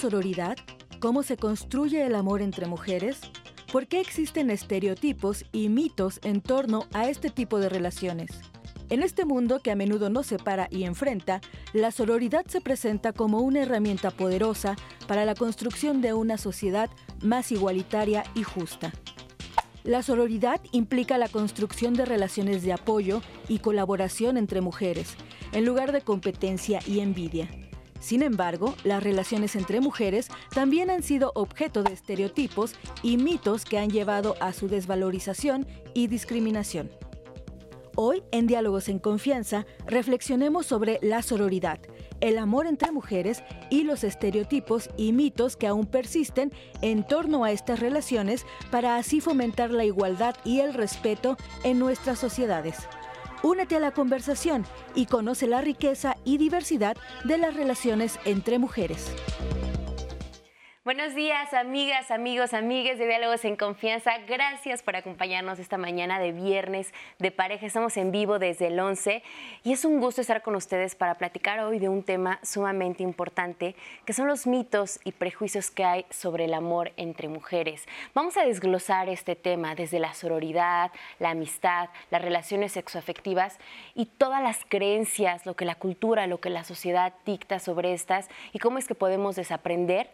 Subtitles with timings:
[0.00, 0.56] sororidad?
[0.98, 3.20] ¿Cómo se construye el amor entre mujeres?
[3.70, 8.30] ¿Por qué existen estereotipos y mitos en torno a este tipo de relaciones?
[8.88, 11.42] En este mundo que a menudo nos separa y enfrenta,
[11.74, 14.74] la sororidad se presenta como una herramienta poderosa
[15.06, 16.88] para la construcción de una sociedad
[17.20, 18.92] más igualitaria y justa.
[19.84, 25.14] La sororidad implica la construcción de relaciones de apoyo y colaboración entre mujeres,
[25.52, 27.50] en lugar de competencia y envidia.
[28.00, 33.78] Sin embargo, las relaciones entre mujeres también han sido objeto de estereotipos y mitos que
[33.78, 36.90] han llevado a su desvalorización y discriminación.
[37.96, 41.80] Hoy, en Diálogos en Confianza, reflexionemos sobre la sororidad,
[42.20, 47.52] el amor entre mujeres y los estereotipos y mitos que aún persisten en torno a
[47.52, 52.76] estas relaciones para así fomentar la igualdad y el respeto en nuestras sociedades.
[53.42, 59.12] Únete a la conversación y conoce la riqueza y diversidad de las relaciones entre mujeres.
[60.92, 64.10] Buenos días, amigas, amigos, amigues de Diálogos en Confianza.
[64.26, 67.64] Gracias por acompañarnos esta mañana de viernes de pareja.
[67.64, 69.22] Estamos en vivo desde el 11
[69.62, 73.76] y es un gusto estar con ustedes para platicar hoy de un tema sumamente importante,
[74.04, 77.86] que son los mitos y prejuicios que hay sobre el amor entre mujeres.
[78.12, 83.58] Vamos a desglosar este tema desde la sororidad, la amistad, las relaciones sexoafectivas
[83.94, 88.28] y todas las creencias, lo que la cultura, lo que la sociedad dicta sobre estas
[88.52, 90.10] y cómo es que podemos desaprender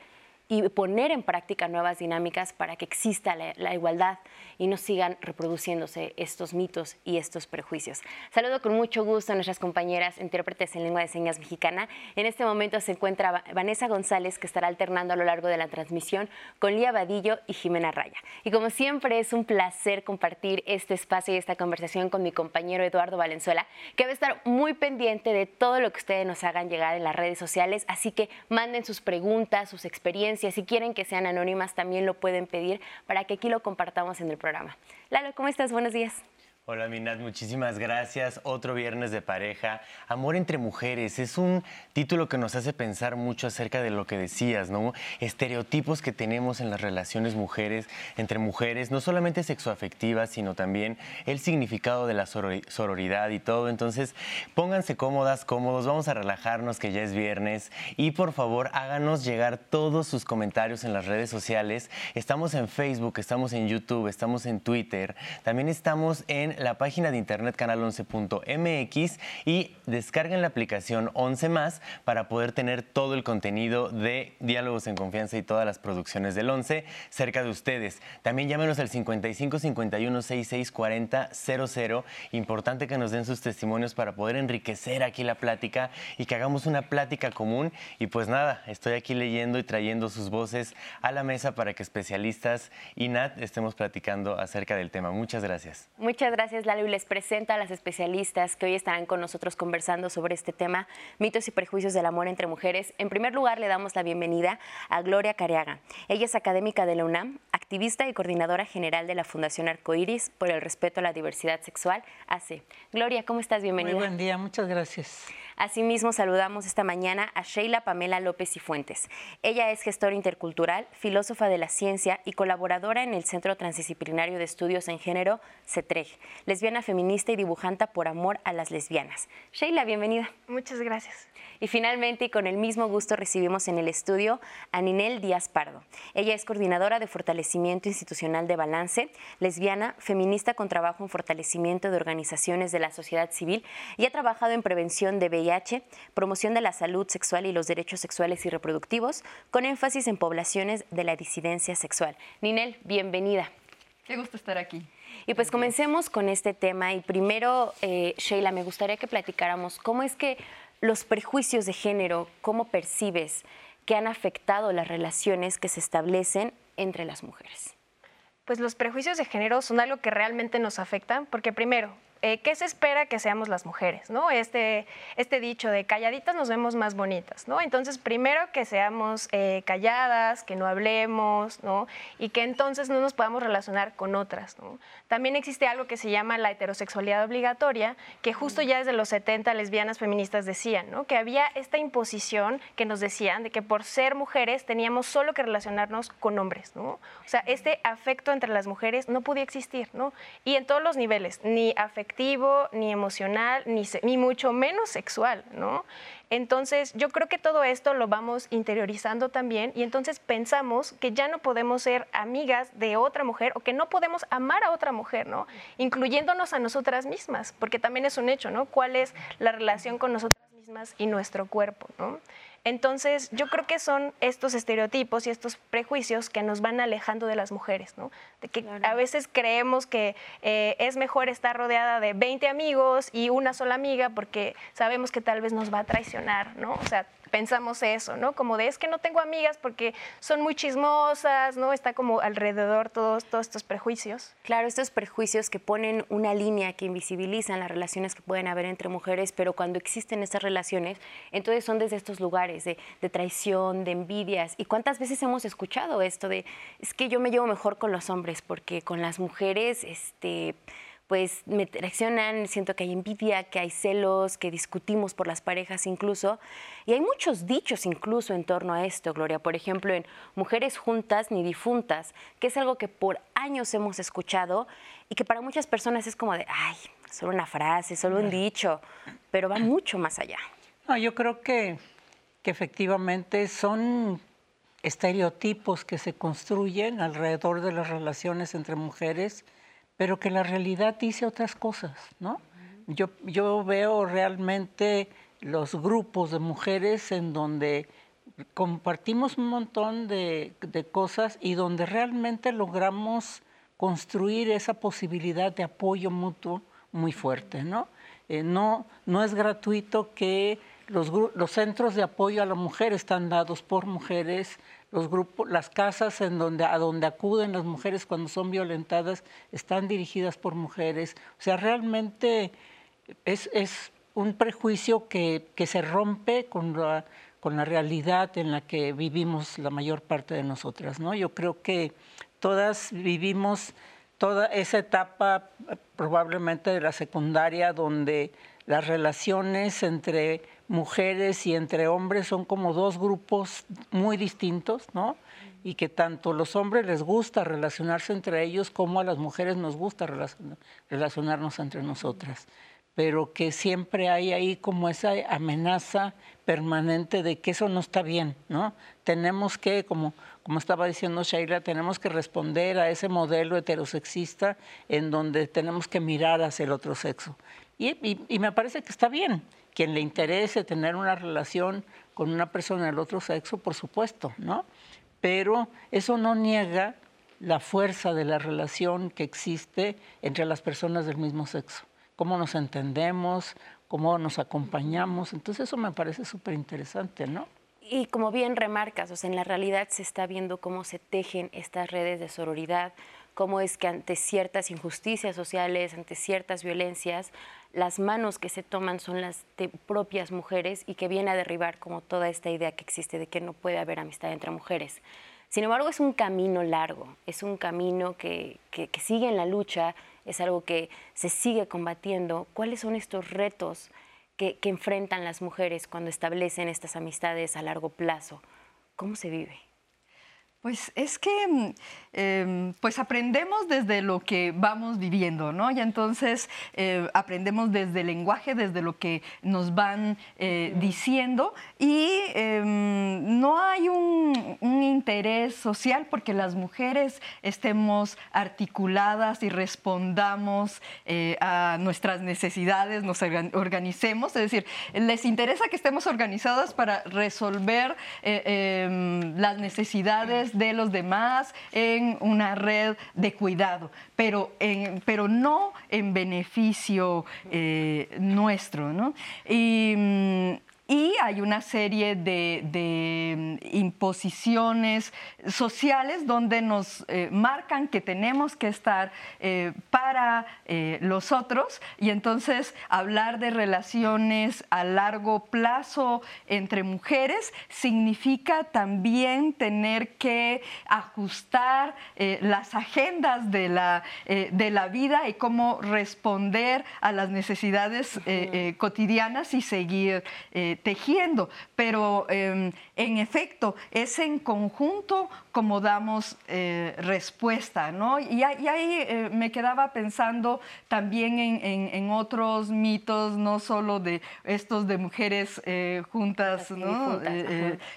[0.49, 4.19] y poner en práctica nuevas dinámicas para que exista la, igualdad
[4.59, 8.01] y no sigan reproduciéndose estos mitos y estos prejuicios.
[8.31, 11.89] Saludo con mucho gusto a nuestras compañeras intérpretes en lengua de señas mexicana.
[12.15, 15.67] En este momento se encuentra Vanessa González, que estará alternando a lo largo de la
[15.67, 16.29] transmisión
[16.61, 18.19] con Lía Vadillo y Jimena Raya.
[18.45, 22.85] Y como siempre es un placer compartir este espacio y esta conversación con mi compañero
[22.85, 23.67] Eduardo Valenzuela,
[23.97, 27.03] que va a estar muy pendiente de todo lo que ustedes nos hagan llegar en
[27.03, 31.75] las redes sociales, así que manden sus preguntas, sus experiencias, si quieren que sean anónimas,
[31.75, 34.77] también lo pueden pedir para que aquí lo compartamos en el programa.
[35.11, 35.73] Lalo, ¿cómo estás?
[35.73, 36.23] Buenos días.
[36.69, 38.41] Hola Minat, muchísimas gracias.
[38.43, 39.83] Otro viernes de pareja.
[40.09, 41.63] Amor entre mujeres es un
[41.93, 44.93] título que nos hace pensar mucho acerca de lo que decías, ¿no?
[45.21, 51.39] Estereotipos que tenemos en las relaciones mujeres entre mujeres, no solamente sexoafectivas, sino también el
[51.39, 53.69] significado de la sororidad y todo.
[53.69, 54.17] Entonces,
[54.55, 59.57] pónganse cómodas, cómodos, vamos a relajarnos que ya es viernes y por favor háganos llegar
[59.59, 61.93] todos sus comentarios en las redes sociales.
[62.15, 67.19] Estamos en Facebook, estamos en YouTube, estamos en Twitter, también estamos en la página de
[67.19, 74.35] internet canal11.mx y descarguen la aplicación 11 más para poder tener todo el contenido de
[74.41, 78.01] Diálogos en Confianza y todas las producciones del 11 cerca de ustedes.
[78.23, 82.05] También llámenos al 55 51 66 40 00.
[82.33, 86.67] Importante que nos den sus testimonios para poder enriquecer aquí la plática y que hagamos
[86.67, 87.73] una plática común.
[87.99, 91.83] Y pues nada, estoy aquí leyendo y trayendo sus voces a la mesa para que
[91.83, 95.11] especialistas y Nat estemos platicando acerca del tema.
[95.11, 95.89] Muchas gracias.
[95.99, 99.57] Muchas gracias gracias, Lalo, y les presento a las especialistas que hoy estarán con nosotros
[99.57, 100.87] conversando sobre este tema,
[101.19, 102.95] mitos y prejuicios del amor entre mujeres.
[102.99, 105.81] En primer lugar, le damos la bienvenida a Gloria Cariaga.
[106.07, 110.49] Ella es académica de la UNAM, activista y coordinadora general de la Fundación Arcoiris por
[110.49, 112.63] el respeto a la diversidad sexual, AC.
[112.93, 113.65] Gloria, ¿cómo estás?
[113.65, 113.97] Bienvenida.
[113.97, 115.27] Muy buen día, muchas gracias.
[115.57, 119.09] Asimismo, saludamos esta mañana a Sheila Pamela López y Fuentes.
[119.43, 124.45] Ella es gestora intercultural, filósofa de la ciencia y colaboradora en el Centro Transdisciplinario de
[124.45, 126.09] Estudios en Género, CETREG,
[126.45, 129.29] lesbiana feminista y dibujanta por amor a las lesbianas.
[129.53, 130.31] Sheila, bienvenida.
[130.49, 131.29] Muchas gracias.
[131.61, 134.41] Y finalmente, y con el mismo gusto, recibimos en el estudio
[134.73, 135.83] a Ninel Díaz Pardo.
[136.15, 141.97] Ella es coordinadora de fortalecimiento institucional de Balance, lesbiana, feminista con trabajo en fortalecimiento de
[141.97, 143.65] organizaciones de la sociedad civil
[143.97, 145.83] y ha trabajado en prevención de VIH,
[146.15, 150.85] promoción de la salud sexual y los derechos sexuales y reproductivos, con énfasis en poblaciones
[150.91, 152.17] de la disidencia sexual.
[152.41, 153.51] Ninel, bienvenida.
[154.05, 154.87] Qué gusto estar aquí.
[155.25, 160.03] Y pues comencemos con este tema y primero, eh, Sheila, me gustaría que platicáramos cómo
[160.03, 160.37] es que
[160.81, 163.45] los prejuicios de género, cómo percibes
[163.87, 167.75] que han afectado las relaciones que se establecen entre las mujeres.
[168.45, 171.93] Pues los prejuicios de género son algo que realmente nos afectan, porque primero,
[172.23, 174.09] eh, ¿qué se espera que seamos las mujeres?
[174.11, 174.31] ¿no?
[174.31, 174.87] Este,
[175.17, 177.47] este dicho de calladitas nos vemos más bonitas.
[177.47, 177.61] ¿no?
[177.61, 181.87] Entonces, primero que seamos eh, calladas, que no hablemos, ¿no?
[182.19, 184.59] y que entonces no nos podamos relacionar con otras.
[184.59, 184.79] ¿no?
[185.09, 189.53] También existe algo que se llama la heterosexualidad obligatoria, que justo ya desde los 70
[189.55, 191.05] lesbianas feministas decían, ¿no?
[191.05, 195.43] que había esta imposición que nos decían de que por ser mujeres teníamos solo que
[195.43, 196.75] relacionarnos con hombres.
[196.77, 196.85] ¿no?
[196.85, 200.15] O sea, este afecto entre las mujeres no podía existir, ¿no?
[200.45, 202.06] y en todos los niveles, ni afecto
[202.73, 205.85] ni emocional, ni, ni mucho menos sexual, ¿no?
[206.29, 211.29] Entonces, yo creo que todo esto lo vamos interiorizando también y entonces pensamos que ya
[211.29, 215.29] no podemos ser amigas de otra mujer o que no podemos amar a otra mujer,
[215.29, 215.47] ¿no?
[215.79, 218.67] Incluyéndonos a nosotras mismas, porque también es un hecho, ¿no?
[218.67, 222.19] ¿Cuál es la relación con nosotras mismas y nuestro cuerpo, ¿no?
[222.67, 227.37] Entonces, yo creo que son estos estereotipos y estos prejuicios que nos van alejando de
[227.37, 228.11] las mujeres, ¿no?
[228.41, 233.31] De que a veces creemos que eh, es mejor estar rodeada de 20 amigos y
[233.31, 236.75] una sola amiga porque sabemos que tal vez nos va a traicionar, ¿no?
[236.75, 237.07] O sea,
[237.37, 238.33] pensamos eso, ¿no?
[238.33, 241.75] Como de es que no tengo amigas porque son muy chismosas, ¿no?
[241.75, 244.33] Está como alrededor todos, todos estos prejuicios.
[244.43, 248.89] Claro, estos prejuicios que ponen una línea que invisibilizan las relaciones que pueden haber entre
[248.89, 250.99] mujeres, pero cuando existen estas relaciones,
[251.31, 254.55] entonces son desde estos lugares de, de traición, de envidias.
[254.57, 256.47] ¿Y cuántas veces hemos escuchado esto de
[256.79, 260.55] es que yo me llevo mejor con los hombres porque con las mujeres, este
[261.07, 265.87] pues me traicionan, siento que hay envidia, que hay celos, que discutimos por las parejas
[265.87, 266.41] incluso.
[266.85, 269.39] Y hay muchos dichos incluso en torno a esto, Gloria.
[269.39, 270.05] Por ejemplo, en
[270.35, 274.67] Mujeres Juntas ni Difuntas, que es algo que por años hemos escuchado
[275.09, 276.77] y que para muchas personas es como de, ay,
[277.11, 278.81] solo una frase, solo un dicho,
[279.31, 280.39] pero va mucho más allá.
[280.89, 281.79] No, yo creo que,
[282.43, 284.21] que efectivamente son
[284.83, 289.45] estereotipos que se construyen alrededor de las relaciones entre mujeres
[289.97, 292.41] pero que la realidad dice otras cosas, ¿no?
[292.87, 295.09] Yo, yo veo realmente
[295.41, 297.89] los grupos de mujeres en donde
[298.55, 300.55] compartimos un montón de,
[300.93, 303.43] cosas y donde realmente logramos
[303.77, 307.89] construir esa posibilidad de apoyo mutuo muy fuerte, ¿no?
[308.29, 310.59] Eh, no, no es gratuito que
[310.89, 314.59] los, los centros de apoyo a la mujer están dados por mujeres,
[315.49, 320.55] las casas en donde, a donde acuden las mujeres cuando son violentadas están dirigidas por
[320.55, 321.15] mujeres.
[321.39, 322.53] O sea, realmente
[323.25, 327.05] es, es un prejuicio que, que, se rompe con la,
[327.41, 331.01] con la realidad en la que vivimos la mayor parte de nosotras.
[331.01, 331.15] ¿no?
[331.15, 331.93] Yo creo que
[332.41, 333.75] todas vivimos
[334.19, 335.51] toda esa etapa
[335.97, 338.33] probablemente de la secundaria donde
[338.67, 345.17] las relaciones entre mujeres y entre hombres son como dos grupos muy distintos, ¿no?
[345.63, 349.77] Y que tanto los hombres les gusta relacionarse entre ellos como a las mujeres nos
[349.77, 350.07] gusta
[350.91, 352.47] relacionarnos entre nosotras.
[352.95, 356.15] Pero que siempre hay ahí como esa amenaza
[356.45, 358.73] permanente de que eso no está bien, ¿no?
[359.05, 364.57] Tenemos que, como, como estaba diciendo Sheila, tenemos que responder a ese modelo heterosexista
[364.89, 367.37] en donde tenemos que mirar hacia el otro sexo.
[367.79, 369.43] y me parece que está bien
[369.77, 371.85] quien le interese tener una relación
[372.15, 374.65] con una persona del otro sexo, por supuesto, ¿no?
[375.21, 376.95] Pero eso no niega
[377.41, 381.85] la fuerza de la relación que existe entre las personas del mismo sexo,
[382.17, 383.55] cómo nos entendemos,
[383.87, 387.47] cómo nos acompañamos, entonces eso me parece súper interesante, ¿no?
[387.83, 391.51] Y como bien remarcas, o sea, en la realidad se está viendo cómo se tejen
[391.53, 392.95] estas redes de sororidad,
[393.37, 397.33] cómo es que ante ciertas injusticias sociales, ante ciertas violencias,
[397.75, 401.79] las manos que se toman son las de propias mujeres y que viene a derribar
[401.79, 405.03] como toda esta idea que existe de que no puede haber amistad entre mujeres.
[405.51, 408.59] Sin embargo, es un camino largo, es un camino que,
[408.99, 412.47] sigue en la lucha, es algo que se sigue combatiendo.
[412.55, 413.91] ¿Cuáles son estos retos
[414.39, 418.41] que enfrentan las mujeres cuando establecen estas amistades a largo plazo?
[418.97, 419.66] ¿Cómo se vive?
[420.63, 421.75] Pues es que mm,
[422.13, 425.71] em, pues aprendemos desde lo que vamos viviendo, ¿no?
[425.71, 432.09] Y entonces eh, aprendemos desde el lenguaje, desde lo que nos van eh, diciendo y
[432.35, 441.77] em, no hay un, interés social porque las mujeres estemos articuladas y respondamos eh, a
[441.81, 449.59] nuestras necesidades, nos organicemos, es decir, les interesa que estemos organizadas para resolver em, las
[449.59, 454.53] necesidades de los demás en una red de cuidado, pero,
[455.05, 458.93] pero no en beneficio eh, nuestro.
[458.93, 459.15] ¿no?
[459.49, 460.53] Y, mm,
[460.89, 465.13] y hay una serie de, mm, imposiciones
[465.47, 471.81] sociales donde nos eh, marcan que tenemos que estar eh, para eh, los otros.
[471.99, 481.95] Y entonces hablar de relaciones a largo plazo entre mujeres significa también tener que ajustar
[482.17, 488.21] las agendas de la, de la vida y cómo responder a las necesidades
[488.79, 490.23] cotidianas y seguir
[490.77, 498.19] eh, tejiendo, pero em, en efecto es en conjunto como damos eh, respuesta, ¿no?
[498.19, 505.61] Y, ahí me quedaba pensando también en, otros mitos, no solo de estos de mujeres
[506.11, 507.21] juntas, ¿no?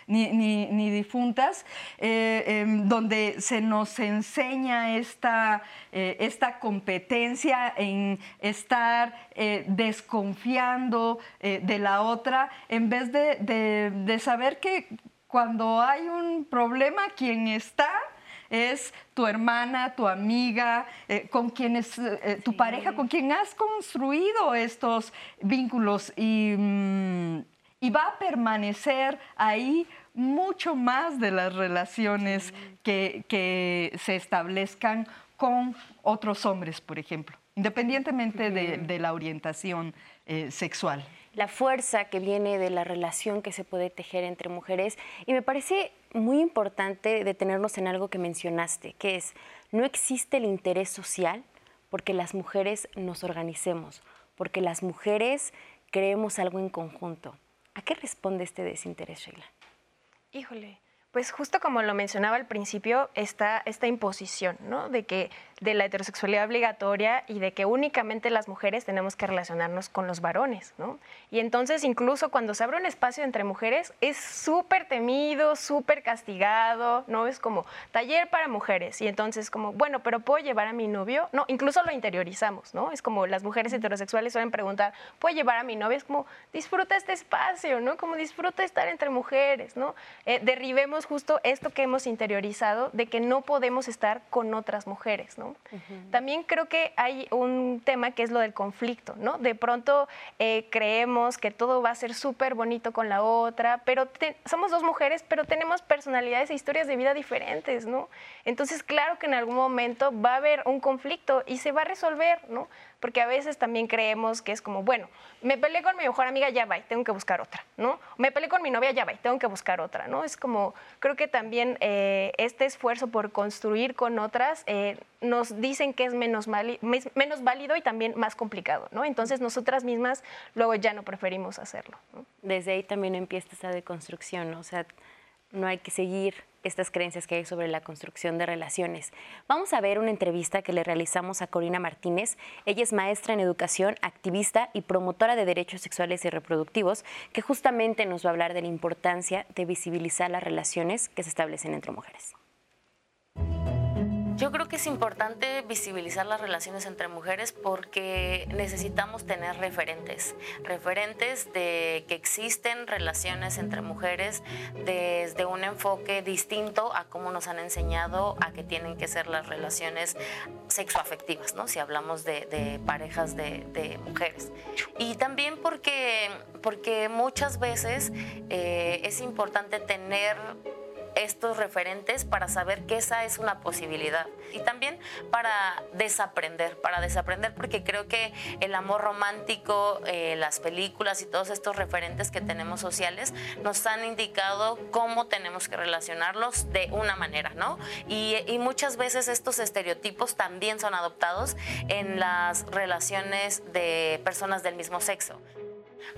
[0.07, 1.65] ni, ni, difuntas,
[1.97, 9.13] em, donde se nos enseña esta, esta competencia en estar
[9.67, 14.87] desconfiando de la otra, en vez de, saber que
[15.27, 17.89] cuando hay un problema, quien está
[18.49, 23.53] es tu hermana, tu amiga, eh, con quien es eh, tu pareja, con quien has
[23.53, 26.11] construido estos vínculos.
[26.15, 27.39] Mm,
[27.81, 29.85] y, va a permanecer ahí
[30.15, 35.07] mucho más de las relaciones que, se establezcan
[35.37, 39.93] con otros hombres, por ejemplo, independientemente de, la orientación
[40.25, 44.97] eh, sexual la fuerza que viene de la relación que se puede tejer entre mujeres.
[45.25, 49.33] Y me parece muy importante detenernos en algo que mencionaste, que es,
[49.71, 51.43] no existe el interés social
[51.89, 54.01] porque las mujeres nos organicemos,
[54.35, 55.53] porque las mujeres
[55.91, 57.35] creemos algo en conjunto.
[57.73, 59.45] ¿A qué responde este desinterés, Sheila?
[60.31, 60.79] Híjole,
[61.11, 64.89] pues justo como lo mencionaba al principio, está esta imposición, ¿no?
[64.89, 69.89] De que de la heterosexualidad obligatoria y de que únicamente las mujeres tenemos que relacionarnos
[69.89, 70.99] con los varones, ¿no?
[71.31, 77.03] Y entonces incluso cuando se abre un espacio entre mujeres es súper temido, súper castigado,
[77.07, 77.27] ¿no?
[77.27, 81.29] Es como taller para mujeres y entonces como, bueno, pero ¿puedo llevar a mi novio?
[81.31, 82.91] No, incluso lo interiorizamos, ¿no?
[82.91, 85.97] Es como las mujeres heterosexuales suelen preguntar, ¿puedo llevar a mi novio?
[85.97, 87.97] Es como, disfruta este espacio, ¿no?
[87.97, 89.95] Como disfruta estar entre mujeres, ¿no?
[90.25, 95.37] Eh, derribemos justo esto que hemos interiorizado de que no podemos estar con otras mujeres,
[95.37, 95.48] ¿no?
[96.11, 99.37] También creo que hay un tema que es lo del conflicto, ¿no?
[99.37, 100.07] De pronto
[100.39, 104.07] eh, creemos que todo va a ser súper bonito con la otra, pero
[104.45, 108.09] somos dos mujeres, pero tenemos personalidades e historias de vida diferentes, ¿no?
[108.45, 111.85] Entonces, claro que en algún momento va a haber un conflicto y se va a
[111.85, 112.67] resolver, ¿no?
[112.99, 115.09] Porque a veces también creemos que es como, bueno,
[115.41, 117.99] me peleé con mi mejor amiga, ya va, tengo que buscar otra, ¿no?
[118.17, 120.23] Me peleé con mi novia, ya va, tengo que buscar otra, ¿no?
[120.23, 125.93] Es como, creo que también eh, este esfuerzo por construir con otras eh, nos dicen
[125.93, 129.05] que es menos, menos válido y también más complicado, ¿no?
[129.05, 130.23] Entonces nosotras mismas
[130.55, 131.97] luego ya no preferimos hacerlo.
[132.41, 134.59] Desde ahí también empieza esa deconstrucción, ¿no?
[134.59, 134.85] O sea,
[135.51, 139.11] no hay que seguir estas creencias que hay sobre la construcción de relaciones.
[139.47, 142.37] Vamos a ver una entrevista que le realizamos a Corina Martínez.
[142.65, 148.05] Ella es maestra en educación, activista y promotora de derechos sexuales y reproductivos, que justamente
[148.05, 151.91] nos va a hablar de la importancia de visibilizar las relaciones que se establecen entre
[151.91, 152.38] mujeres.
[154.79, 162.87] Es importante visibilizar las relaciones entre mujeres porque necesitamos tener referentes, referentes de que existen
[162.87, 164.41] relaciones entre mujeres
[164.85, 169.47] desde un enfoque distinto a cómo nos han enseñado a que tienen que ser las
[169.47, 170.15] relaciones
[170.69, 171.67] sexoafectivas, ¿no?
[171.67, 174.49] Si hablamos de, parejas de, mujeres.
[174.97, 176.29] Y también porque,
[176.61, 178.13] porque muchas veces
[178.49, 180.37] eh, es importante tener
[181.19, 184.97] estos referentes para saber que esa es una posibilidad y también
[185.31, 185.51] para
[185.93, 191.75] desaprender, para desaprender porque creo que el amor romántico, eh, las películas y todos estos
[191.75, 193.33] referentes que tenemos sociales
[193.63, 197.77] nos han indicado cómo tenemos que relacionarlos de una manera, ¿no?
[198.07, 201.55] Y, y muchas veces estos estereotipos también son adoptados
[201.87, 205.39] en las relaciones de personas del mismo sexo.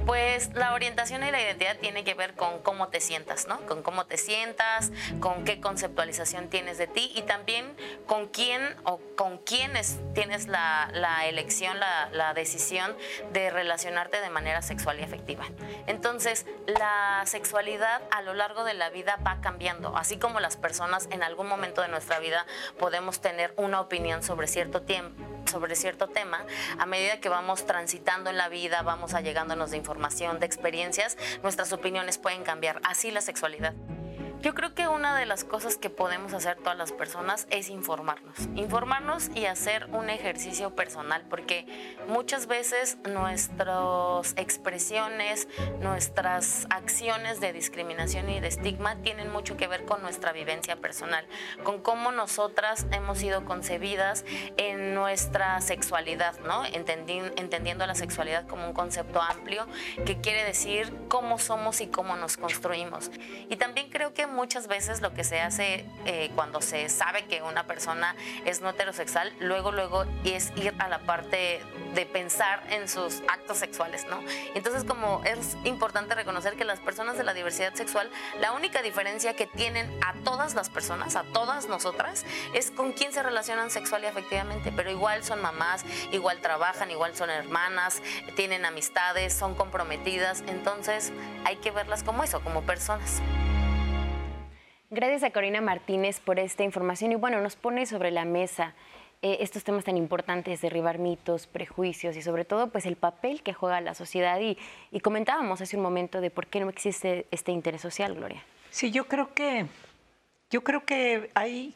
[0.05, 3.59] Pues la orientación y la identidad tiene que ver con cómo te sientas, ¿no?
[3.65, 7.75] Con cómo te sientas, con qué conceptualización tienes de ti y también
[8.07, 10.89] con quién o con quiénes tienes la,
[11.25, 12.95] elección, la, la, decisión
[13.31, 15.45] de relacionarte de manera sexual y afectiva.
[15.87, 21.07] Entonces, la sexualidad a lo largo de la vida va cambiando, así como las personas
[21.11, 22.45] en algún momento de nuestra vida
[22.79, 26.45] podemos tener una opinión sobre cierto tiempo sobre cierto tema,
[26.79, 31.73] a medida que vamos transitando en la vida, vamos allegándonos de información, de experiencias, nuestras
[31.73, 32.81] opiniones pueden cambiar.
[32.83, 33.73] Así la sexualidad.
[34.41, 38.33] Yo creo que una de las cosas que podemos hacer todas las personas es informarnos.
[38.55, 41.67] Informarnos y hacer un ejercicio personal, porque
[42.07, 45.47] muchas veces nuestras expresiones,
[45.79, 51.23] nuestras acciones de discriminación y de estigma tienen mucho que ver con nuestra vivencia personal,
[51.63, 54.25] con cómo nosotras hemos sido concebidas
[54.57, 56.63] en nuestra sexualidad, ¿no?
[56.65, 59.67] entendiendo la sexualidad como un concepto amplio
[60.03, 63.11] que quiere decir cómo somos y cómo nos construimos.
[63.47, 67.41] Y también creo que muchas veces lo que se hace eh, cuando se sabe que
[67.41, 71.61] una persona es no heterosexual, luego, luego es ir a la parte
[71.93, 74.21] de pensar en sus actos sexuales, ¿no?
[74.55, 78.09] Entonces, como es importante reconocer que las personas de la diversidad sexual,
[78.39, 83.11] la única diferencia que tienen a todas las personas, a todas nosotras, es con quién
[83.13, 88.01] se relacionan sexual y afectivamente, pero igual son mamás, igual trabajan, igual son hermanas,
[88.35, 91.11] tienen amistades, son comprometidas, entonces
[91.45, 93.21] hay que verlas como eso, como personas.
[94.93, 98.73] Gracias a Corina Martínez por esta información y bueno, nos pone sobre la mesa
[99.21, 103.53] eh, estos temas tan importantes, derribar mitos, prejuicios y sobre todo pues el papel que
[103.53, 104.57] juega la sociedad y,
[104.91, 108.43] y comentábamos hace un momento de por qué no existe este interés social, Gloria.
[108.69, 109.65] Sí, yo creo que
[110.49, 111.73] yo creo que hay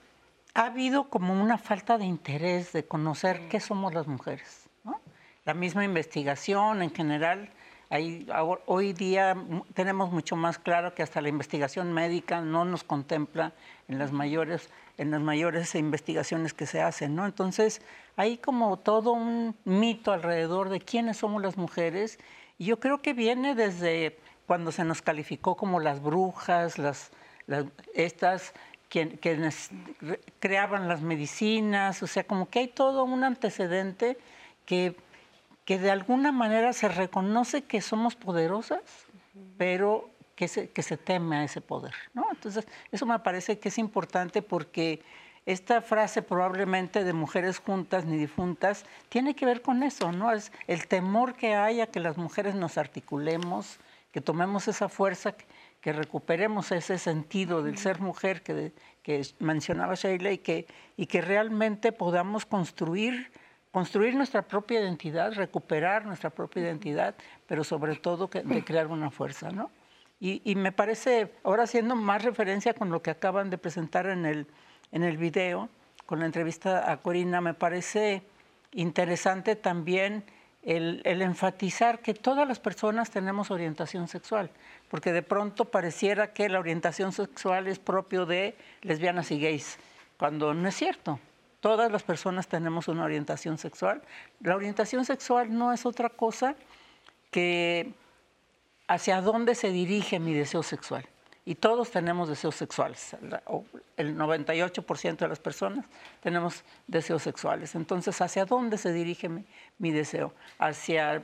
[0.53, 4.67] ha habido como una falta de interés de conocer qué somos las mujeres.
[4.84, 5.00] ¿no?
[5.45, 7.50] La misma investigación en general
[8.65, 9.36] hoy día
[9.74, 13.54] tenemos mucho más claro que hasta la investigación médica no nos contempla
[13.88, 17.25] en las mayores, en las mayores investigaciones que se hacen, ¿no?
[17.25, 17.82] Entonces,
[18.15, 22.20] hay como todo un mito alrededor de quiénes somos las mujeres,
[22.58, 27.12] y yo creo que viene desde cuando se nos calificó como las brujas, las,
[27.94, 28.54] estas
[28.89, 29.72] quienes
[30.39, 34.18] creaban las medicinas, o sea, como que hay todo un antecedente
[34.65, 34.96] que
[35.65, 38.81] que de alguna manera se reconoce que somos poderosas,
[39.57, 41.93] pero que se, que se teme a ese poder.
[42.13, 42.27] ¿no?
[42.31, 45.01] Entonces, eso me parece que es importante porque
[45.45, 50.31] esta frase probablemente de mujeres juntas ni difuntas tiene que ver con eso, ¿no?
[50.31, 53.79] Es el temor que hay a que las mujeres nos articulemos,
[54.12, 55.45] que tomemos esa fuerza, que,
[55.93, 60.65] recuperemos ese sentido del ser mujer que, que mencionaba Sheila y que,
[60.98, 63.31] y que realmente podamos construir
[63.75, 67.13] construir nuestra propia identidad, recuperar nuestra propia identidad,
[67.46, 69.70] pero sobre todo de crear una fuerza, ¿no?
[70.17, 74.48] Y, me parece, ahora haciendo más referencia con lo que acaban de presentar en el,
[74.94, 75.67] en el video,
[76.05, 78.24] con la entrevista a Corina, me parece
[78.72, 80.24] interesante también
[80.63, 84.52] el, el, enfatizar que todas las personas tenemos orientación sexual,
[84.89, 89.78] porque de pronto pareciera que la orientación sexual es propio de lesbianas y gays,
[90.17, 91.19] cuando no es cierto.
[91.65, 93.99] Todas las personas tenemos una orientación sexual.
[94.41, 96.54] La orientación sexual no es otra cosa
[97.32, 97.91] que
[98.88, 101.08] hacia dónde se dirige mi deseo sexual.
[101.43, 103.15] Y todos tenemos deseos sexuales.
[103.97, 105.88] El 98% de las personas
[106.21, 107.73] tenemos deseos sexuales.
[107.73, 110.36] Entonces, ¿hacia dónde se dirige mi, deseo?
[110.60, 111.23] ¿Hacia,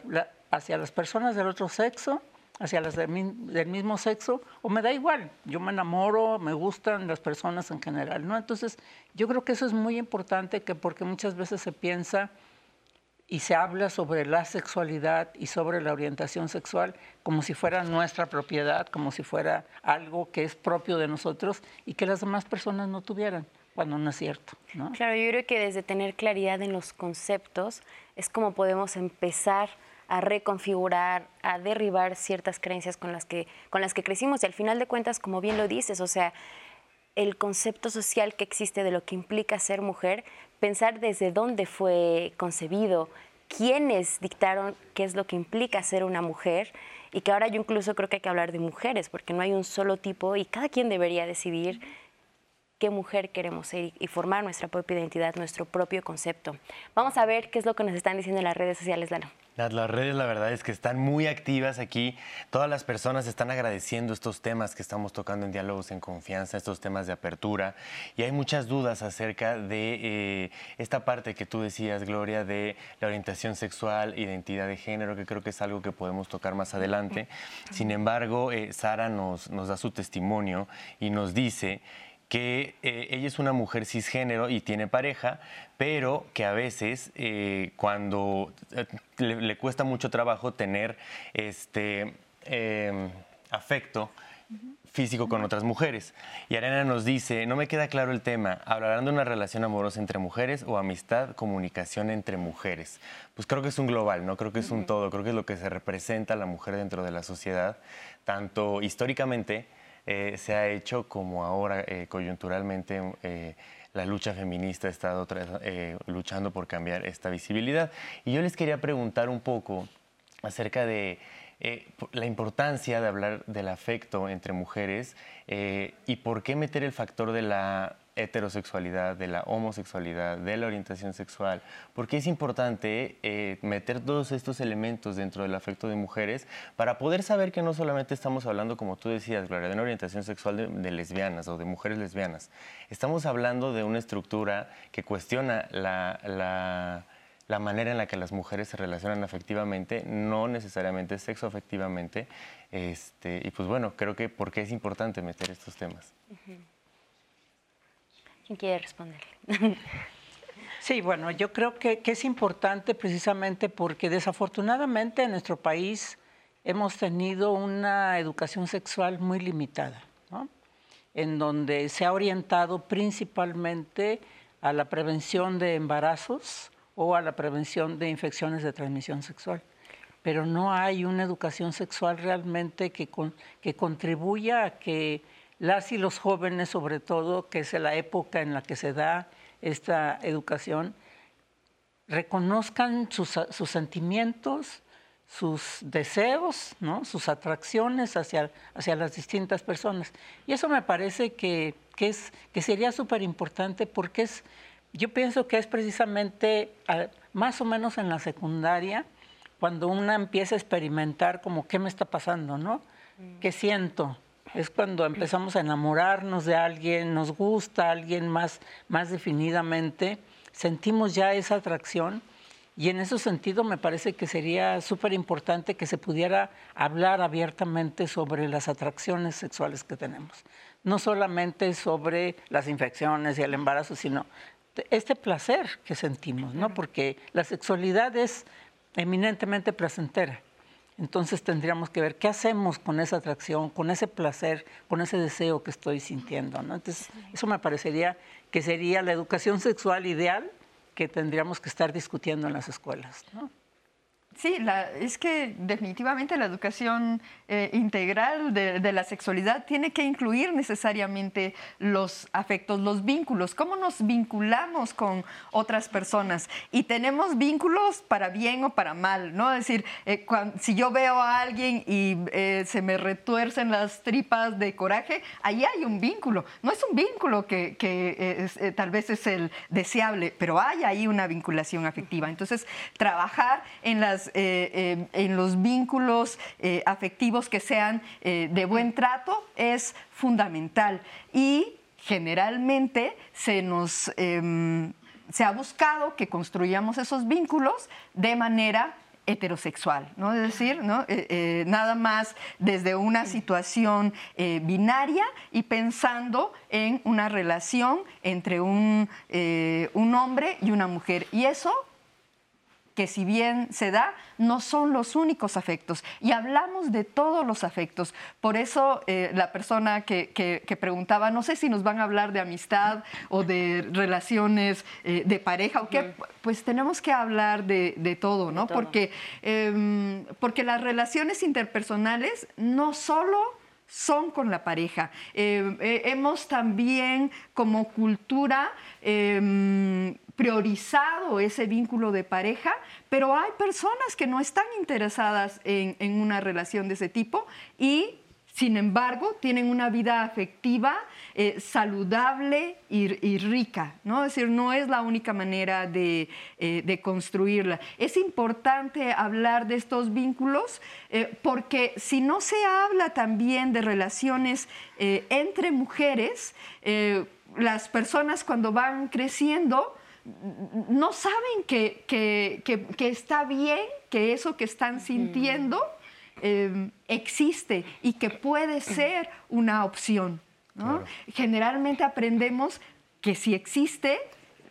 [0.50, 2.20] ¿Hacia las personas del otro sexo?
[2.62, 7.20] Hacia las del, mismo sexo o me da igual, yo me enamoro, me gustan las
[7.20, 8.38] personas en general, ¿no?
[8.38, 8.78] Entonces,
[9.16, 12.30] yo creo que eso es muy importante que porque muchas veces se piensa
[13.28, 16.94] y se habla sobre la sexualidad y sobre la orientación sexual
[17.24, 21.96] como si fuera nuestra propiedad, como si fuera algo que es propio de nosotros y
[21.96, 24.54] que las demás personas no tuvieran, cuando no es cierto.
[24.94, 27.82] Claro, yo creo que desde tener claridad en los conceptos
[28.16, 29.70] es como podemos empezar
[30.12, 34.44] a reconfigurar, a derribar ciertas creencias con las que, con las que crecimos.
[34.44, 36.34] Y al final de cuentas, como bien lo dices, o sea,
[37.16, 40.26] el concepto social que existe de lo que implica ser mujer,
[40.60, 43.08] pensar desde dónde fue concebido,
[43.48, 46.74] quiénes dictaron qué es lo que implica ser una mujer
[47.14, 49.54] y que ahora yo incluso creo que hay que hablar de mujeres porque no hay
[49.54, 51.80] un solo tipo y cada quien debería decidir
[52.82, 56.58] qué mujer queremos ser y formar nuestra propia identidad, nuestro propio concepto.
[56.96, 59.28] Vamos a ver qué es lo que nos están diciendo en las redes sociales, Lalo.
[59.56, 62.18] Las redes la verdad es que están muy activas aquí.
[62.50, 66.80] Todas las personas están agradeciendo estos temas que estamos tocando en Diálogos en Confianza, estos
[66.80, 67.76] temas de apertura.
[68.18, 73.10] Y hay muchas dudas acerca de eh, esta parte que tú decías, Gloria, de la
[73.10, 77.28] orientación sexual, identidad de género, que creo que es algo que podemos tocar más adelante.
[77.70, 80.68] Sin embargo, eh, Sara nos, nos da su testimonio
[81.00, 81.82] y nos dice
[82.32, 85.42] que eh, ella es una mujer cisgénero y tiene pareja,
[85.76, 88.86] pero que a veces eh, cuando eh,
[89.18, 90.98] le, cuesta mucho trabajo tener
[91.34, 92.14] este
[92.46, 93.12] em,
[93.50, 94.12] afecto
[94.94, 96.14] físico con otras mujeres.
[96.48, 100.00] Y Arena nos dice, no me queda claro el tema, ¿hablarán de una relación amorosa
[100.00, 103.02] entre mujeres o amistad, comunicación entre mujeres?
[103.34, 104.38] Pues creo que es un global, ¿no?
[104.38, 107.04] Creo que es un todo, creo que es lo que se representa la mujer dentro
[107.04, 107.78] de la sociedad,
[108.24, 109.68] tanto históricamente,
[110.06, 113.56] eh, se ha hecho como ahora eh, coyunturalmente eh,
[113.94, 115.28] la lucha feminista ha estado
[116.06, 117.92] luchando por cambiar esta visibilidad.
[118.24, 119.88] Y yo les quería preguntar un poco
[120.44, 121.20] acerca de
[122.14, 127.42] la importancia de hablar del afecto entre mujeres y por qué meter el factor de
[127.42, 131.62] la heterosexualidad, de la homosexualidad, de la orientación sexual,
[131.94, 137.24] porque es importante eh, meter todos estos elementos dentro del afecto de mujeres para poder
[137.24, 140.92] saber que no solamente estamos hablando, como tú decías, Gloria, de una orientación sexual de,
[140.92, 142.52] lesbianas o de mujeres lesbianas,
[142.90, 146.20] estamos hablando de una estructura que cuestiona la,
[147.52, 152.28] la manera en la que las mujeres se relacionan afectivamente, no necesariamente sexo afectivamente.
[152.72, 156.14] Este, y pues bueno, creo que porque es importante meter estos temas.
[158.52, 159.28] ¿Quién quiere responderle?
[160.82, 166.18] Sí, bueno, yo creo que, es importante precisamente porque desafortunadamente en nuestro país
[166.64, 170.02] hemos tenido una educación sexual muy limitada,
[171.14, 174.22] en donde se ha orientado principalmente
[174.60, 179.62] a la prevención de embarazos o a la prevención de infecciones de transmisión sexual.
[180.24, 183.08] Pero no hay una educación sexual realmente que,
[183.62, 185.22] que contribuya a que
[185.62, 189.30] las y los jóvenes, sobre todo, que es la época en la que se da
[189.62, 190.96] esta educación,
[192.08, 193.30] reconozcan sus,
[193.70, 194.82] sentimientos,
[195.28, 197.06] sus deseos, ¿no?
[197.06, 200.12] sus atracciones hacia, hacia las distintas personas.
[200.48, 204.44] Y eso me parece que, es, que sería súper importante porque es,
[204.94, 206.74] yo pienso que es precisamente
[207.34, 209.06] más o menos en la secundaria
[209.60, 212.82] cuando una empieza a experimentar como qué me está pasando, ¿no?
[213.40, 214.18] ¿Qué siento?
[214.54, 218.60] Es cuando empezamos a enamorarnos de alguien, nos gusta alguien más,
[218.90, 220.18] más definidamente,
[220.52, 222.22] sentimos ya esa atracción
[222.76, 228.08] y en ese sentido me parece que sería súper importante que se pudiera hablar abiertamente
[228.08, 230.44] sobre las atracciones sexuales que tenemos.
[230.84, 234.26] No solamente sobre las infecciones y el embarazo, sino
[234.90, 236.74] este placer que sentimos, ¿no?
[236.74, 238.46] Porque la sexualidad es
[238.96, 240.42] eminentemente placentera.
[240.98, 245.64] Entonces tendríamos que ver qué hacemos con esa atracción, con ese placer, con ese deseo
[245.64, 246.62] que estoy sintiendo.
[246.62, 246.76] ¿no?
[246.76, 248.18] Entonces, eso me parecería
[248.52, 250.52] que sería la educación sexual ideal
[250.94, 253.26] que tendríamos que estar discutiendo en las escuelas.
[253.34, 253.50] ¿no?
[254.42, 254.58] Sí,
[255.00, 262.28] es que definitivamente la educación eh, integral de, la sexualidad tiene que incluir necesariamente los
[262.34, 266.50] afectos, los vínculos, cómo nos vinculamos con otras personas.
[266.72, 269.54] Y tenemos vínculos para bien o para mal, ¿no?
[269.54, 270.26] Es decir, eh,
[270.60, 275.64] si yo veo a alguien y eh, se me retuercen las tripas de coraje, ahí
[275.66, 276.46] hay un vínculo.
[276.64, 281.86] No es un vínculo que, tal vez es el deseable, pero hay ahí una vinculación
[281.86, 282.28] afectiva.
[282.28, 282.66] Entonces,
[282.98, 289.46] trabajar en las eh, eh, en los vínculos eh, afectivos que sean de buen trato
[289.56, 291.02] es fundamental.
[291.34, 294.94] Y generalmente se nos em,
[295.32, 300.34] se ha buscado que construyamos esos vínculos de manera heterosexual, ¿no?
[300.34, 301.06] Es decir, ¿no?
[301.66, 309.08] nada más desde una situación binaria y pensando en una relación entre un,
[309.94, 311.28] un hombre y una mujer.
[311.32, 311.72] Y eso
[312.96, 316.04] que si bien se da, no son los únicos afectos.
[316.20, 318.14] Y hablamos de todos los afectos.
[318.40, 322.40] Por eso eh, la persona que, preguntaba, no sé si nos van a hablar de
[322.40, 328.52] amistad o de relaciones eh, de pareja o qué, pues tenemos que hablar de, todo,
[328.52, 328.68] ¿no?
[328.68, 333.38] Porque, em, porque las relaciones interpersonales no solo
[333.88, 335.12] son con la pareja.
[335.34, 338.72] Em, hemos también como cultura
[339.02, 342.72] em, priorizado ese vínculo de pareja,
[343.10, 347.46] pero hay personas que no están interesadas en, una relación de ese tipo
[347.78, 348.16] y
[348.54, 350.96] sin embargo, tienen una vida afectiva
[351.36, 354.26] eh, saludable y, rica, ¿no?
[354.26, 357.80] Es decir, no es la única manera de, eh, construirla.
[357.98, 364.68] Es importante hablar de estos vínculos eh, porque si no se habla también de relaciones
[365.00, 366.54] entre mujeres,
[367.58, 369.96] las personas cuando van creciendo,
[370.90, 372.64] no saben que,
[373.00, 375.82] está bien, que eso que están sintiendo
[376.42, 380.42] em, existe y que puede ser una opción.
[381.28, 382.82] Generalmente aprendemos
[383.20, 384.20] que si existe,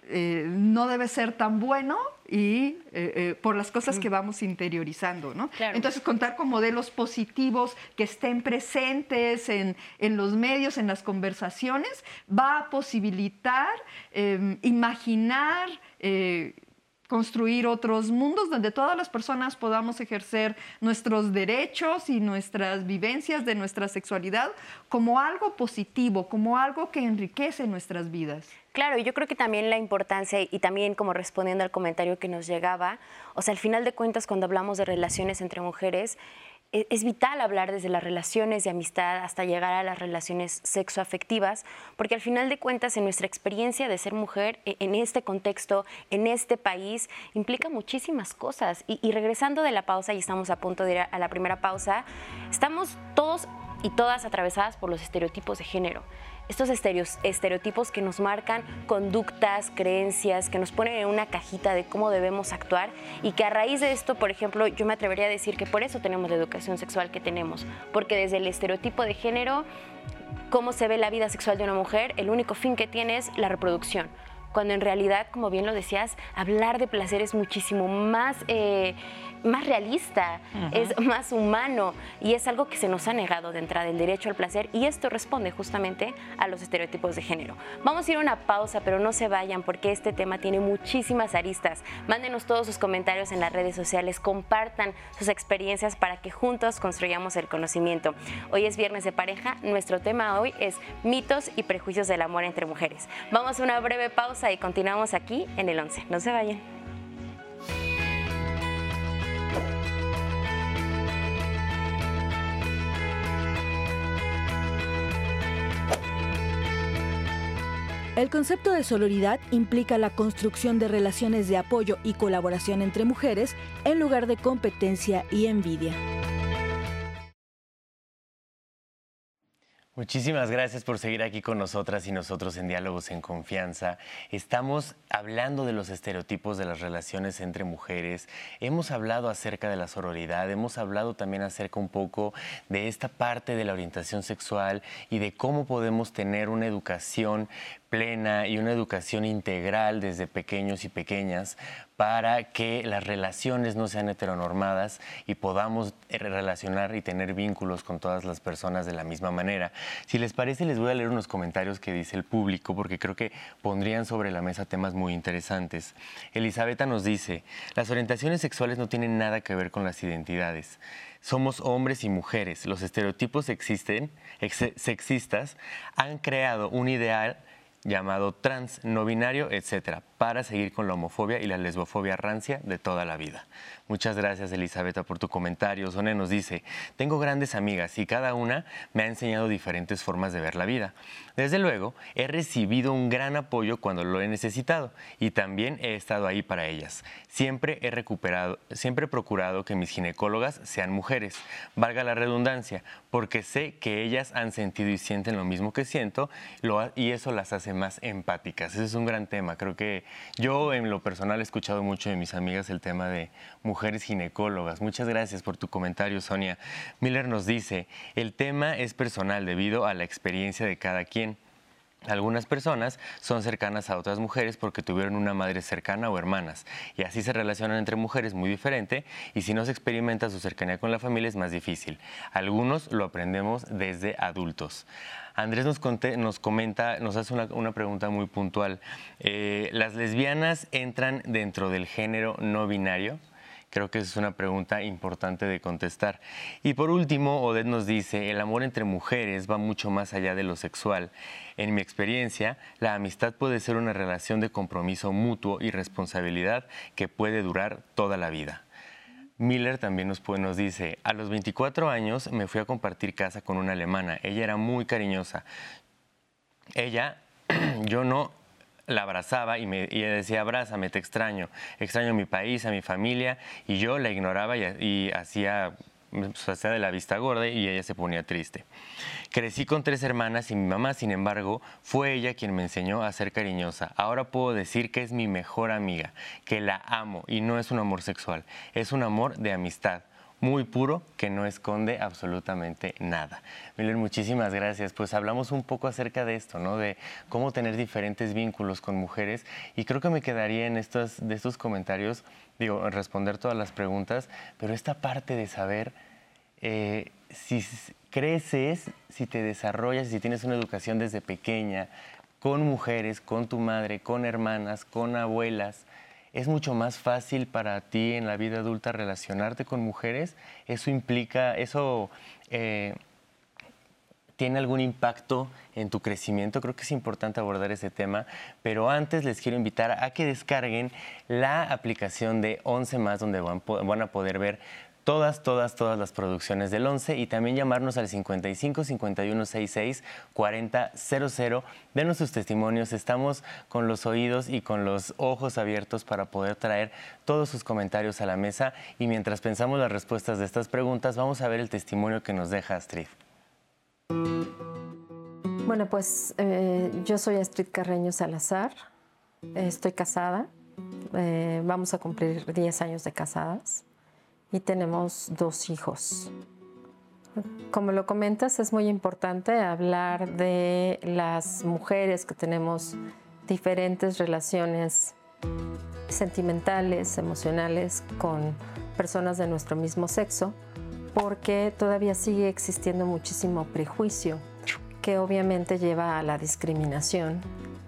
[0.09, 1.97] eh, no debe ser tan bueno
[2.31, 5.51] y eh, eh, por las cosas que vamos interiorizando, ¿no?
[5.59, 9.77] Entonces, contar con modelos positivos que estén presentes en,
[10.16, 13.69] los medios, en las conversaciones, va a posibilitar
[14.12, 15.69] em, imaginar
[17.11, 23.57] construir otros mundos donde todas las personas podamos ejercer nuestros derechos y nuestras vivencias de
[23.57, 24.53] nuestra sexualidad
[24.88, 28.49] como algo positivo, como algo que enriquece nuestras vidas.
[28.70, 32.46] Claro, yo creo que también la importancia y también como respondiendo al comentario que nos
[32.46, 33.01] llegaba,
[33.35, 36.16] o sea, al final de cuentas cuando hablamos de relaciones entre mujeres,
[36.72, 41.64] es vital hablar desde las relaciones de amistad hasta llegar a las relaciones sexoafectivas,
[41.96, 45.85] porque al final de cuentas en nuestra experiencia de ser mujer e, en este contexto,
[46.11, 48.85] en este país, implica muchísimas cosas.
[48.87, 51.61] Y, y regresando de la pausa, y estamos a punto de ir a la primera
[51.61, 52.04] pausa,
[52.50, 53.48] estamos todos
[53.83, 56.02] y todas atravesadas por los estereotipos de género
[56.50, 62.10] estos estereotipos que nos marcan conductas, creencias, que nos ponen en una cajita de cómo
[62.10, 62.90] debemos actuar
[63.22, 65.84] y que a raíz de esto, por ejemplo, yo me atrevería a decir que por
[65.84, 69.64] eso tenemos la educación sexual que tenemos, porque desde el estereotipo de género,
[70.50, 73.30] cómo se ve la vida sexual de una mujer, el único fin que tiene es
[73.36, 74.08] la reproducción
[74.52, 78.36] cuando en realidad, como bien lo decías, hablar de placer es muchísimo más...
[78.48, 78.94] Eh,
[79.44, 80.40] más realista,
[80.72, 84.28] es más humano y es algo que se nos ha negado de entrada, el derecho
[84.28, 87.56] al placer y esto responde justamente a los estereotipos de género.
[87.84, 91.34] Vamos a ir a una pausa, pero no se vayan porque este tema tiene muchísimas
[91.34, 91.82] aristas.
[92.06, 97.36] Mándenos todos sus comentarios en las redes sociales, compartan sus experiencias para que juntos construyamos
[97.36, 98.14] el conocimiento.
[98.50, 102.66] Hoy es viernes de pareja, nuestro tema hoy es mitos y prejuicios del amor entre
[102.66, 103.08] mujeres.
[103.32, 106.05] Vamos a una breve pausa y continuamos aquí en el 11.
[106.09, 106.61] No se vayan.
[118.16, 123.57] El concepto de sororidad implica la construcción de relaciones de apoyo y colaboración entre mujeres
[123.85, 125.94] en lugar de competencia y envidia.
[129.96, 133.98] Muchísimas gracias por seguir aquí con nosotras y nosotros en Diálogos en Confianza.
[134.31, 138.29] Estamos hablando de los estereotipos de las relaciones entre mujeres.
[138.61, 142.33] Hemos hablado acerca de la sororidad, hemos hablado también acerca un poco
[142.68, 147.48] de esta parte de la orientación sexual y de cómo podemos tener una educación
[147.90, 151.59] plena y una educación integral desde pequeños y pequeñas
[151.96, 158.24] para que las relaciones no sean heteronormadas y podamos relacionar y tener vínculos con todas
[158.24, 159.72] las personas de la misma manera.
[160.07, 163.16] Si les parece, les voy a leer unos comentarios que dice el público porque creo
[163.16, 165.94] que pondrían sobre la mesa temas muy interesantes.
[166.33, 167.42] Elizabeth nos dice,
[167.74, 170.79] las orientaciones sexuales no tienen nada que ver con las identidades.
[171.20, 172.64] Somos hombres y mujeres.
[172.64, 174.11] Los estereotipos existen,
[174.76, 175.59] sexistas
[175.96, 177.37] han creado un ideal
[177.85, 182.79] llamado trans, no binario, etcétera, para seguir con la homofobia y la lesbofobia rancia de
[182.79, 183.47] toda la vida.
[183.90, 185.90] Muchas gracias, Elizabeth, por tu comentario.
[185.90, 186.62] Sone nos dice,
[186.94, 190.94] tengo grandes amigas y cada una me ha enseñado diferentes formas de ver la vida.
[191.35, 196.29] Desde luego, he recibido un gran apoyo cuando lo he necesitado y también he estado
[196.29, 197.03] ahí para ellas.
[197.26, 201.37] Siempre he recuperado, siempre he procurado que mis ginecólogas sean mujeres,
[201.74, 206.31] valga la redundancia, porque sé que ellas han sentido y sienten lo mismo que siento
[206.94, 208.74] y eso las hace más empáticas.
[208.74, 209.57] Ese es un gran tema.
[209.57, 210.05] Creo que
[210.38, 213.31] yo en lo personal he escuchado mucho de mis amigas el tema de
[213.64, 214.81] mujeres ginecólogas.
[214.81, 216.59] Muchas gracias por tu comentario, Sonia.
[217.01, 221.37] Miller nos dice, el tema es personal debido a la experiencia de cada quien.
[222.09, 226.64] Algunas personas son cercanas a otras mujeres porque tuvieron una madre cercana o hermanas
[226.97, 230.79] y así se relacionan entre mujeres muy diferente y si no se experimenta su cercanía
[230.79, 231.99] con la familia es más difícil.
[232.33, 234.87] Algunos lo aprendemos desde adultos.
[235.35, 235.79] Andrés nos,
[236.16, 238.81] nos comenta, nos hace una, pregunta muy puntual.
[239.19, 243.19] Eh, ¿Las lesbianas entran dentro del género no binario?
[243.70, 246.20] Creo que es una pregunta importante de contestar.
[246.64, 250.42] Y por último, Odette nos dice, el amor entre mujeres va mucho más allá de
[250.42, 251.12] lo sexual.
[251.56, 257.06] En mi experiencia, la amistad puede ser una relación de compromiso mutuo y responsabilidad que
[257.06, 258.64] puede durar toda la vida.
[259.38, 263.56] Miller también nos, nos, dice, a los 24 años me fui a compartir casa con
[263.56, 264.18] una alemana.
[264.24, 265.44] Ella era muy cariñosa.
[266.74, 267.22] Ella,
[267.85, 268.33] yo no
[268.90, 271.48] la abrazaba y, me, ella decía, abrázame, te extraño,
[271.79, 275.76] extraño a mi país, a mi familia, y yo la ignoraba y, hacía
[276.48, 278.64] hacía de la vista gorda y ella se ponía triste.
[279.31, 283.12] Crecí con tres hermanas y mi mamá, sin embargo, fue ella quien me enseñó a
[283.12, 283.92] ser cariñosa.
[283.94, 286.12] Ahora puedo decir que es mi mejor amiga,
[286.44, 290.03] que la amo y no es un amor sexual, es un amor de amistad
[290.40, 293.42] muy puro que no esconde absolutamente nada.
[293.76, 294.92] Miller, muchísimas gracias.
[294.92, 296.76] Pues hablamos un poco acerca de esto, ¿no?
[296.76, 296.96] De
[297.29, 299.44] cómo tener diferentes vínculos con mujeres
[299.76, 302.24] y creo que me quedaría en estos, de estos comentarios,
[302.59, 305.92] digo, responder todas las preguntas, pero esta parte de saber
[306.62, 307.64] eh, si
[308.11, 311.88] creces, si te desarrollas, si tienes una educación desde pequeña,
[312.40, 315.85] con mujeres, con tu madre, con hermanas, con abuelas,
[316.33, 320.37] es mucho más fácil para ti en la vida adulta relacionarte con mujeres.
[320.66, 322.11] Eso implica, eso
[322.51, 322.95] eh,
[324.37, 326.61] tiene algún impacto en tu crecimiento.
[326.61, 328.27] Creo que es importante abordar ese tema,
[328.62, 330.93] pero antes les quiero invitar a que descarguen
[331.29, 334.61] la aplicación de 11 más donde van, van a poder ver
[335.04, 340.92] todas, todas, todas las producciones del 11 y también llamarnos al 55 51 66 40
[340.94, 341.64] 00.
[341.94, 342.92] Denos sus testimonios.
[342.92, 346.92] Estamos con los oídos y con los ojos abiertos para poder traer
[347.24, 348.72] todos sus comentarios a la mesa.
[348.98, 352.50] Y mientras pensamos las respuestas de estas preguntas, vamos a ver el testimonio que nos
[352.50, 353.06] deja Astrid.
[355.66, 358.72] Bueno, pues eh, yo soy Astrid Carreño Salazar.
[359.54, 360.48] Estoy casada.
[361.14, 363.84] Eh, vamos a cumplir 10 años de casadas
[364.52, 366.30] y tenemos dos hijos.
[367.70, 372.96] Como lo comentas, es muy importante hablar de las mujeres que tenemos
[373.46, 375.14] diferentes relaciones
[376.08, 378.54] sentimentales, emocionales con
[378.96, 380.52] personas de nuestro mismo sexo,
[381.14, 384.38] porque todavía sigue existiendo muchísimo prejuicio
[385.00, 387.40] que obviamente lleva a la discriminación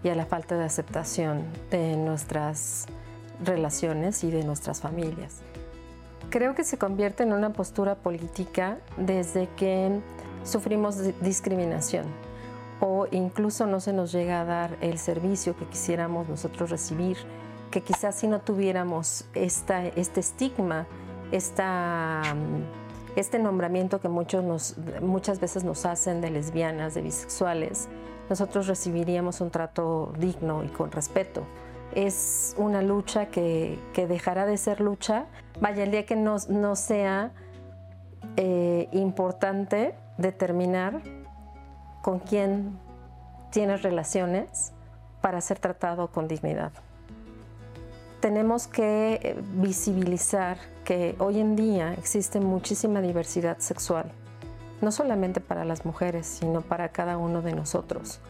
[0.02, 2.86] y a la falta de aceptación de nuestras
[3.44, 5.42] relaciones y de nuestras familias
[6.32, 10.00] creo que se convierte en una postura política desde que
[10.44, 12.06] sufrimos discriminación
[12.80, 17.18] o incluso no se nos llega a dar el servicio que quisiéramos nosotros recibir,
[17.70, 20.86] que quizás si no tuviéramos esta, este estigma,
[21.32, 22.22] esta,
[23.14, 27.88] este nombramiento que muchos nos, muchas veces nos hacen de lesbianas, de bisexuales,
[28.30, 31.44] nosotros recibiríamos un trato digno y con respeto
[31.94, 35.26] es una lucha que, dejará de ser lucha.
[35.60, 36.38] Vaya, el día que no,
[36.76, 37.32] sea
[38.36, 41.02] eh, importante determinar
[42.02, 42.78] con quién
[43.50, 44.72] tienes relaciones
[45.20, 46.72] para ser tratado con dignidad.
[48.20, 54.10] Tenemos que eh, visibilizar que hoy en día existe muchísima diversidad sexual,
[54.80, 58.20] no solamente para las mujeres, sino para cada uno de nosotros.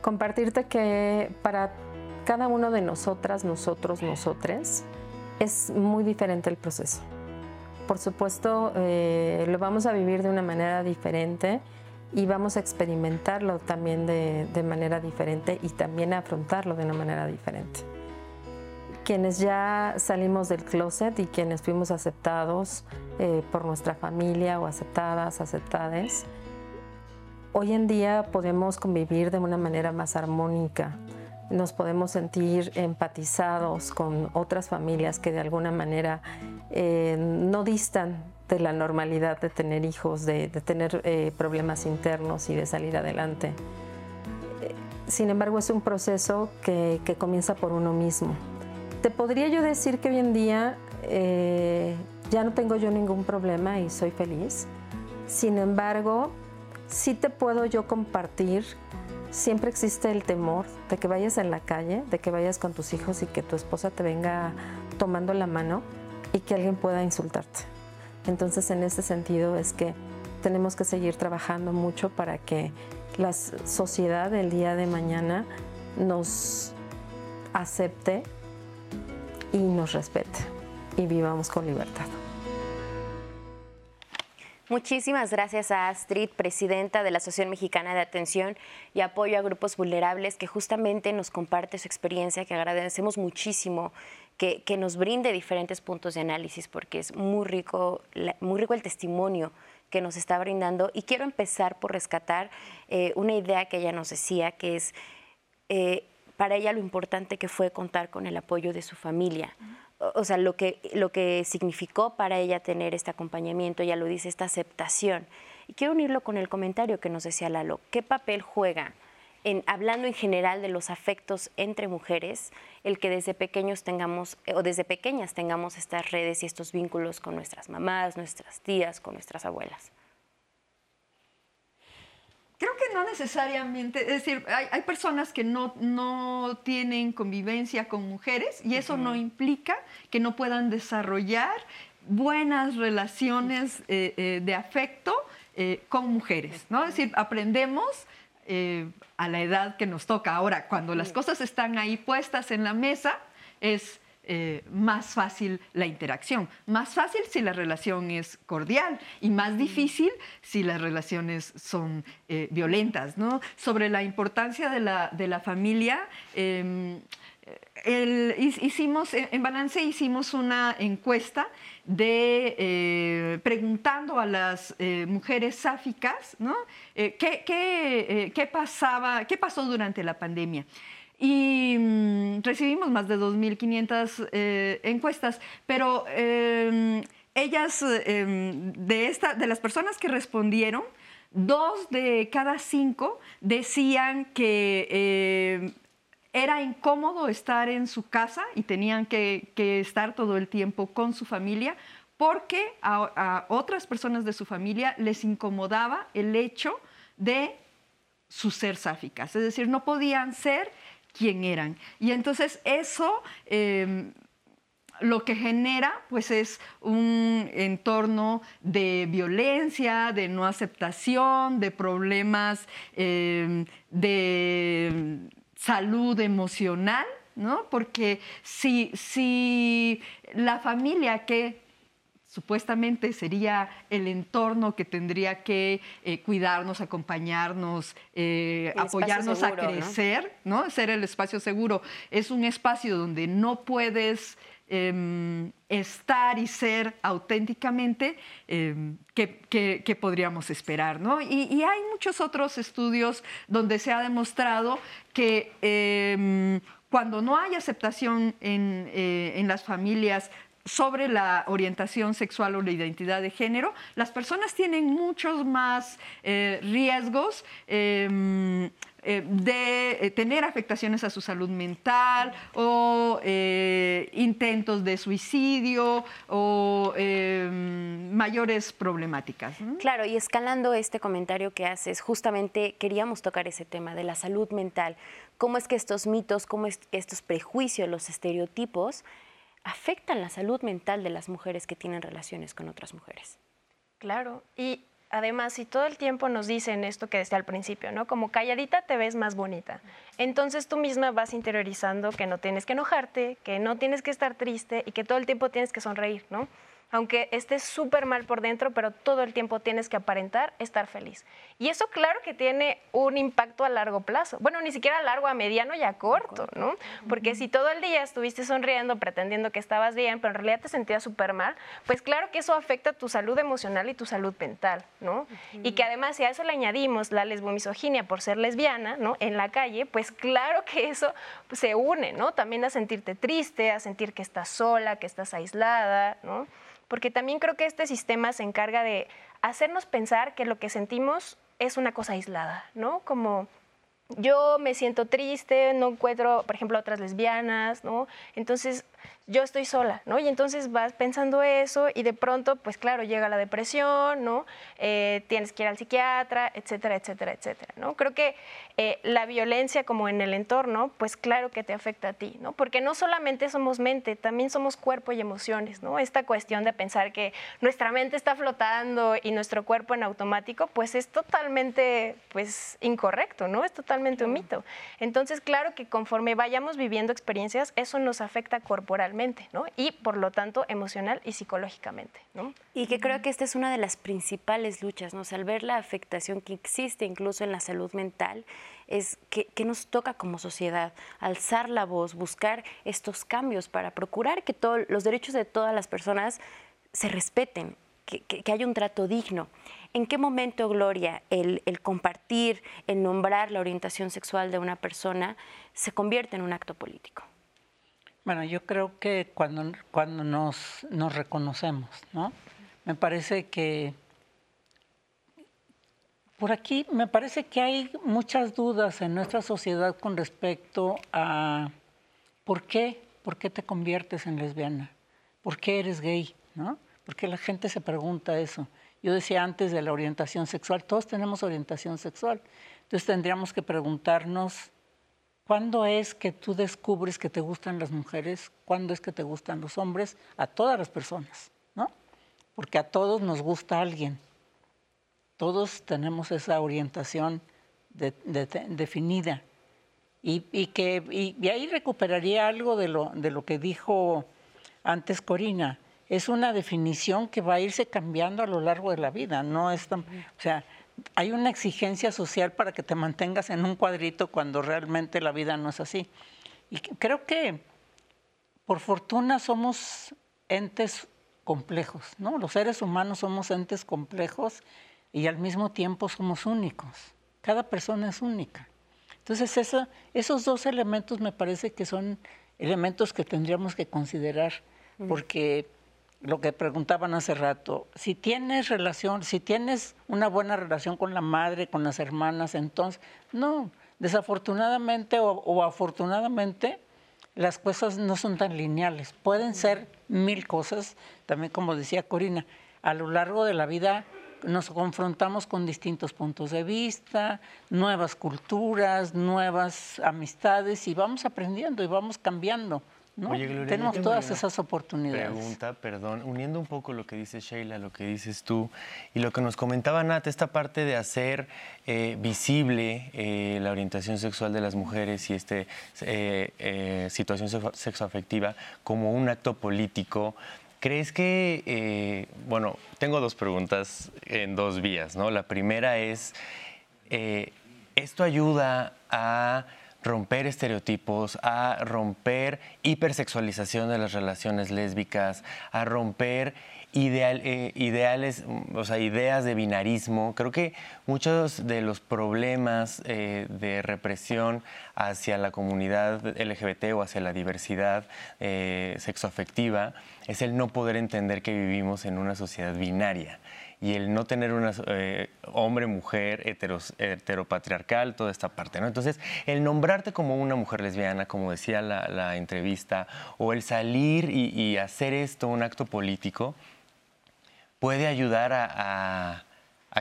[0.00, 1.72] Compartirte que para
[2.28, 4.84] cada uno de nosotras, nosotros, nosotres,
[5.40, 7.00] es muy diferente el proceso.
[7.86, 11.62] Por supuesto, eh, lo vamos a vivir de una manera diferente
[12.12, 17.26] y vamos a experimentarlo también de, manera diferente y también a afrontarlo de una manera
[17.26, 17.80] diferente.
[19.06, 22.84] Quienes ya salimos del closet y quienes fuimos aceptados
[23.18, 26.26] eh, por nuestra familia o aceptadas, aceptades,
[27.54, 30.98] hoy en día podemos convivir de una manera más armónica
[31.50, 36.20] nos podemos sentir empatizados con otras familias que de alguna manera
[36.70, 42.54] eh, no distan de la normalidad de tener hijos, de, tener eh, problemas internos y
[42.54, 43.48] de salir adelante.
[44.62, 44.74] Eh,
[45.06, 48.34] sin embargo, es un proceso que, comienza por uno mismo.
[49.02, 50.76] Te podría yo decir que hoy en día
[52.30, 54.66] ya no tengo yo ningún problema y soy feliz.
[55.26, 56.30] Sin embargo,
[56.88, 58.64] sí te puedo yo compartir
[59.30, 62.92] siempre existe el temor de que vayas en la calle, de que vayas con tus
[62.92, 64.52] hijos y que tu esposa te venga
[64.98, 65.82] tomando la mano
[66.32, 67.60] y que alguien pueda insultarte.
[68.26, 69.94] Entonces, en ese sentido es que
[70.42, 72.72] tenemos que seguir trabajando mucho para que
[73.16, 75.44] la sociedad del día de mañana
[75.98, 76.72] nos
[77.52, 78.22] acepte
[79.52, 80.38] y nos respete
[80.96, 82.06] y vivamos con libertad.
[84.68, 88.54] Muchísimas gracias a Astrid, presidenta de la Asociación Mexicana de Atención
[88.92, 93.94] y Apoyo a Grupos Vulnerables, que justamente nos comparte su experiencia, que agradecemos muchísimo
[94.36, 98.02] que, nos brinde diferentes puntos de análisis, porque es muy rico,
[98.40, 99.52] muy rico el testimonio
[99.88, 100.90] que nos está brindando.
[100.92, 102.50] Y quiero empezar por rescatar
[102.88, 104.94] eh, una idea que ella nos decía, que es
[105.70, 106.04] eh,
[106.36, 109.56] para ella lo importante que fue contar con el apoyo de su familia
[109.98, 114.28] o sea, lo que, lo que significó para ella tener este acompañamiento, ya lo dice,
[114.28, 115.26] esta aceptación.
[115.66, 117.80] Y quiero unirlo con el comentario que nos decía Lalo.
[117.90, 118.94] ¿Qué papel juega,
[119.44, 122.52] en, hablando en general de los afectos entre mujeres,
[122.84, 127.20] el que desde pequeños tengamos, eh, o desde pequeñas tengamos estas redes y estos vínculos
[127.20, 129.90] con nuestras mamás, nuestras tías, con nuestras abuelas?
[132.58, 138.60] Creo que no necesariamente, es decir, hay, personas que no, no, tienen convivencia con mujeres
[138.64, 139.76] y eso no implica
[140.10, 141.54] que no puedan desarrollar
[142.08, 145.14] buenas relaciones eh, eh, de afecto
[145.54, 146.82] eh, con mujeres, ¿no?
[146.82, 148.06] Es decir, aprendemos
[149.18, 150.34] a la edad que nos toca.
[150.34, 153.18] Ahora, cuando las cosas están ahí puestas en la mesa,
[153.60, 156.50] es eh, más fácil la interacción.
[156.66, 160.10] Más fácil si la relación es cordial y más difícil
[160.42, 163.16] si las relaciones son eh, violentas.
[163.16, 163.40] ¿no?
[163.56, 167.00] Sobre la importancia de la, de la familia, em,
[168.36, 171.48] hicimos, en Balance hicimos una encuesta
[171.86, 174.74] de eh, preguntando a las
[175.06, 176.54] mujeres sáficas ¿no?
[176.94, 180.66] ¿qué, qué, qué, pasaba, qué pasó durante la pandemia.
[181.18, 187.02] Y mm, recibimos más de 2.500 eh, encuestas, pero em,
[187.34, 190.84] ellas, em, de, esta, de las personas que respondieron,
[191.30, 195.74] dos de cada cinco decían que em,
[196.32, 201.24] era incómodo estar en su casa y tenían que, estar todo el tiempo con su
[201.24, 201.76] familia
[202.16, 206.80] porque a, otras personas de su familia les incomodaba el hecho
[207.16, 207.56] de
[208.28, 210.70] su ser sáficas, es decir, no podían ser
[211.12, 211.76] quien eran.
[211.98, 214.12] Y entonces eso em,
[215.00, 223.64] lo que genera pues es un entorno de violencia, de no aceptación, de problemas em,
[223.90, 225.18] de
[225.56, 227.68] salud emocional, ¿no?
[227.70, 230.00] Porque si, si
[230.34, 231.67] la familia que
[232.38, 240.70] supuestamente sería el entorno que tendría que eh, cuidarnos, acompañarnos, eh, apoyarnos a crecer, ¿no?
[240.70, 241.82] Ser el espacio seguro.
[242.12, 248.16] Es un espacio donde no puedes em, estar y ser auténticamente,
[248.46, 251.00] em, que, podríamos esperar.
[251.00, 251.20] ¿no?
[251.20, 254.78] Y, hay muchos otros estudios donde se ha demostrado
[255.12, 260.30] que em, cuando no hay aceptación en, eh, en las familias
[260.68, 266.60] sobre la orientación sexual o la identidad de género, las personas tienen muchos más eh,
[266.62, 268.70] riesgos em,
[269.02, 273.20] eh, de eh, tener afectaciones a su salud mental o
[274.12, 279.56] intentos de suicidio o em, mayores problemáticas.
[279.78, 284.50] Claro, y escalando este comentario que haces, justamente queríamos tocar ese tema de la salud
[284.50, 284.96] mental.
[285.38, 289.04] ¿Cómo es que estos mitos, cómo es que estos prejuicios, los estereotipos,
[289.64, 293.38] afectan la salud mental de las mujeres que tienen relaciones con otras mujeres.
[293.98, 298.06] Claro, y además, si todo el tiempo nos dicen esto que decía al principio, ¿no?
[298.06, 299.80] Como calladita te ves más bonita.
[300.18, 304.34] Entonces tú misma vas interiorizando que no tienes que enojarte, que no tienes que estar
[304.34, 306.48] triste y que todo el tiempo tienes que sonreír, ¿no?
[306.90, 311.24] Aunque estés súper mal por dentro, pero todo el tiempo tienes que aparentar estar feliz.
[311.58, 314.38] Y eso claro que tiene un impacto a largo plazo.
[314.40, 316.76] Bueno, ni siquiera a largo, a mediano y a corto, ¿no?
[317.08, 320.68] Porque si todo el día estuviste sonriendo, pretendiendo que estabas bien, pero en realidad te
[320.68, 324.84] sentías súper mal, pues claro que eso afecta tu salud emocional y tu salud mental,
[325.00, 325.26] ¿no?
[325.52, 329.16] Y que además si a eso le añadimos la lesbomisoginia por ser lesbiana, ¿no?
[329.20, 331.12] En la calle, pues claro que eso
[331.52, 332.32] se une, ¿no?
[332.32, 336.46] También a sentirte triste, a sentir que estás sola, que estás aislada, ¿no?
[336.88, 339.06] Porque también creo que este sistema se encarga de
[339.42, 343.00] hacernos pensar que lo que sentimos es una cosa aislada, ¿no?
[343.00, 343.46] Como
[344.16, 348.08] yo me siento triste, no encuentro, por ejemplo, otras lesbianas, ¿no?
[348.34, 348.84] Entonces
[349.28, 350.18] yo estoy sola, ¿no?
[350.18, 354.46] Y entonces vas pensando eso y de pronto, pues claro, llega la depresión, ¿no?
[354.78, 357.94] Eh, tienes que ir al psiquiatra, etcétera, etcétera, etcétera, ¿no?
[357.94, 358.34] Creo que
[358.78, 362.52] eh, la violencia como en el entorno, pues claro que te afecta a ti, ¿no?
[362.52, 365.98] Porque no solamente somos mente, también somos cuerpo y emociones, ¿no?
[365.98, 370.94] Esta cuestión de pensar que nuestra mente está flotando y nuestro cuerpo en automático, pues
[370.94, 373.62] es totalmente, pues, incorrecto, ¿no?
[373.62, 374.64] Es totalmente un mito.
[375.00, 379.17] Entonces, claro que conforme vayamos viviendo experiencias, eso nos afecta corporalmente
[379.52, 379.64] ¿no?
[379.76, 382.54] Y por lo tanto emocional y psicológicamente, ¿no?
[382.74, 385.22] Y que creo que esta es una de las principales luchas, ¿no?
[385.30, 388.44] al ver la afectación que existe incluso en la salud mental,
[388.86, 394.54] es que, nos toca como sociedad alzar la voz, buscar estos cambios para procurar que
[394.54, 396.40] todos los derechos de todas las personas
[396.92, 399.48] se respeten, que, que, haya un trato digno.
[399.92, 405.36] ¿En qué momento, Gloria, el, el, compartir, el nombrar la orientación sexual de una persona
[405.74, 407.24] se convierte en un acto político?
[408.28, 412.30] Bueno, yo creo que cuando, cuando nos, nos reconocemos, ¿no?
[412.84, 413.94] Me parece que
[416.36, 421.70] por aquí me parece que hay muchas dudas en nuestra sociedad con respecto a
[422.44, 424.90] por qué, por qué te conviertes en lesbiana,
[425.40, 426.78] por qué eres gay, ¿no?
[427.06, 428.68] Porque la gente se pregunta eso.
[429.02, 432.42] Yo decía antes de la orientación sexual, todos tenemos orientación sexual.
[432.82, 434.70] Entonces tendríamos que preguntarnos
[435.48, 438.52] ¿Cuándo es que tú descubres que te gustan las mujeres?
[438.66, 440.14] ¿Cuándo es que te gustan los hombres?
[440.36, 441.90] A todas las personas, ¿no?
[442.54, 444.18] Porque a todos nos gusta alguien.
[445.38, 447.40] Todos tenemos esa orientación
[447.94, 449.42] definida.
[450.22, 454.26] Y, que, y, ahí recuperaría algo de lo, de lo que dijo
[454.84, 455.78] antes Corina.
[456.10, 459.42] Es una definición que va a irse cambiando a lo largo de la vida.
[459.42, 460.62] No es tan, o sea,
[461.14, 465.56] hay una exigencia social para que te mantengas en un cuadrito cuando realmente la vida
[465.56, 466.08] no es así.
[466.70, 467.62] Y creo que
[468.66, 470.14] por fortuna somos
[470.48, 471.08] entes
[471.44, 472.38] complejos, ¿no?
[472.38, 474.62] Los seres humanos somos entes complejos
[475.12, 477.14] y al mismo tiempo somos únicos.
[477.40, 478.68] Cada persona es única.
[479.18, 482.18] Entonces, esos dos elementos me parece que son
[482.58, 484.52] elementos que tendríamos que considerar,
[485.06, 485.68] porque
[486.20, 491.20] lo que preguntaban hace rato, si tienes relación, si tienes una buena relación con la
[491.20, 493.00] madre, con las hermanas, entonces,
[493.32, 496.80] no, desafortunadamente o, afortunadamente,
[497.34, 499.14] las cosas no son tan lineales.
[499.22, 500.96] Pueden ser mil cosas,
[501.26, 502.46] también como decía Corina,
[502.82, 504.04] a lo largo de la vida
[504.42, 507.40] nos confrontamos con distintos puntos de vista,
[507.70, 512.82] nuevas culturas, nuevas amistades y vamos aprendiendo y vamos cambiando.
[513.66, 515.30] Tenemos todas esas oportunidades.
[515.30, 518.70] Pregunta, perdón, uniendo un poco lo que dice Sheila, lo que dices tú
[519.12, 521.48] y lo que nos comentaba Nat, esta parte de hacer
[521.86, 525.56] eh, visible eh, la orientación sexual de las mujeres y esta
[526.02, 528.54] eh, situación sexoafectiva
[528.84, 530.36] como un acto político.
[530.78, 535.32] ¿Crees que, bueno, tengo dos preguntas en dos vías, ¿no?
[535.32, 536.34] La primera es,
[537.96, 539.66] ¿esto ayuda a
[540.02, 546.54] romper estereotipos, a romper hipersexualización de las relaciones lésbicas, a romper
[546.94, 548.44] eh, ideales,
[548.74, 550.34] o sea, ideas de binarismo.
[550.34, 550.72] Creo que
[551.06, 554.62] muchos de los problemas eh, de represión
[554.94, 558.04] hacia la comunidad LGBT o hacia la diversidad
[558.40, 559.92] eh, sexoafectiva
[560.26, 563.38] es el no poder entender que vivimos en una sociedad binaria
[563.80, 566.42] y el no tener una eh, hombre, mujer,
[566.98, 568.88] heteropatriarcal, toda esta parte, ¿no?
[568.88, 573.06] Entonces, el nombrarte como una mujer lesbiana, como decía la, entrevista,
[573.38, 576.54] o el salir y, hacer esto un acto político,
[577.78, 579.44] puede ayudar a,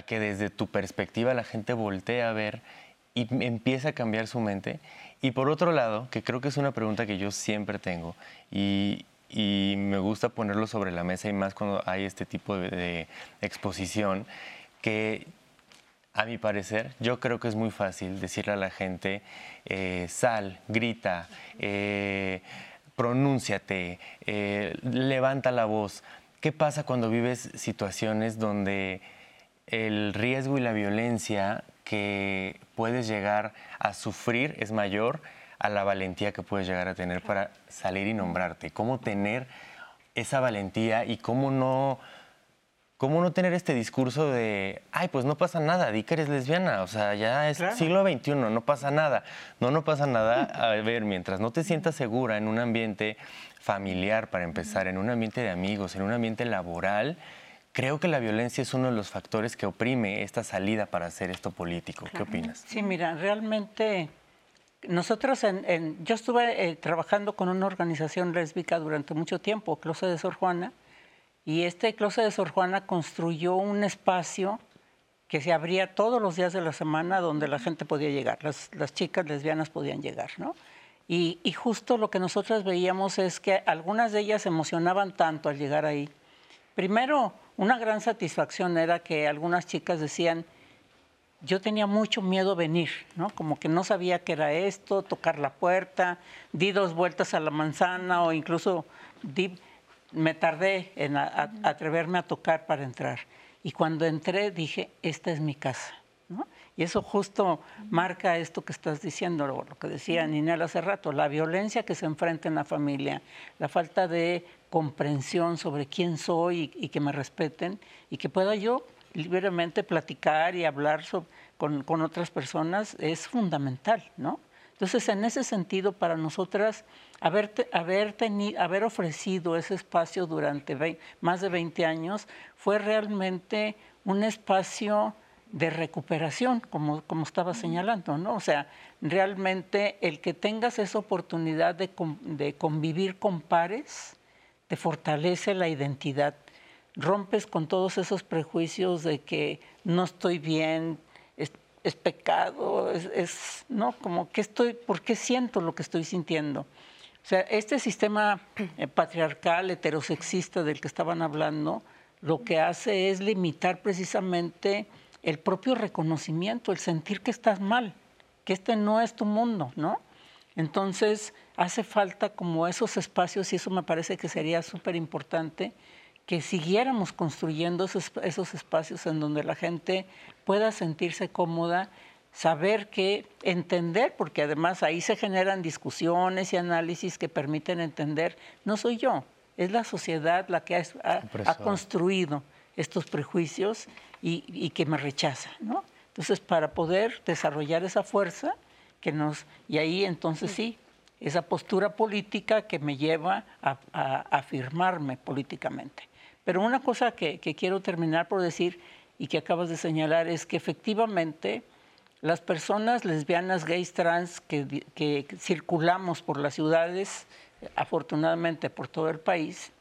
[0.05, 2.61] que desde tu perspectiva la gente voltee a ver
[3.15, 4.80] y empiece a cambiar su mente.
[5.21, 8.15] Y por otro lado, que creo que es una pregunta que yo siempre tengo,
[8.51, 13.07] y, y me gusta ponerlo sobre la mesa y más cuando hay este tipo de,
[13.41, 14.25] exposición,
[14.82, 15.28] que
[16.13, 19.21] a mi parecer, yo creo que es muy fácil decirle a la gente,
[19.65, 21.28] eh, sal, grita,
[21.59, 22.41] eh,
[22.95, 26.03] pronúnciate, eh, levanta la voz.
[26.41, 29.01] ¿Qué pasa cuando vives situaciones donde
[29.67, 35.21] el riesgo y la violencia que puedes llegar a sufrir es mayor
[35.60, 38.72] a la valentía que puedes llegar a tener para salir y nombrarte.
[38.72, 39.47] Cómo tener
[40.16, 41.99] esa valentía y cómo no,
[42.97, 46.82] cómo no tener este discurso de, ay, pues no pasa nada, di que eres lesbiana,
[46.82, 49.24] o sea, ya es siglo XXI, no pasa nada.
[49.60, 50.43] No, no pasa nada.
[50.43, 53.18] A ver, mientras no te sientas segura en un ambiente
[53.60, 57.18] familiar, para empezar, en un ambiente de amigos, en un ambiente laboral,
[57.78, 61.30] Creo que la violencia es uno de los factores que oprime esta salida para hacer
[61.30, 62.08] esto político.
[62.12, 62.64] ¿Qué opinas?
[62.66, 64.10] Sí, mira, realmente
[64.84, 65.41] nosotros,
[66.03, 70.73] yo estuve eh, trabajando con una organización lésbica durante mucho tiempo, Closet de Sor Juana,
[71.45, 74.59] y este Closet de Sor Juana construyó un espacio
[75.28, 78.69] que se abría todos los días de la semana donde la gente podía llegar, las,
[78.93, 80.55] chicas lesbianas podían llegar, ¿no?
[81.09, 85.86] Y, justo lo que nosotros veíamos es que algunas de ellas emocionaban tanto al llegar
[85.86, 86.09] ahí.
[86.75, 90.43] Primero, una gran satisfacción era que algunas chicas decían,
[91.41, 93.29] yo tenía mucho miedo venir, ¿no?
[93.29, 96.17] Como que no sabía qué era esto, tocar la puerta,
[96.51, 98.85] di dos vueltas a la manzana o incluso
[100.11, 103.19] me tardé en atreverme a tocar para entrar.
[103.61, 105.93] Y cuando entré dije, esta es mi casa.
[106.29, 106.47] ¿no?
[106.75, 107.59] Y eso justo
[107.89, 112.05] marca esto que estás diciendo, lo, que decía Ninel hace rato, la violencia que se
[112.05, 113.21] enfrenta en la familia,
[113.59, 117.79] la falta de comprensión sobre quién soy y que me respeten
[118.09, 121.03] y que pueda yo libremente platicar y hablar
[121.58, 124.39] con, otras personas es fundamental, ¿no?
[124.74, 126.86] Entonces, en ese sentido, para nosotras,
[127.20, 128.16] haber, haber,
[128.60, 135.16] haber ofrecido ese espacio durante más de 20 años fue realmente un espacio
[135.51, 138.36] de recuperación, como, como estaba señalando, ¿no?
[138.36, 138.70] O sea,
[139.01, 141.89] realmente el que tengas esa oportunidad de,
[142.22, 144.16] de convivir con pares
[144.68, 146.36] te fortalece la identidad
[146.98, 151.00] rompes con todos esos prejuicios de que no estoy bien,
[151.84, 156.62] es, pecado, es, no, como que estoy, ¿por qué siento lo que estoy sintiendo?
[156.62, 158.41] O sea, este sistema
[158.78, 161.84] eh, patriarcal, heterosexista del que estaban hablando,
[162.20, 164.88] lo que hace es limitar precisamente
[165.24, 167.93] el propio reconocimiento, el sentir que estás mal,
[168.43, 170.02] que este no es tu mundo, ¿no?
[170.58, 175.74] Entonces, hace falta como esos espacios y eso me parece que sería súper importante
[176.28, 180.05] que siguiéramos construyendo esos, espacios en donde la gente
[180.43, 181.89] pueda sentirse cómoda,
[182.34, 188.75] saber que entender, porque además ahí se generan discusiones y análisis que permiten entender, no
[188.75, 189.23] soy yo,
[189.55, 192.43] es la sociedad la que ha, construido
[192.75, 193.88] estos prejuicios
[194.21, 195.86] y, que me rechaza, ¿no?
[196.09, 198.55] Entonces, para poder desarrollar esa fuerza
[198.99, 200.78] que nos, y ahí entonces sí,
[201.21, 203.78] esa postura política que me lleva a,
[204.30, 206.09] afirmarme políticamente.
[206.48, 208.80] Pero una cosa que, quiero terminar por decir
[209.20, 211.62] y que acabas de señalar es que efectivamente
[212.22, 217.28] las personas lesbianas, gays, trans que, circulamos por las ciudades,
[217.76, 219.74] afortunadamente por todo el país,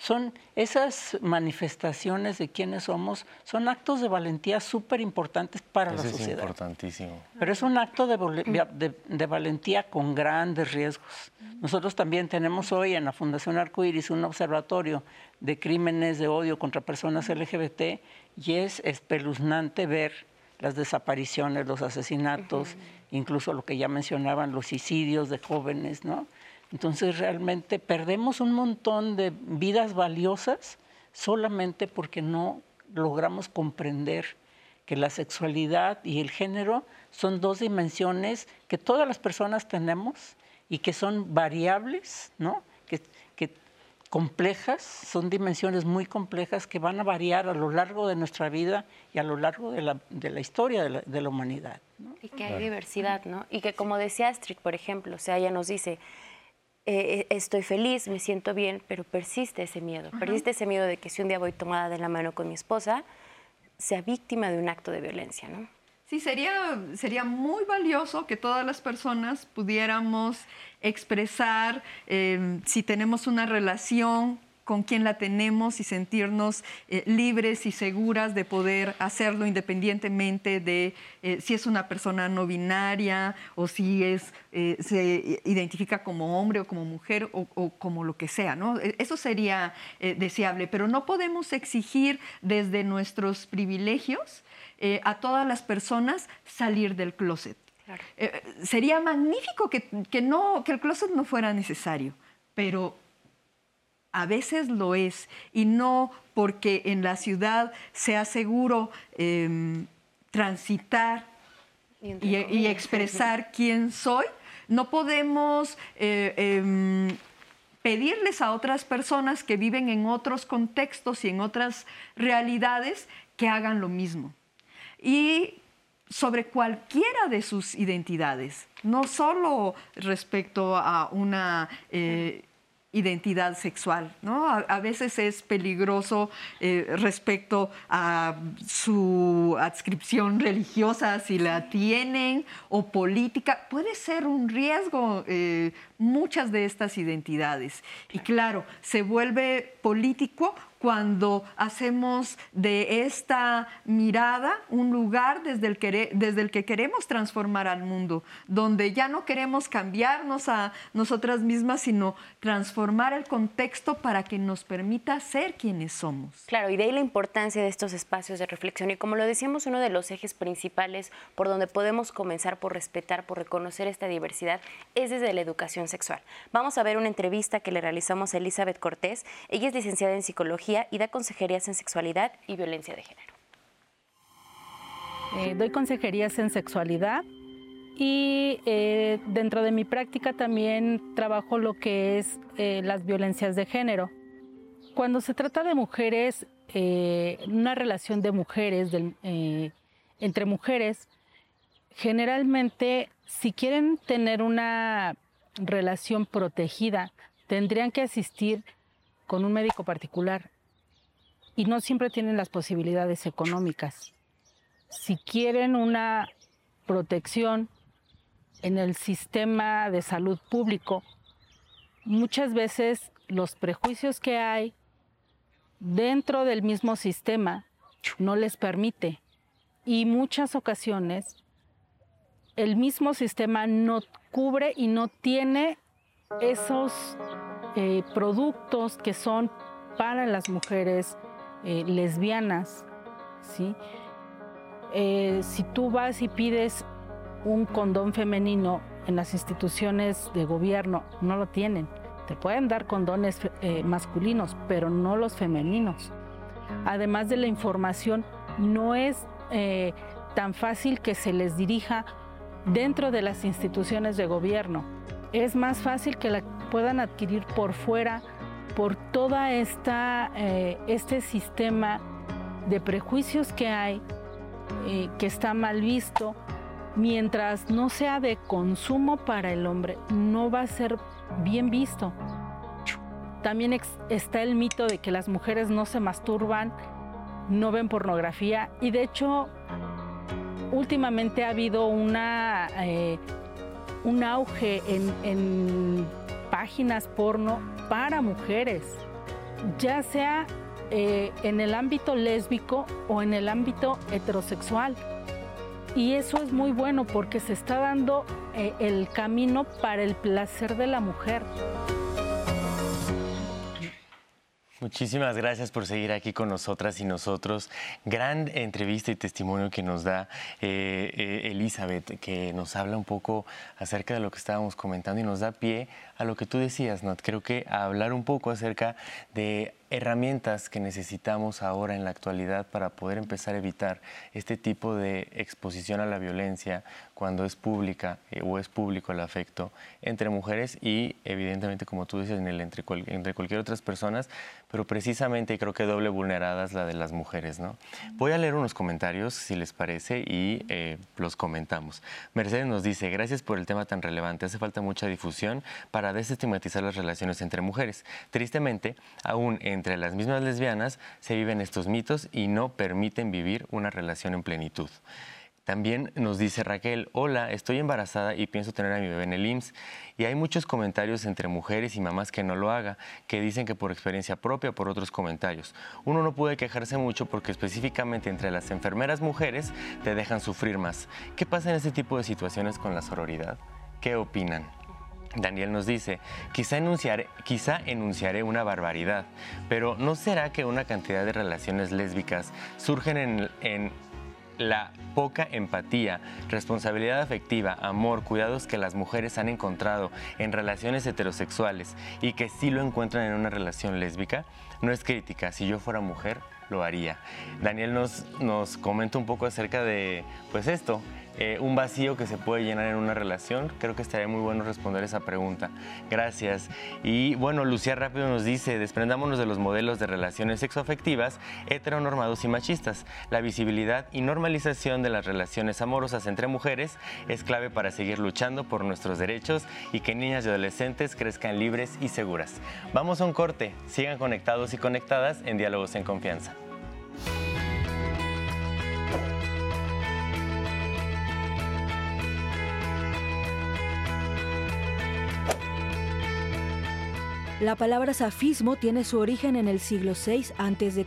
[0.00, 6.38] son esas manifestaciones de quienes somos, son actos de valentía súper importantes para la sociedad.
[6.38, 7.22] Es importantísimo.
[7.38, 11.32] Pero es un acto de, de, valentía con grandes riesgos.
[11.60, 15.02] Nosotros también tenemos hoy en la Fundación Arcoiris un observatorio
[15.40, 18.00] de crímenes de odio contra personas LGBT
[18.38, 20.26] y es espeluznante ver
[20.60, 22.74] las desapariciones, los asesinatos,
[23.10, 26.26] incluso lo que ya mencionaban, los suicidios de jóvenes, ¿no?
[26.72, 30.78] Entonces realmente perdemos un montón de vidas valiosas
[31.12, 32.62] solamente porque no
[32.94, 34.36] logramos comprender
[34.86, 40.36] que la sexualidad y el género son dos dimensiones que todas las personas tenemos
[40.68, 42.62] y que son variables, ¿no?
[42.86, 43.00] que,
[44.10, 48.84] complejas, son dimensiones muy complejas que van a variar a lo largo de nuestra vida
[49.14, 51.80] y a lo largo de la, historia de la, humanidad.
[52.20, 53.46] Y que hay diversidad, ¿no?
[53.50, 56.00] Y que como decía Astrid, por ejemplo, o sea, ella nos dice,
[56.86, 60.10] eh, estoy feliz, me siento bien, pero persiste ese miedo.
[60.18, 62.54] Persiste ese miedo de que si un día voy tomada de la mano con mi
[62.54, 63.04] esposa,
[63.78, 65.68] sea víctima de un acto de violencia, ¿no?
[66.06, 70.44] Sí, sería, sería muy valioso que todas las personas pudiéramos
[70.80, 74.40] expresar eh, si tenemos una relación
[74.70, 80.94] con quién la tenemos y sentirnos eh, libres y seguras de poder hacerlo independientemente de
[81.24, 86.60] eh, si es una persona no binaria o si es, eh, se identifica como hombre
[86.60, 88.54] o como mujer o, como lo que sea.
[88.54, 88.78] ¿no?
[88.78, 94.44] E, eso sería deseable, pero no podemos exigir desde nuestros privilegios
[95.02, 97.56] a todas las personas salir del closet.
[98.62, 102.14] sería magnífico que, que, no, que el closet no fuera necesario,
[102.54, 102.94] pero
[104.12, 109.86] a veces lo es y no porque en la ciudad sea seguro em,
[110.30, 111.26] transitar
[112.00, 114.24] y, expresar quién soy,
[114.68, 117.16] no podemos eh, em,
[117.82, 121.86] pedirles a otras personas que viven en otros contextos y en otras
[122.16, 123.06] realidades
[123.36, 124.32] que hagan lo mismo.
[124.98, 125.54] Y
[126.08, 132.44] sobre cualquiera de sus identidades, no solo respecto a una eh,
[132.92, 134.14] identidad sexual.
[134.22, 134.48] ¿no?
[134.48, 138.36] A, veces es peligroso eh, respecto a
[138.66, 143.66] su adscripción religiosa, si la tienen, o política.
[143.70, 147.84] Puede ser un riesgo eh, muchas de estas identidades.
[148.12, 156.10] Y claro, se vuelve político cuando hacemos de esta mirada un lugar desde el, que,
[156.14, 161.82] desde el que queremos transformar al mundo, donde ya no queremos cambiarnos a nosotras mismas,
[161.82, 166.44] sino transformar el contexto para que nos permita ser quienes somos.
[166.46, 168.90] Claro, y de ahí la importancia de estos espacios de reflexión.
[168.90, 173.26] Y como lo decíamos, uno de los ejes principales por donde podemos comenzar por respetar,
[173.26, 174.62] por reconocer esta diversidad,
[174.94, 176.22] es desde la educación sexual.
[176.52, 179.26] Vamos a ver una entrevista que le realizamos a Elizabeth Cortés.
[179.50, 183.34] Ella es licenciada en psicología y da consejerías en sexualidad y violencia de género.
[185.38, 187.22] Eh, doy consejerías en sexualidad
[187.96, 193.66] y eh, dentro de mi práctica también trabajo lo que es eh, las violencias de
[193.66, 194.10] género.
[194.94, 196.46] Cuando se trata de mujeres,
[197.48, 198.90] una relación de mujeres,
[200.20, 201.08] entre mujeres,
[201.96, 205.16] generalmente si quieren tener una
[205.56, 207.12] relación protegida,
[207.46, 208.62] tendrían que asistir
[209.26, 210.50] con un médico particular
[211.60, 214.14] y no siempre tienen las posibilidades económicas.
[214.88, 216.30] Si quieren una
[216.86, 217.68] protección
[218.62, 221.02] en el sistema de salud público,
[222.06, 224.72] muchas veces los prejuicios que hay
[225.80, 227.66] dentro del mismo sistema
[228.16, 229.20] no les permite
[229.84, 231.36] y muchas ocasiones
[232.56, 234.00] el mismo sistema no
[234.30, 235.76] cubre y no tiene
[236.40, 237.18] esos
[237.76, 239.50] eh, productos que son
[239.98, 241.18] para las mujeres
[241.64, 242.84] eh, lesbianas.
[243.42, 243.74] ¿sí?
[244.94, 246.84] Eh, si tú vas y pides
[247.44, 251.88] un condón femenino en las instituciones de gobierno, no lo tienen.
[252.26, 253.40] Te pueden dar condones
[253.82, 256.12] masculinos, pero no los femeninos.
[256.84, 258.24] Además de la información,
[258.58, 259.26] no es
[260.36, 262.04] tan fácil que se les dirija
[262.66, 264.84] dentro de las instituciones de gobierno.
[265.32, 268.22] Es más fácil que la puedan adquirir por fuera
[268.74, 272.00] por toda esta eh, este sistema
[272.68, 274.00] de prejuicios que hay
[274.86, 276.34] eh, que está mal visto
[276.96, 280.98] mientras no sea de consumo para el hombre, no va a ser
[281.42, 282.12] bien visto.
[283.42, 286.72] También está el mito de que las mujeres no se masturban,
[287.48, 289.48] no ven pornografía y de hecho
[290.72, 293.18] últimamente ha habido una, eh,
[294.04, 296.06] un auge en,
[296.60, 297.58] páginas porno
[297.88, 298.82] para mujeres,
[299.78, 300.46] ya sea
[300.90, 304.94] eh, en el ámbito lésbico o en el ámbito heterosexual.
[305.96, 310.76] Y eso es muy bueno porque se está dando eh, el camino para el placer
[310.76, 311.42] de la mujer.
[314.80, 317.70] Muchísimas gracias por seguir aquí con nosotras y nosotros.
[318.06, 320.28] Gran entrevista y testimonio que nos da
[320.62, 323.44] eh, Elizabeth, que nos habla un poco
[323.78, 325.88] acerca de lo que estábamos comentando y nos da pie
[326.20, 327.22] a lo que tú decías, Nat.
[327.22, 328.94] Creo que a hablar un poco acerca
[329.32, 334.00] de herramientas que necesitamos ahora en la actualidad para poder empezar a evitar
[334.32, 339.20] este tipo de exposición a la violencia cuando es pública eh, o es público el
[339.20, 344.30] afecto entre mujeres y evidentemente, como tú dices, en el, entre, entre cualquier otras personas,
[344.70, 347.58] pero precisamente creo que doble vulneradas la de las mujeres.
[347.58, 347.76] ¿no?
[348.12, 352.02] Voy a leer unos comentarios, si les parece, y eh, los comentamos.
[352.32, 356.82] Mercedes nos dice, gracias por el tema tan relevante, hace falta mucha difusión para desestigmatizar
[356.82, 358.04] las relaciones entre mujeres.
[358.30, 363.90] Tristemente, aún entre las mismas lesbianas se viven estos mitos y no permiten vivir una
[363.90, 364.90] relación en plenitud.
[365.70, 369.46] También nos dice Raquel, hola, estoy embarazada y pienso tener a mi bebé en el
[369.46, 369.72] IMSS.
[370.16, 372.98] Y hay muchos comentarios entre mujeres y mamás que no lo haga,
[373.28, 375.74] que dicen que por experiencia propia o por otros comentarios.
[376.04, 381.08] Uno no puede quejarse mucho porque específicamente entre las enfermeras mujeres te dejan sufrir más.
[381.36, 383.56] ¿Qué pasa en este tipo de situaciones con la sororidad?
[384.00, 384.79] ¿Qué opinan?
[385.36, 386.18] Daniel nos dice,
[386.52, 389.26] quizá enunciaré, quizá enunciaré una barbaridad,
[389.68, 393.92] pero ¿no será que una cantidad de relaciones lésbicas surgen en, en
[394.58, 401.94] la poca empatía, responsabilidad afectiva, amor, cuidados que las mujeres han encontrado en relaciones heterosexuales
[402.20, 404.44] y que sí lo encuentran en una relación lésbica?
[404.82, 406.38] No es crítica, si yo fuera mujer,
[406.70, 407.18] lo haría.
[407.62, 411.02] Daniel nos, nos comenta un poco acerca de, pues esto,
[411.40, 413.72] eh, un vacío que se puede llenar en una relación?
[413.78, 415.70] Creo que estaría muy bueno responder esa pregunta.
[416.10, 416.70] Gracias.
[417.02, 422.48] Y bueno, Lucía Rápido nos dice, desprendámonos de los modelos de relaciones sexoafectivas heteronormados y
[422.48, 423.06] machistas.
[423.30, 428.64] La visibilidad y normalización de las relaciones amorosas entre mujeres es clave para seguir luchando
[428.64, 432.60] por nuestros derechos y que niñas y adolescentes crezcan libres y seguras.
[432.92, 433.74] Vamos a un corte.
[433.86, 436.54] Sigan conectados y conectadas en Diálogos en Confianza.
[447.60, 451.04] La palabra safismo tiene su origen en el siglo VI a.C.,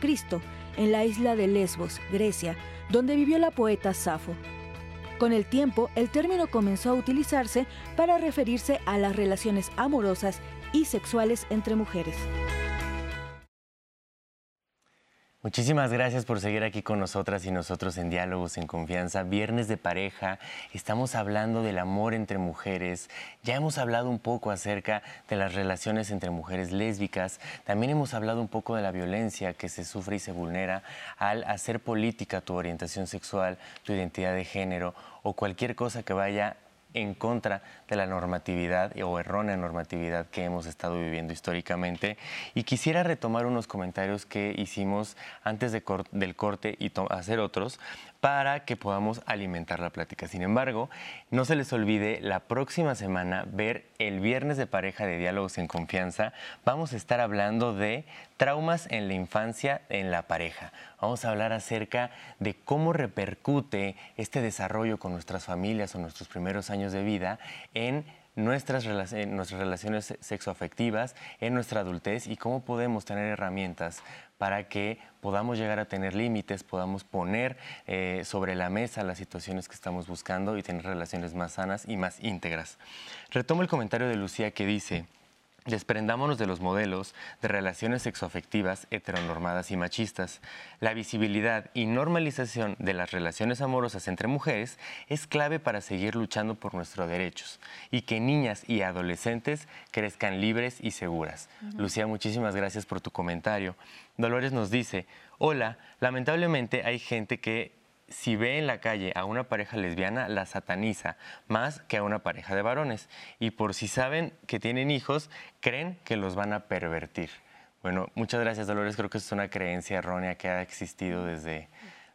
[0.76, 2.56] en la isla de Lesbos, Grecia,
[2.90, 4.36] donde vivió la poeta Safo.
[5.18, 10.40] Con el tiempo, el término comenzó a utilizarse para referirse a las relaciones amorosas
[10.72, 12.16] y sexuales entre mujeres.
[15.44, 19.24] Muchísimas gracias por seguir aquí con nosotras y nosotros en Diálogos en Confianza.
[19.24, 20.38] Viernes de pareja,
[20.72, 23.10] estamos hablando del amor entre mujeres.
[23.42, 27.40] Ya hemos hablado un poco acerca de las relaciones entre mujeres lésbicas.
[27.64, 30.82] También hemos hablado un poco de la violencia que se sufre y se vulnera
[31.18, 36.56] al hacer política tu orientación sexual, tu identidad de género o cualquier cosa que vaya
[36.94, 42.16] en contra de la normatividad o errónea normatividad que hemos estado viviendo históricamente.
[42.54, 47.80] Y quisiera retomar unos comentarios que hicimos antes del corte y hacer otros
[48.24, 50.28] para que podamos alimentar la plática.
[50.28, 50.88] Sin embargo,
[51.30, 55.66] no se les olvide la próxima semana ver el viernes de pareja de diálogos en
[55.66, 56.32] confianza.
[56.64, 58.06] Vamos a estar hablando de
[58.38, 60.72] traumas en la infancia en la pareja.
[61.02, 66.70] Vamos a hablar acerca de cómo repercute este desarrollo con nuestras familias o nuestros primeros
[66.70, 67.38] años de vida
[67.74, 68.06] en
[68.36, 74.02] nuestras, nuestras relaciones sexoafectivas, en nuestra adultez y cómo podemos tener herramientas
[74.38, 77.56] para que podamos llegar a tener límites, podamos poner
[77.86, 81.96] eh, sobre la mesa las situaciones que estamos buscando y tener relaciones más sanas y
[81.96, 82.78] más íntegras.
[83.30, 85.06] Retomo el comentario de Lucía que dice,
[85.66, 90.42] Desprendámonos de los modelos de relaciones sexoafectivas heteronormadas y machistas.
[90.78, 96.54] La visibilidad y normalización de las relaciones amorosas entre mujeres es clave para seguir luchando
[96.54, 97.60] por nuestros derechos
[97.90, 101.48] y que niñas y adolescentes crezcan libres y seguras.
[101.78, 103.74] Lucía, muchísimas gracias por tu comentario.
[104.18, 105.06] Dolores nos dice,
[105.38, 107.72] hola, lamentablemente hay gente que
[108.08, 111.16] si ve en la calle a una pareja lesbiana, la sataniza
[111.48, 113.08] más que a una pareja de varones.
[113.38, 115.30] Y por si saben que tienen hijos,
[115.60, 117.30] creen que los van a pervertir.
[117.82, 118.96] Bueno, muchas gracias Dolores.
[118.96, 121.68] Creo que es una creencia errónea que ha existido desde,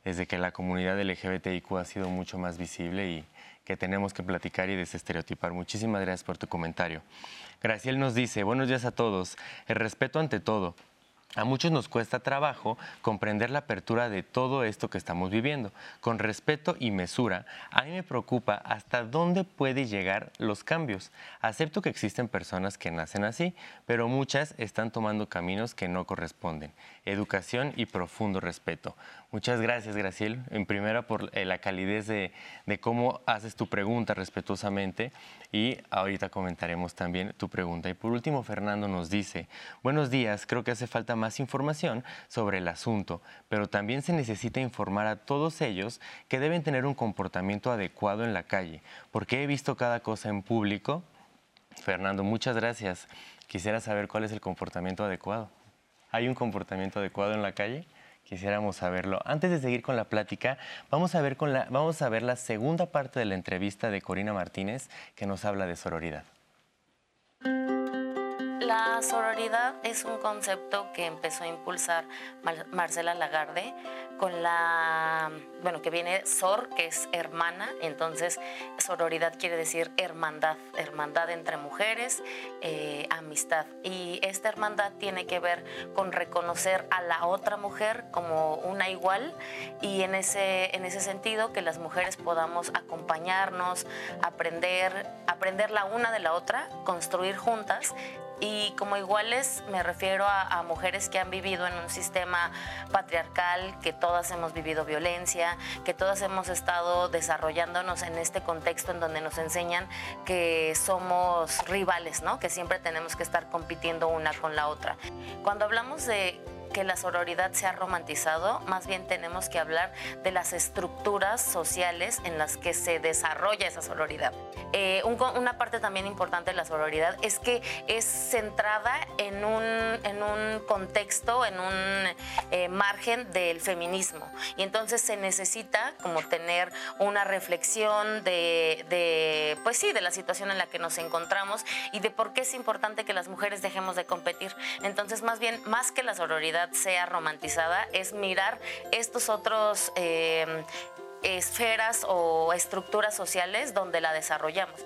[0.03, 3.25] desde que la comunidad LGBTIQ ha sido mucho más visible y
[3.65, 5.51] que tenemos que platicar y desestereotipar.
[5.51, 7.03] Muchísimas gracias por tu comentario.
[7.61, 9.37] Graciel nos dice, buenos días a todos,
[9.67, 10.75] el respeto ante todo.
[11.36, 15.71] A muchos nos cuesta trabajo comprender la apertura de todo esto que estamos viviendo.
[16.01, 21.11] Con respeto y mesura, a mí me preocupa hasta dónde puede llegar los cambios.
[21.39, 23.53] Acepto que existen personas que nacen así,
[23.86, 26.73] pero muchas están tomando caminos que no corresponden.
[27.05, 28.95] Educación y profundo respeto.
[29.32, 32.32] Muchas gracias, Graciel, en primera por eh, la calidez de,
[32.65, 35.11] de cómo haces tu pregunta respetuosamente
[35.51, 37.89] y ahorita comentaremos también tu pregunta.
[37.89, 39.47] Y por último, Fernando nos dice,
[39.84, 44.61] buenos días, creo que hace falta más información sobre el asunto, pero también se necesita
[44.61, 49.45] informar a todos ellos que deben tener un comportamiento adecuado en la calle, porque he
[49.45, 51.03] visto cada cosa en público.
[51.84, 53.07] Fernando, muchas gracias.
[53.45, 55.51] Quisiera saber cuál es el comportamiento adecuado.
[56.09, 57.86] ¿Hay un comportamiento adecuado en la calle?
[58.30, 59.19] Quisiéramos saberlo.
[59.25, 60.59] Antes de seguir con la plática,
[60.91, 64.03] vamos a ver, con la, vamos a ver la segunda parte de la entrevista de
[64.03, 66.25] Corina Martínez que nos habla de sororidad.
[68.70, 72.05] La sororidad es un concepto que empezó a impulsar
[72.72, 73.74] Marcela Lagarde
[74.20, 75.32] con la,
[75.63, 78.39] bueno, que viene sor, que es hermana, entonces
[78.78, 82.22] sororidad quiere decir hermandad, hermandad entre mujeres,
[82.61, 83.65] eh, amistad.
[83.82, 85.63] Y esta hermandad tiene que ver
[85.95, 89.34] con reconocer a la otra mujer como una igual
[89.82, 93.88] y en ese, en ese sentido que las mujeres podamos acompañarnos,
[94.22, 97.95] aprender, aprender la una de la otra, construir juntas
[98.39, 102.51] y como iguales me refiero a, mujeres que han vivido en un sistema
[102.91, 108.99] patriarcal, que todas hemos vivido violencia, que todas hemos estado desarrollándonos en este contexto en
[108.99, 109.87] donde nos enseñan
[110.25, 112.39] que somos rivales, ¿no?
[112.39, 114.97] Que siempre tenemos que estar compitiendo una con la otra.
[115.43, 116.39] Cuando hablamos de
[116.80, 119.91] que la sororidad se ha romantizado, más bien tenemos que hablar
[120.23, 124.32] de las estructuras sociales en las que se desarrolla esa sororidad.
[124.71, 129.61] Eh, una parte también importante de la sororidad es que es centrada en un,
[130.05, 131.73] en un contexto, en un
[132.51, 134.25] eh, margen del feminismo.
[134.55, 140.49] Y entonces se necesita como tener una reflexión de, de, pues sí, de la situación
[140.49, 143.97] en la que nos encontramos y de por qué es importante que las mujeres dejemos
[143.97, 144.55] de competir.
[144.82, 148.59] Entonces, más bien, más que la sororidad, sea romantizada es mirar
[148.91, 150.63] estos otros eh,
[151.24, 154.86] esferas o estructuras sociales donde la desarrollamos.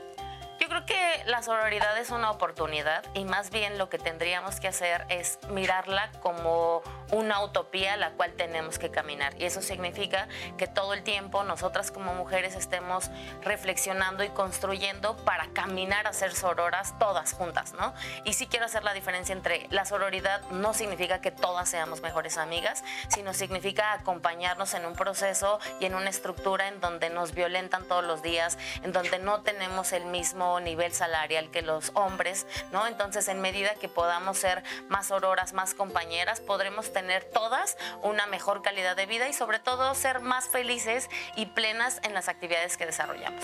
[0.60, 4.70] Yo creo que la sororidad es una oportunidad y más bien lo que tendríamos que
[4.70, 6.82] hacer es mirarla como
[7.14, 9.40] una utopía la cual tenemos que caminar.
[9.40, 13.12] Y eso significa que todo el tiempo nosotras como mujeres estemos
[13.44, 17.94] reflexionando y construyendo para caminar a ser sororas todas juntas, ¿no?
[18.26, 22.38] Y sí quiero hacer la diferencia entre la sororidad no significa que todas seamos mejores
[22.38, 27.88] amigas, sino significa acompañarnos en un proceso y en una estructura en donde nos violentan
[27.88, 32.88] todos los días, en donde no tenemos el mismo nivel salarial que los hombres, ¿no?
[32.88, 38.28] Entonces, en medida que podamos ser más sororas, más compañeras, podremos tener tener todas una
[38.28, 42.78] mejor calidad de vida y sobre todo ser más felices y plenas en las actividades
[42.78, 43.44] que desarrollamos.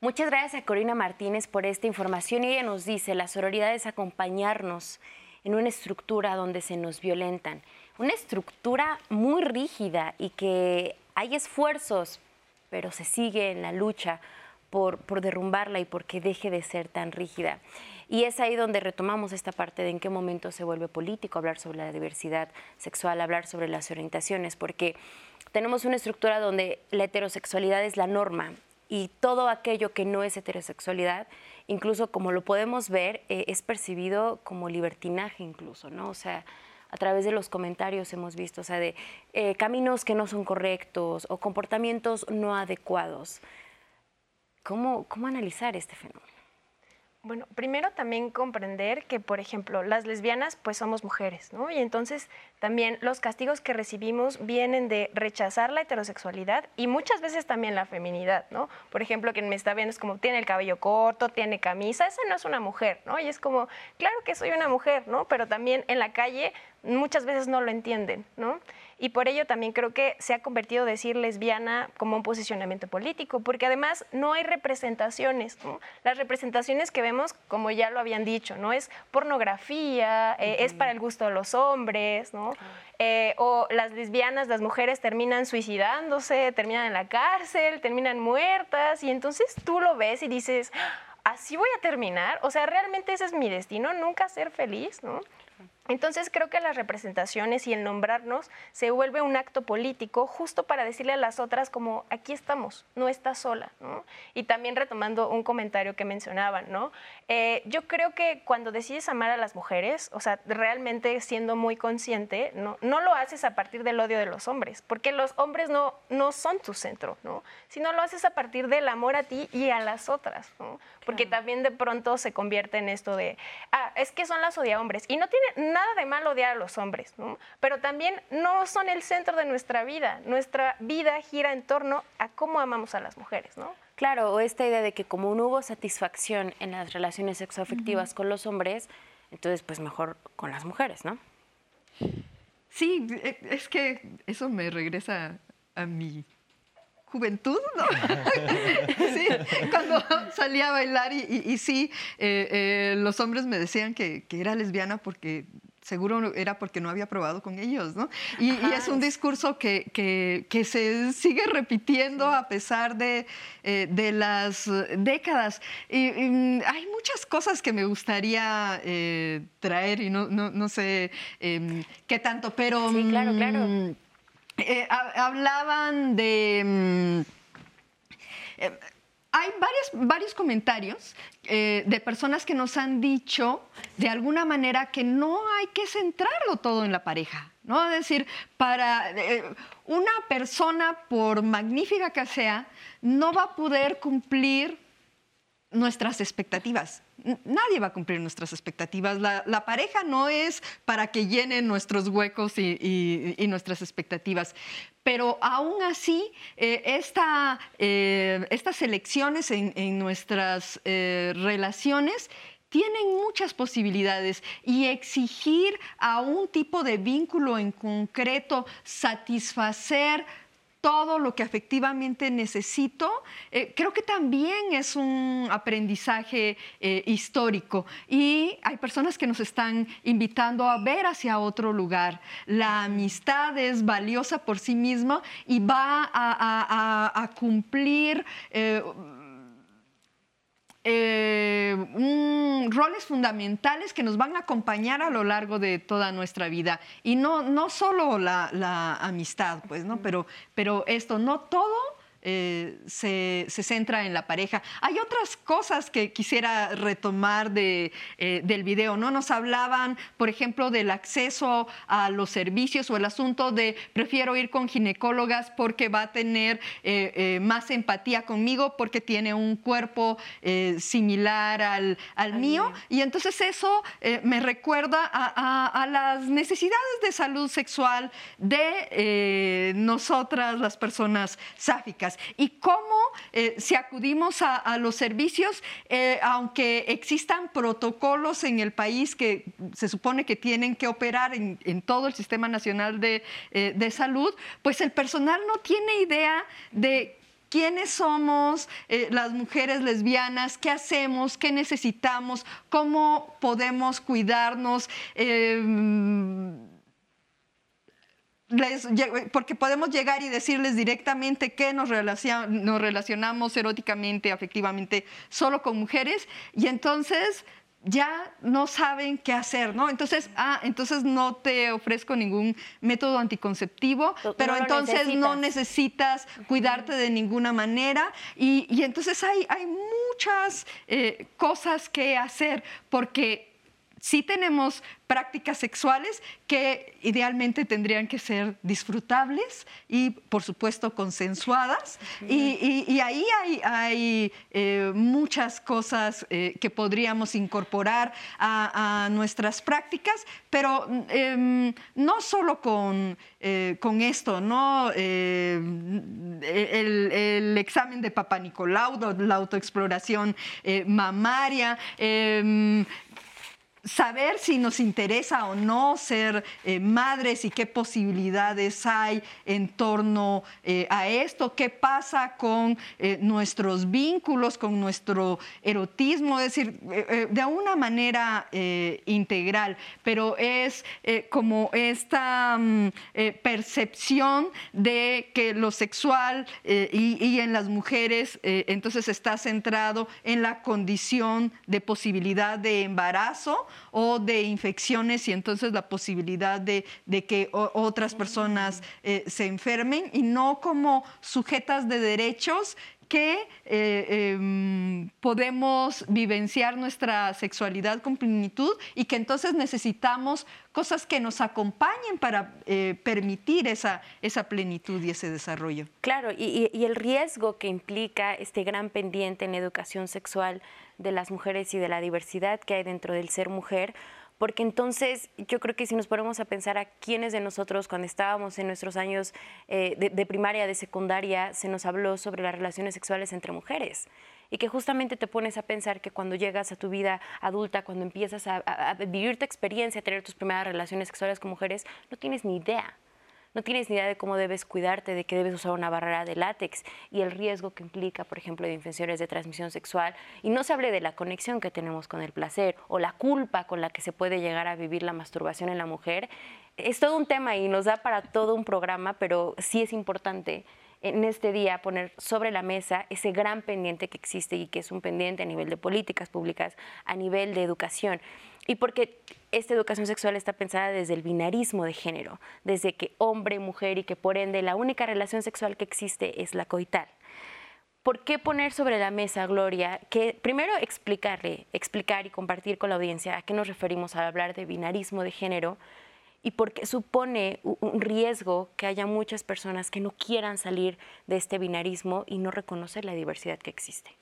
[0.00, 2.42] Muchas gracias a Corina Martínez por esta información.
[2.42, 4.98] Ella nos dice, la sororidad es acompañarnos
[5.44, 7.62] en una estructura donde se nos violentan,
[7.96, 12.18] una estructura muy rígida y que hay esfuerzos,
[12.70, 14.20] pero se sigue en la lucha
[14.68, 17.60] por, por derrumbarla y porque deje de ser tan rígida.
[18.10, 21.60] Y es ahí donde retomamos esta parte de en qué momento se vuelve político hablar
[21.60, 24.96] sobre la diversidad sexual, hablar sobre las orientaciones, porque
[25.52, 28.52] tenemos una estructura donde la heterosexualidad es la norma
[28.88, 31.28] y todo aquello que no es heterosexualidad,
[31.68, 36.08] incluso como lo podemos ver, eh, es percibido como libertinaje incluso, ¿no?
[36.08, 36.44] O sea,
[36.90, 38.96] a través de los comentarios hemos visto, o sea, de
[39.34, 43.40] eh, caminos que no son correctos o comportamientos no adecuados.
[44.64, 46.39] ¿Cómo, cómo analizar este fenómeno?
[47.22, 51.70] Bueno, primero también comprender que, por ejemplo, las lesbianas pues somos mujeres, ¿no?
[51.70, 57.44] Y entonces también los castigos que recibimos vienen de rechazar la heterosexualidad y muchas veces
[57.44, 58.70] también la feminidad, ¿no?
[58.88, 62.22] Por ejemplo, quien me está viendo es como tiene el cabello corto, tiene camisa, esa
[62.26, 63.18] no es una mujer, ¿no?
[63.18, 63.68] Y es como,
[63.98, 65.26] claro que soy una mujer, ¿no?
[65.28, 68.60] Pero también en la calle muchas veces no lo entienden, ¿no?
[69.00, 73.40] Y por ello también creo que se ha convertido decir lesbiana como un posicionamiento político,
[73.40, 75.56] porque además no hay representaciones.
[76.04, 80.90] Las representaciones que vemos, como ya lo habían dicho, no es pornografía, eh, es para
[80.90, 82.52] el gusto de los hombres, ¿no?
[82.98, 89.10] Eh, o las lesbianas, las mujeres terminan suicidándose, terminan en la cárcel, terminan muertas, y
[89.10, 90.70] entonces tú lo ves y dices,
[91.24, 95.22] así voy a terminar, o sea, realmente ese es mi destino, nunca ser feliz, ¿no?
[95.90, 100.84] Entonces creo que las representaciones y el nombrarnos se vuelve un acto político justo para
[100.84, 103.72] decirle a las otras como aquí estamos, no estás sola.
[103.80, 104.04] ¿no?
[104.32, 106.92] Y también retomando un comentario que mencionaban, ¿no?
[107.26, 111.76] Eh, yo creo que cuando decides amar a las mujeres, o sea, realmente siendo muy
[111.76, 115.70] consciente, no, no lo haces a partir del odio de los hombres, porque los hombres
[115.70, 117.42] no, no son tu centro, ¿no?
[117.66, 120.78] sino lo haces a partir del amor a ti y a las otras, ¿no?
[121.04, 123.36] porque también de pronto se convierte en esto de,
[123.72, 125.04] ah, es que son las odia hombres.
[125.08, 127.38] Y no tiene nada de mal odiar a los hombres, ¿no?
[127.60, 130.20] pero también no son el centro de nuestra vida.
[130.24, 133.56] Nuestra vida gira en torno a cómo amamos a las mujeres.
[133.56, 133.74] ¿no?
[133.96, 138.28] Claro, o esta idea de que como no hubo satisfacción en las relaciones sexoafectivas con
[138.28, 138.88] los hombres,
[139.30, 141.18] entonces pues mejor con las mujeres, ¿no?
[142.70, 145.38] Sí, e, es que eso me regresa
[145.74, 146.24] a mi
[147.10, 147.84] juventud, ¿no?
[149.14, 149.28] sí,
[149.70, 150.02] cuando
[150.32, 155.44] salía a bailar y, sí, eh, eh, los hombres me decían que, era lesbiana porque
[155.82, 158.08] seguro era porque no había probado con ellos, ¿no?
[158.38, 163.26] Y, es un discurso que, se sigue repitiendo a pesar de,
[163.62, 165.60] eh, de las décadas.
[165.88, 168.80] Y, mm, hay muchas cosas que me gustaría
[169.60, 171.10] traer y no, no sé
[171.40, 172.90] em, qué tanto, pero...
[172.92, 173.94] Sí, claro, claro mm,
[174.60, 177.24] eh, hablaban de...
[179.32, 181.14] Eh, hay varios, varios comentarios
[181.44, 183.62] eh, de personas que nos han dicho
[183.96, 187.52] de alguna manera que no hay que centrarlo todo en la pareja.
[187.62, 187.84] ¿no?
[187.84, 188.26] Es decir,
[188.56, 189.14] para
[189.86, 192.66] una persona, por magnífica que sea,
[193.00, 194.78] no va a poder cumplir
[195.70, 197.02] nuestras expectativas.
[197.44, 199.18] Nadie va a cumplir nuestras expectativas.
[199.18, 204.54] La, pareja no es para que llenen nuestros huecos y, nuestras expectativas.
[205.12, 207.02] Pero aún así, eh,
[207.80, 212.30] eh, estas elecciones en, nuestras eh, relaciones
[212.68, 220.24] tienen muchas posibilidades y exigir a un tipo de vínculo en concreto satisfacer
[220.80, 223.10] todo lo que efectivamente necesito,
[223.50, 229.86] eh, creo que también es un aprendizaje eh, histórico y hay personas que nos están
[230.04, 232.20] invitando a ver hacia otro lugar.
[232.46, 238.24] La amistad es valiosa por sí misma y va a, cumplir...
[238.50, 238.82] Eh,
[240.84, 241.76] eh,
[242.70, 246.80] roles fundamentales que nos van a acompañar a lo largo de toda nuestra vida.
[247.02, 249.98] Y no, no solo la, amistad, pues, ¿no?
[249.98, 254.62] Pero, pero esto, no todo eh, se, centra en la pareja.
[254.82, 259.10] Hay otras cosas que quisiera retomar de, eh, del video, ¿no?
[259.10, 264.50] Nos hablaban, por ejemplo, del acceso a los servicios o el asunto de prefiero ir
[264.50, 270.18] con ginecólogas porque va a tener eh, más empatía conmigo porque tiene un cuerpo
[270.78, 272.72] similar al, al mío.
[272.88, 273.82] Y entonces eso
[274.22, 282.48] me recuerda a, a, las necesidades de salud sexual de nosotras, las personas sáficas y
[282.48, 282.96] cómo
[283.32, 289.44] eh, si acudimos a, los servicios, eh, aunque existan protocolos en el país que
[289.74, 294.80] se supone que tienen que operar en, todo el Sistema Nacional eh, de Salud, pues
[294.80, 297.16] el personal no tiene idea de
[297.48, 298.68] quiénes somos
[299.10, 304.88] las mujeres lesbianas, qué hacemos, qué necesitamos, cómo podemos cuidarnos
[309.32, 316.28] porque podemos llegar y decirles directamente que nos, nos relacionamos eróticamente, afectivamente, solo con mujeres,
[316.52, 317.44] y entonces
[317.82, 319.88] ya no saben qué hacer, ¿no?
[319.88, 327.08] Entonces, ah, entonces no te ofrezco ningún método anticonceptivo, pero entonces no necesitas cuidarte de
[327.08, 328.12] ninguna manera.
[328.36, 333.49] Y, entonces hay, hay muchas eh, cosas que hacer porque
[334.00, 341.98] sí tenemos prácticas sexuales que idealmente tendrían que ser disfrutables y, por supuesto, consensuadas.
[342.28, 343.24] y, ahí
[343.64, 352.60] hay, eh, muchas cosas eh, que podríamos incorporar a, nuestras prácticas, pero em, no solo
[352.60, 354.92] con, eh, con esto, ¿no?
[354.92, 356.42] El,
[357.12, 360.36] el, examen de Papa Nicolau, la autoexploración
[360.86, 362.84] mamaria em,
[363.84, 370.42] saber si nos interesa o no ser eh, madres y qué posibilidades hay en torno
[370.62, 377.44] eh, a esto, qué pasa con eh, nuestros vínculos, con nuestro erotismo, es decir, de
[377.44, 378.48] una manera
[379.06, 380.84] integral, pero es
[381.30, 382.88] como esta mm,
[383.42, 390.62] percepción de que lo sexual y, y, en las mujeres entonces está centrado en la
[390.62, 396.84] condición de posibilidad de embarazo, o de infecciones y entonces la posibilidad de,
[397.26, 402.76] que otras personas eh, se enfermen y no como sujetas de derechos
[403.10, 411.18] que eh, em, podemos vivenciar nuestra sexualidad con plenitud y que entonces necesitamos cosas que
[411.18, 415.86] nos acompañen para eh, permitir esa, esa plenitud y ese desarrollo.
[416.02, 420.62] Claro, y, y el riesgo que implica este gran pendiente en educación sexual
[420.96, 423.92] de las mujeres y de la diversidad que hay dentro del ser mujer,
[424.40, 428.06] porque entonces yo creo que si nos ponemos a pensar a quiénes de nosotros cuando
[428.06, 429.34] estábamos en nuestros años
[429.68, 434.08] eh, de, primaria, de secundaria, se nos habló sobre las relaciones sexuales entre mujeres.
[434.48, 438.02] Y que justamente te pones a pensar que cuando llegas a tu vida adulta, cuando
[438.02, 442.16] empiezas a, a vivir tu experiencia, a tener tus primeras relaciones sexuales con mujeres, no
[442.16, 442.96] tienes ni idea
[443.54, 446.36] no tienes ni idea de cómo debes cuidarte, de que debes usar una barrera de
[446.36, 450.14] látex y el riesgo que implica, por ejemplo, de infecciones de transmisión sexual.
[450.42, 453.66] Y no se hable de la conexión que tenemos con el placer o la culpa
[453.66, 456.28] con la que se puede llegar a vivir la masturbación en la mujer.
[456.76, 460.64] Es todo un tema y nos da para todo un programa, pero sí es importante
[461.02, 464.92] en este día poner sobre la mesa ese gran pendiente que existe y que es
[464.92, 468.20] un pendiente a nivel de políticas públicas, a nivel de educación.
[468.70, 469.18] Y porque
[469.50, 474.04] esta educación sexual está pensada desde el binarismo de género, desde que hombre, mujer y
[474.04, 477.08] que por ende la única relación sexual que existe es la coital.
[478.04, 482.94] ¿Por qué poner sobre la mesa, Gloria, que primero explicarle, explicar y compartir con la
[482.94, 485.76] audiencia a qué nos referimos al hablar de binarismo de género
[486.40, 490.96] y por qué supone un riesgo que haya muchas personas que no quieran salir
[491.26, 494.19] de este binarismo y no reconocer la diversidad que existe?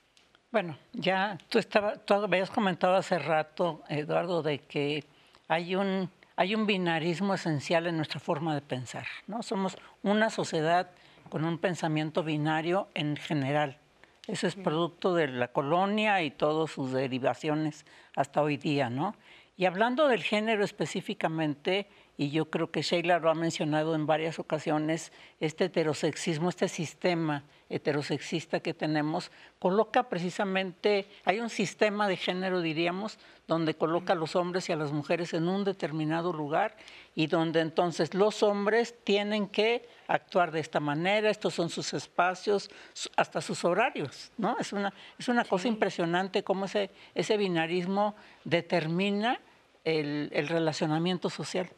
[0.50, 5.04] Bueno, ya tú, estaba, tú habías comentado hace rato, Eduardo, de que
[5.46, 9.06] hay un, hay un binarismo esencial en nuestra forma de pensar.
[9.26, 9.42] ¿no?
[9.42, 10.90] Somos una sociedad
[11.28, 13.78] con un pensamiento binario en general.
[14.26, 17.84] Eso es producto de la colonia y todas sus derivaciones
[18.16, 19.14] hasta hoy día, ¿no?
[19.56, 21.88] Y hablando del género específicamente,
[22.20, 27.44] y yo creo que Sheila lo ha mencionado en varias ocasiones, este heterosexismo, este sistema
[27.70, 34.34] heterosexista que tenemos, coloca precisamente, hay un sistema de género, diríamos, donde coloca a los
[34.34, 36.76] hombres y a las mujeres en un determinado lugar
[37.14, 42.68] y donde entonces los hombres tienen que actuar de esta manera, estos son sus espacios,
[43.16, 44.56] hasta sus horarios, ¿no?
[44.58, 49.40] Es una, es una cosa impresionante cómo ese, ese binarismo determina
[49.84, 51.70] el, el relacionamiento social.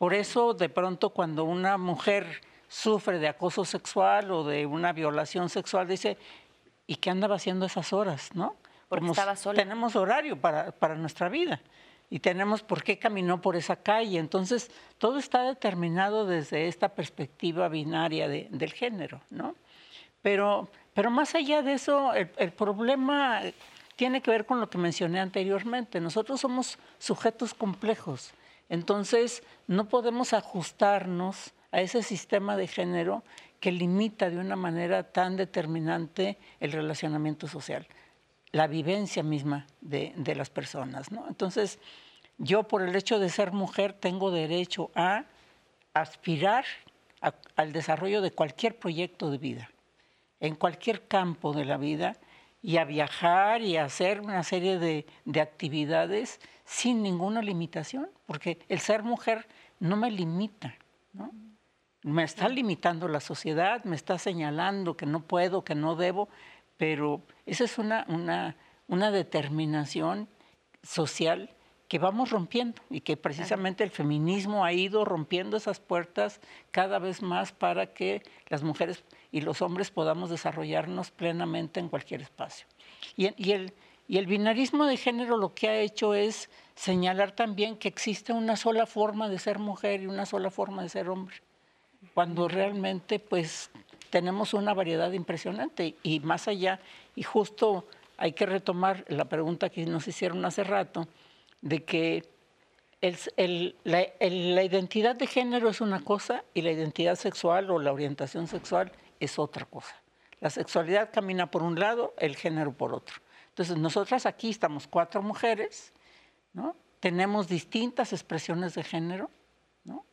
[0.00, 5.50] Por eso, de pronto, cuando una mujer sufre de acoso sexual o de una violación
[5.50, 6.16] sexual, dice,
[6.86, 8.34] ¿y qué andaba haciendo esas horas?
[8.34, 8.56] ¿no?
[8.88, 9.62] Porque estaba sola.
[9.62, 11.60] Tenemos horario para, para nuestra vida
[12.08, 14.18] y tenemos por qué caminó por esa calle.
[14.18, 19.54] Entonces, todo está determinado desde esta perspectiva binaria del género, ¿no?
[20.22, 23.42] Pero, pero más allá de eso, el, el, problema
[23.96, 26.00] tiene que ver con lo que mencioné anteriormente.
[26.00, 28.32] Nosotros somos sujetos complejos.
[28.70, 33.22] Entonces, no podemos ajustarnos a ese sistema de género
[33.58, 37.86] que limita de una manera tan determinante el relacionamiento social,
[38.52, 41.10] la vivencia misma de, las personas.
[41.10, 41.26] ¿no?
[41.28, 41.80] Entonces,
[42.38, 45.24] yo por el hecho de ser mujer tengo derecho a
[45.92, 46.64] aspirar
[47.56, 49.70] al desarrollo de cualquier proyecto de vida,
[50.38, 52.16] en cualquier campo de la vida,
[52.62, 58.58] y a viajar y a hacer una serie de, de actividades sin ninguna limitación, porque
[58.68, 59.46] el ser mujer
[59.78, 60.74] no me limita,
[61.12, 61.32] ¿no?
[62.02, 66.28] Me está limitando la sociedad, me está señalando que no puedo, que no debo,
[66.78, 68.56] pero esa es una, una,
[68.88, 70.28] una determinación
[70.82, 71.50] social
[71.88, 76.40] que vamos rompiendo y que precisamente el feminismo ha ido rompiendo esas puertas
[76.70, 82.22] cada vez más para que las mujeres y los hombres podamos desarrollarnos plenamente en cualquier
[82.22, 82.66] espacio.
[83.16, 83.72] Y, y el,
[84.08, 88.56] y el binarismo de género lo que ha hecho es señalar también que existe una
[88.56, 91.36] sola forma de ser mujer y una sola forma de ser hombre,
[92.14, 93.70] cuando realmente pues
[94.10, 96.80] tenemos una variedad impresionante y más allá,
[97.14, 97.86] y justo
[98.16, 101.06] hay que retomar la pregunta que nos hicieron hace rato,
[101.60, 102.24] de que
[103.84, 108.46] la, la identidad de género es una cosa y la identidad sexual o la orientación
[108.48, 108.90] sexual
[109.20, 109.94] es otra cosa.
[110.40, 113.16] La sexualidad camina por un lado, el género por otro.
[113.50, 115.92] Entonces, nosotras aquí estamos cuatro mujeres,
[116.52, 116.74] ¿no?
[116.98, 119.30] Tenemos distintas expresiones de género,
[119.84, 120.04] ¿no?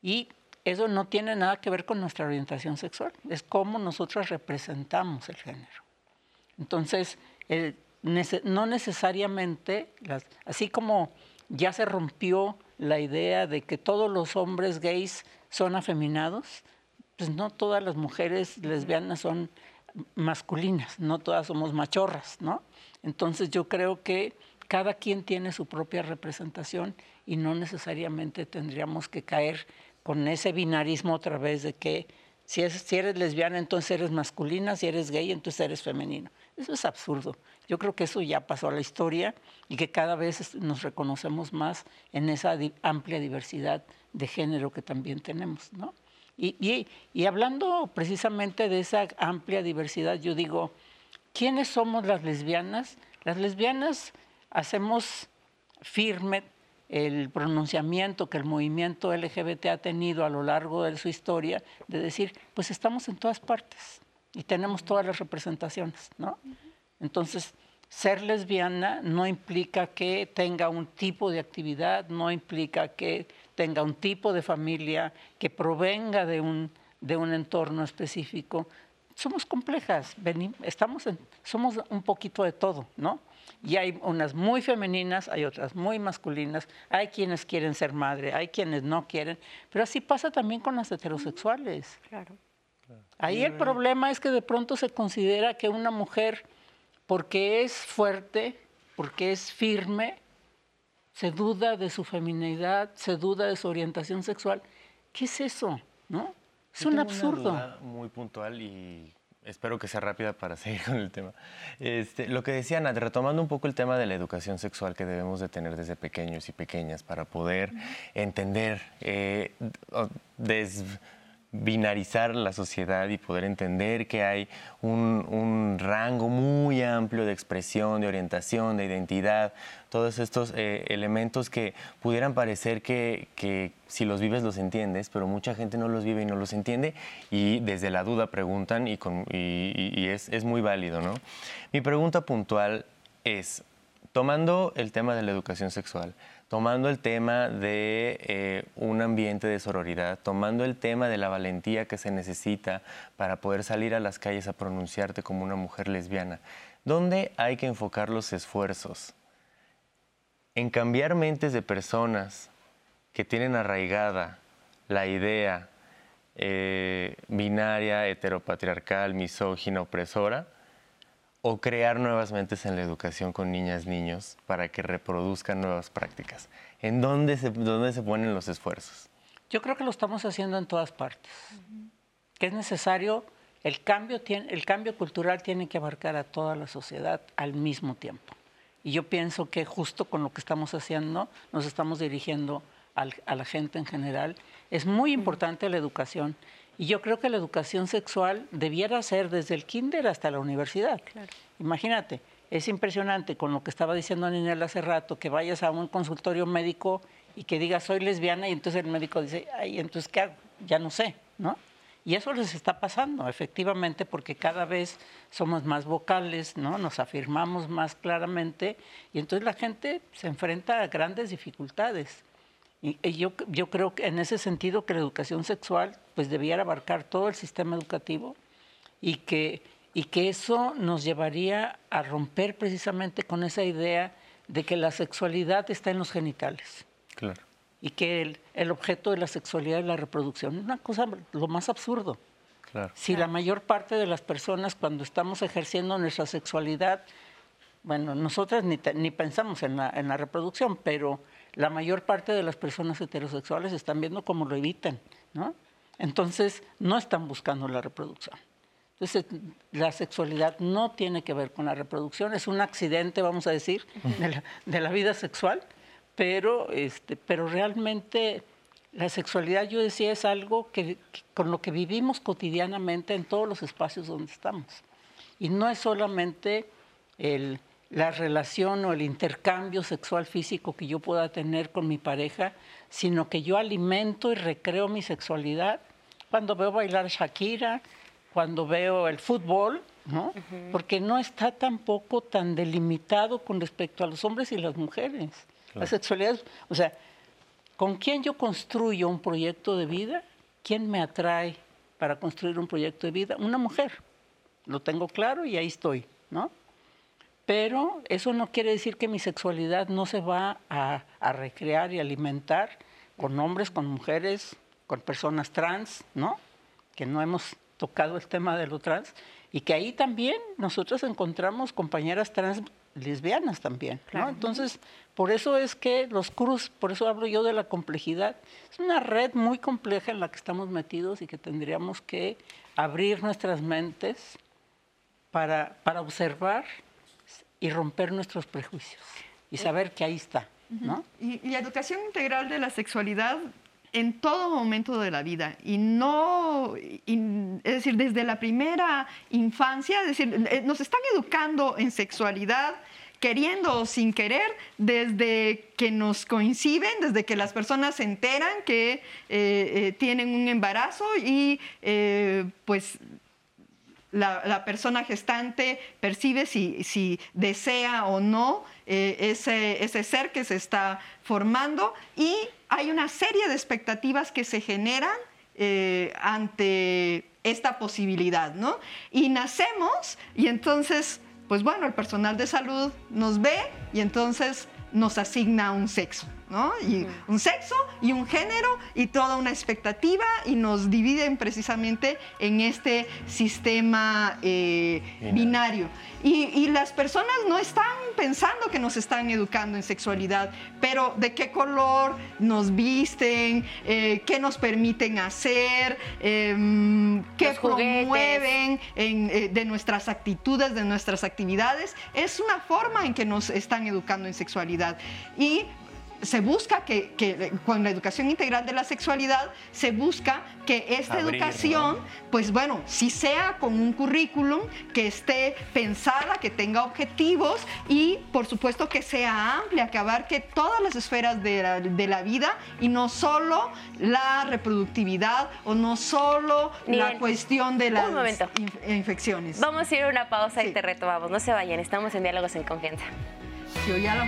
[0.00, 0.28] Y
[0.64, 5.36] eso no tiene nada que ver con nuestra orientación sexual, es cómo nosotras representamos el
[5.36, 5.82] género.
[6.58, 7.18] Entonces,
[8.42, 9.94] no necesariamente,
[10.44, 11.12] así como
[11.48, 16.62] ya se rompió la idea de que todos los hombres gays son afeminados,
[17.18, 19.50] pues no todas las mujeres lesbianas son
[20.14, 22.62] masculinas, no todas somos machorras, ¿no?
[23.02, 24.36] Entonces yo creo que
[24.68, 26.94] cada quien tiene su propia representación
[27.26, 29.66] y no necesariamente tendríamos que caer
[30.04, 32.06] con ese binarismo otra vez de que
[32.44, 36.30] si, si eres lesbiana entonces eres masculina, si eres gay entonces eres femenino.
[36.56, 37.36] Eso es absurdo.
[37.66, 39.34] Yo creo que eso ya pasó a la historia
[39.68, 45.18] y que cada vez nos reconocemos más en esa amplia diversidad de género que también
[45.18, 45.94] tenemos, ¿no?
[46.40, 46.86] Y,
[47.26, 50.72] hablando precisamente de esa amplia diversidad, yo digo,
[51.32, 52.96] ¿quiénes somos las lesbianas?
[53.24, 54.12] Las lesbianas
[54.50, 55.28] hacemos
[55.82, 56.44] firme
[56.88, 61.98] el pronunciamiento que el movimiento LGBT ha tenido a lo largo de su historia de
[61.98, 64.00] decir, pues estamos en todas partes
[64.32, 66.38] y tenemos todas las representaciones, ¿no?
[67.00, 67.52] Entonces,
[67.88, 73.26] ser lesbiana no implica que tenga un tipo de actividad, no implica que
[73.58, 76.70] tenga un tipo de familia, que provenga de un,
[77.00, 78.68] de un entorno específico.
[79.16, 80.14] Somos complejas,
[80.62, 81.08] estamos
[81.42, 83.18] somos un poquito de todo, ¿no?
[83.64, 88.46] Y hay unas muy femeninas, hay otras muy masculinas, hay quienes quieren ser madre, hay
[88.46, 89.36] quienes no quieren,
[89.70, 91.98] pero así pasa también con las heterosexuales.
[92.08, 92.36] Claro.
[93.18, 96.46] Ahí el problema es que de pronto se considera que una mujer,
[97.06, 98.56] porque es fuerte,
[98.94, 100.14] porque es firme,
[101.18, 104.62] se duda de su feminidad, se duda de su orientación sexual.
[105.12, 105.80] ¿Qué es eso?
[106.08, 106.32] ¿No?
[106.72, 107.50] Es un absurdo.
[107.50, 109.12] Una duda muy puntual y
[109.42, 111.32] espero que sea rápida para seguir con el tema.
[111.80, 115.04] Este, lo que decía Nat, retomando un poco el tema de la educación sexual que
[115.04, 117.72] debemos de tener desde pequeños y pequeñas para poder
[118.14, 119.54] entender, eh,
[120.36, 120.84] des,
[121.50, 124.48] binarizar la sociedad y poder entender que hay
[124.82, 129.54] un, rango muy amplio de expresión, de orientación, de identidad,
[129.88, 135.26] todos estos eh, elementos que pudieran parecer que, que, si los vives los entiendes, pero
[135.26, 136.92] mucha gente no los vive y no los entiende
[137.30, 138.98] y desde la duda preguntan y,
[139.30, 141.00] y, es, es muy válido.
[141.00, 141.14] ¿no?
[141.72, 142.84] Mi pregunta puntual
[143.24, 143.64] es,
[144.12, 146.14] tomando el tema de la educación sexual,
[146.48, 151.86] tomando el tema de eh, un ambiente de sororidad, tomando el tema de la valentía
[151.86, 152.82] que se necesita
[153.16, 156.40] para poder salir a las calles a pronunciarte como una mujer lesbiana,
[156.84, 159.14] ¿dónde hay que enfocar los esfuerzos?
[160.54, 162.50] En cambiar mentes de personas
[163.12, 164.38] que tienen arraigada
[164.88, 165.68] la idea
[166.34, 170.46] eh, binaria, heteropatriarcal, misógina, opresora,
[171.48, 176.50] o crear nuevas mentes en la educación con niñas, niños, para que reproduzcan nuevas prácticas?
[176.80, 179.08] ¿En dónde se, dónde se ponen los esfuerzos?
[179.48, 181.32] Yo creo que lo estamos haciendo en todas partes.
[182.38, 183.24] Que es necesario,
[183.64, 188.34] el cambio, el cambio cultural tiene que abarcar a toda la sociedad al mismo tiempo.
[188.84, 192.62] Y yo pienso que justo con lo que estamos haciendo, nos estamos dirigiendo
[192.94, 194.36] a la gente en general.
[194.70, 196.36] Es muy importante la educación
[196.78, 201.00] y yo creo que la educación sexual debiera ser desde el kinder hasta la universidad.
[201.58, 205.88] Imagínate, es impresionante con lo que estaba diciendo Ninel hace rato, que vayas a un
[205.88, 207.02] consultorio médico
[207.34, 210.34] y que digas soy lesbiana y entonces el médico dice, ay, entonces ¿qué hago?
[210.66, 211.56] Ya no sé, ¿no?
[212.04, 214.98] Y eso les está pasando, efectivamente, porque cada vez
[215.30, 216.78] somos más vocales, ¿no?
[216.78, 218.76] Nos afirmamos más claramente
[219.12, 222.24] y entonces la gente se enfrenta a grandes dificultades.
[222.80, 227.04] Y, yo, yo creo que en ese sentido que la educación sexual pues debiera abarcar
[227.04, 228.36] todo el sistema educativo
[229.00, 229.62] y que,
[229.94, 234.14] y que eso nos llevaría a romper precisamente con esa idea
[234.46, 236.86] de que la sexualidad está en los genitales.
[237.16, 237.42] Claro.
[237.80, 240.58] Y que el, el objeto de la sexualidad es la reproducción.
[240.58, 242.16] Es una cosa lo más absurdo.
[242.70, 242.92] Claro.
[242.94, 247.02] Si la mayor parte de las personas cuando estamos ejerciendo nuestra sexualidad,
[247.82, 251.20] bueno, nosotras ni, ni pensamos en la, en la reproducción, pero
[251.58, 255.00] la mayor parte de las personas heterosexuales están viendo cómo lo evitan,
[255.32, 255.56] ¿no?
[255.98, 258.38] Entonces, no están buscando la reproducción.
[258.92, 259.26] Entonces,
[259.72, 263.84] la sexualidad no tiene que ver con la reproducción, es un accidente, vamos a decir,
[264.66, 265.60] de la, vida sexual,
[266.14, 268.44] pero, este, pero realmente
[268.92, 270.96] la sexualidad, yo decía, es algo que,
[271.34, 274.66] con lo que vivimos cotidianamente en todos los espacios donde estamos.
[275.40, 276.70] Y no es solamente
[277.18, 277.58] el,
[277.90, 282.52] la relación o el intercambio sexual físico que yo pueda tener con mi pareja,
[282.90, 285.80] sino que yo alimento y recreo mi sexualidad
[286.30, 287.80] cuando veo bailar Shakira,
[288.34, 290.32] cuando veo el fútbol, ¿no?
[290.70, 295.30] Porque no está tampoco tan delimitado con respecto a los hombres y las mujeres.
[295.74, 296.38] La sexualidad,
[296.68, 296.92] o sea,
[297.76, 300.22] ¿con quién yo construyo un proyecto de vida?
[300.62, 301.56] ¿Quién me atrae
[301.98, 303.36] para construir un proyecto de vida?
[303.38, 303.92] Una mujer.
[304.66, 306.50] Lo tengo claro y ahí estoy, ¿no?
[307.48, 311.02] Pero eso no quiere decir que mi sexualidad no se va a,
[311.32, 312.76] recrear y alimentar
[313.16, 314.54] con hombres, con mujeres,
[314.86, 316.36] con personas trans, ¿no?
[316.94, 319.14] Que no hemos tocado el tema de lo trans
[319.50, 322.60] y que ahí también nosotros encontramos compañeras trans
[322.94, 324.28] lesbianas también, ¿no?
[324.28, 324.78] Entonces,
[325.14, 328.36] por eso es que los cruz, por eso hablo yo de la complejidad,
[328.70, 332.36] es una red muy compleja en la que estamos metidos y que tendríamos que
[332.76, 334.36] abrir nuestras mentes
[335.30, 336.66] para, para observar
[337.60, 339.02] y romper nuestros prejuicios
[339.50, 341.04] y saber que ahí está, ¿no?
[341.20, 343.38] Y, y educación integral de la sexualidad
[343.92, 350.08] en todo momento de la vida y no, es decir, desde la primera infancia, es
[350.08, 352.74] decir, eh, nos están educando en sexualidad
[353.20, 358.92] queriendo o sin querer, desde que nos coinciden, desde que las personas se enteran que
[358.92, 361.58] eh, eh, tienen un embarazo y
[362.64, 362.98] pues
[364.12, 371.94] la, persona gestante percibe si, desea o no ese, ese ser que se está formando
[372.16, 372.34] y
[372.68, 375.16] hay una serie de expectativas que se generan
[375.54, 378.78] eh, ante esta posibilidad, ¿no?
[379.10, 383.56] Y nacemos y entonces, pues bueno, el personal de salud nos ve
[383.92, 386.26] y entonces nos asigna un sexo.
[386.86, 392.60] Y un sexo y un género y toda una expectativa y nos dividen precisamente en
[392.60, 395.02] este sistema eh,
[395.34, 395.88] binario.
[396.22, 400.50] Y, las personas no están pensando que nos están educando en sexualidad,
[400.80, 409.50] pero de qué color nos visten, eh, qué nos permiten hacer, em, qué promueven eh,
[409.52, 414.34] de nuestras actitudes, de nuestras actividades, es una forma en que nos están educando en
[414.34, 414.98] sexualidad.
[415.38, 415.64] Y
[416.22, 421.98] se busca que, con la educación integral de la sexualidad, se busca que esta educación,
[422.30, 424.60] pues bueno, si sea con un currículum
[424.92, 430.80] que esté pensada, que tenga objetivos y por supuesto que sea amplia, que abarque todas
[430.80, 431.62] las esferas de
[432.08, 438.10] la, vida y no solo la reproductividad o no solo la cuestión de las
[438.86, 439.60] infecciones.
[439.60, 441.30] Vamos a ir a una pausa y te retomamos.
[441.30, 443.04] No se vayan, estamos en Diálogos en Confianza.
[443.84, 444.24] Si oía la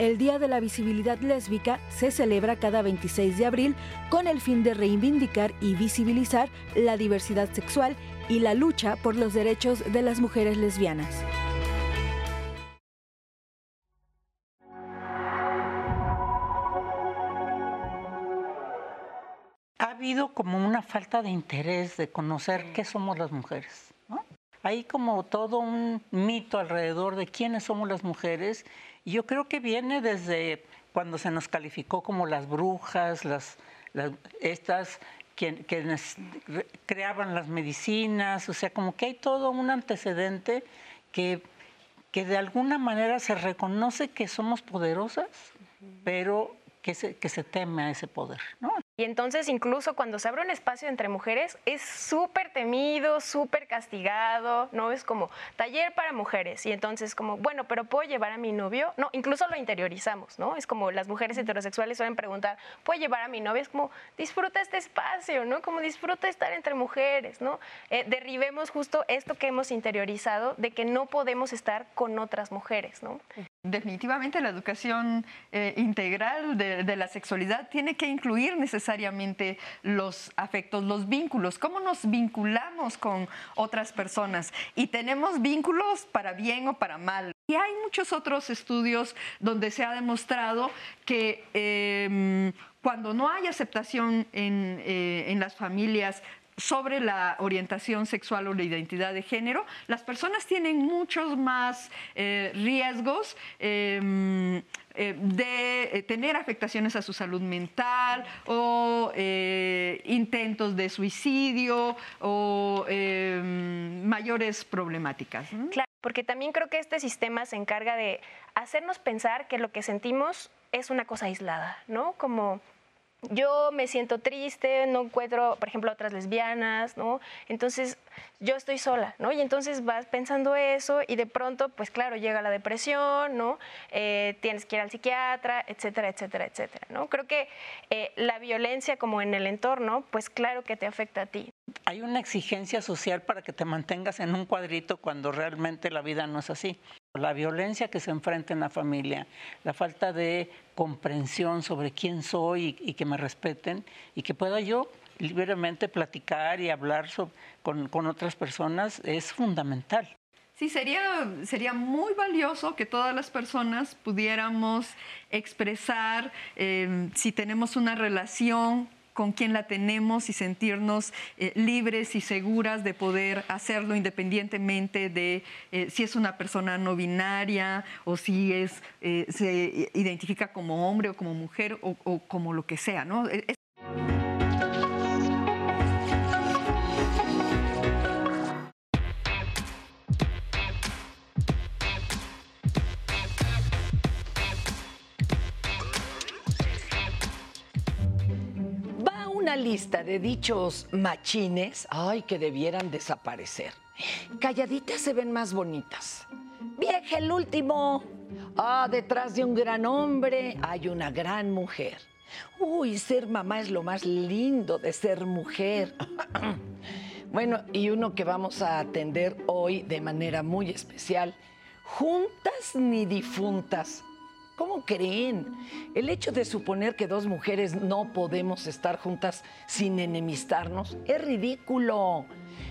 [0.00, 3.76] El Día de la Visibilidad Lésbica se celebra cada 26 de abril
[4.08, 7.94] con el fin de reivindicar y visibilizar la diversidad sexual
[8.26, 11.22] y la lucha por los derechos de las mujeres lesbianas.
[19.76, 23.92] Ha habido como una falta de interés de conocer qué somos las mujeres.
[24.62, 28.64] Hay como todo un mito alrededor de quiénes somos las mujeres
[29.10, 33.58] yo creo que viene desde cuando se nos calificó como las brujas, las,
[34.40, 34.98] estas
[35.34, 36.16] quienes
[36.84, 40.64] creaban las medicinas, o sea, como que hay todo un antecedente
[41.12, 41.42] que,
[42.10, 45.28] que de alguna manera se reconoce que somos poderosas,
[46.04, 48.40] pero que se, que se teme a ese poder.
[48.60, 48.70] ¿no?
[49.00, 54.68] Y entonces incluso cuando se abre un espacio entre mujeres es súper temido, súper castigado,
[54.72, 54.92] ¿no?
[54.92, 58.92] Es como taller para mujeres y entonces como, bueno, pero ¿puedo llevar a mi novio?
[58.98, 60.54] No, incluso lo interiorizamos, ¿no?
[60.54, 63.62] Es como las mujeres heterosexuales suelen preguntar, ¿puedo llevar a mi novio?
[63.62, 65.62] Es como, disfruta este espacio, ¿no?
[65.62, 67.58] Como disfruta estar entre mujeres, ¿no?
[67.88, 73.02] Eh, derribemos justo esto que hemos interiorizado de que no podemos estar con otras mujeres,
[73.02, 73.18] ¿no?
[73.62, 81.10] Definitivamente la educación eh, integral de, la sexualidad tiene que incluir necesariamente los afectos, los
[81.10, 84.54] vínculos, cómo nos vinculamos con otras personas.
[84.76, 87.32] Y tenemos vínculos para bien o para mal.
[87.48, 90.70] Y hay muchos otros estudios donde se ha demostrado
[91.04, 96.22] que em, cuando no hay aceptación en, eh, en las familias
[96.60, 102.52] sobre la orientación sexual o la identidad de género, las personas tienen muchos más eh,
[102.54, 104.58] riesgos em,
[104.94, 109.12] eh, de eh, tener afectaciones a su salud mental o
[110.04, 115.48] intentos de suicidio o em, mayores problemáticas.
[115.70, 118.20] Claro, porque también creo que este sistema se encarga de
[118.54, 122.12] hacernos pensar que lo que sentimos es una cosa aislada, ¿no?
[122.12, 122.60] Como
[123.28, 127.20] yo me siento triste, no encuentro, por ejemplo, otras lesbianas, ¿no?
[127.48, 127.98] Entonces,
[128.40, 129.32] yo estoy sola, ¿no?
[129.32, 133.58] Y entonces vas pensando eso y de pronto, pues claro, llega la depresión, ¿no?
[133.90, 137.08] Eh, tienes que ir al psiquiatra, etcétera, etcétera, etcétera, ¿no?
[137.08, 137.48] Creo que
[137.90, 141.52] eh, la violencia como en el entorno, pues claro que te afecta a ti.
[141.84, 146.26] Hay una exigencia social para que te mantengas en un cuadrito cuando realmente la vida
[146.26, 146.80] no es así.
[147.18, 149.26] La violencia que se enfrenta en la familia,
[149.64, 153.84] la falta de comprensión sobre quién soy y, que me respeten
[154.14, 154.88] y que pueda yo
[155.18, 157.10] libremente platicar y hablar
[157.64, 160.08] con, otras personas es fundamental.
[160.54, 164.86] Sí, sería, sería muy valioso que todas las personas pudiéramos
[165.30, 168.88] expresar eh, si tenemos una relación
[169.20, 175.44] con quién la tenemos y sentirnos eh, libres y seguras de poder hacerlo independientemente de
[175.72, 181.14] eh, si es una persona no binaria o si es, se identifica como hombre o
[181.14, 183.04] como mujer o, o como lo que sea.
[183.04, 183.26] ¿no?
[199.56, 203.72] Lista de dichos machines, ay, que debieran desaparecer.
[204.40, 206.26] Calladitas se ven más bonitas.
[206.78, 208.02] Vieja el último.
[208.56, 211.98] Ah, detrás de un gran hombre hay una gran mujer.
[212.58, 215.94] Uy, ser mamá es lo más lindo de ser mujer.
[217.32, 221.34] bueno, y uno que vamos a atender hoy de manera muy especial,
[221.84, 224.04] juntas ni difuntas
[224.60, 225.46] ¿Cómo creen?
[225.94, 232.26] El hecho de suponer que dos mujeres no podemos estar juntas sin enemistarnos es ridículo.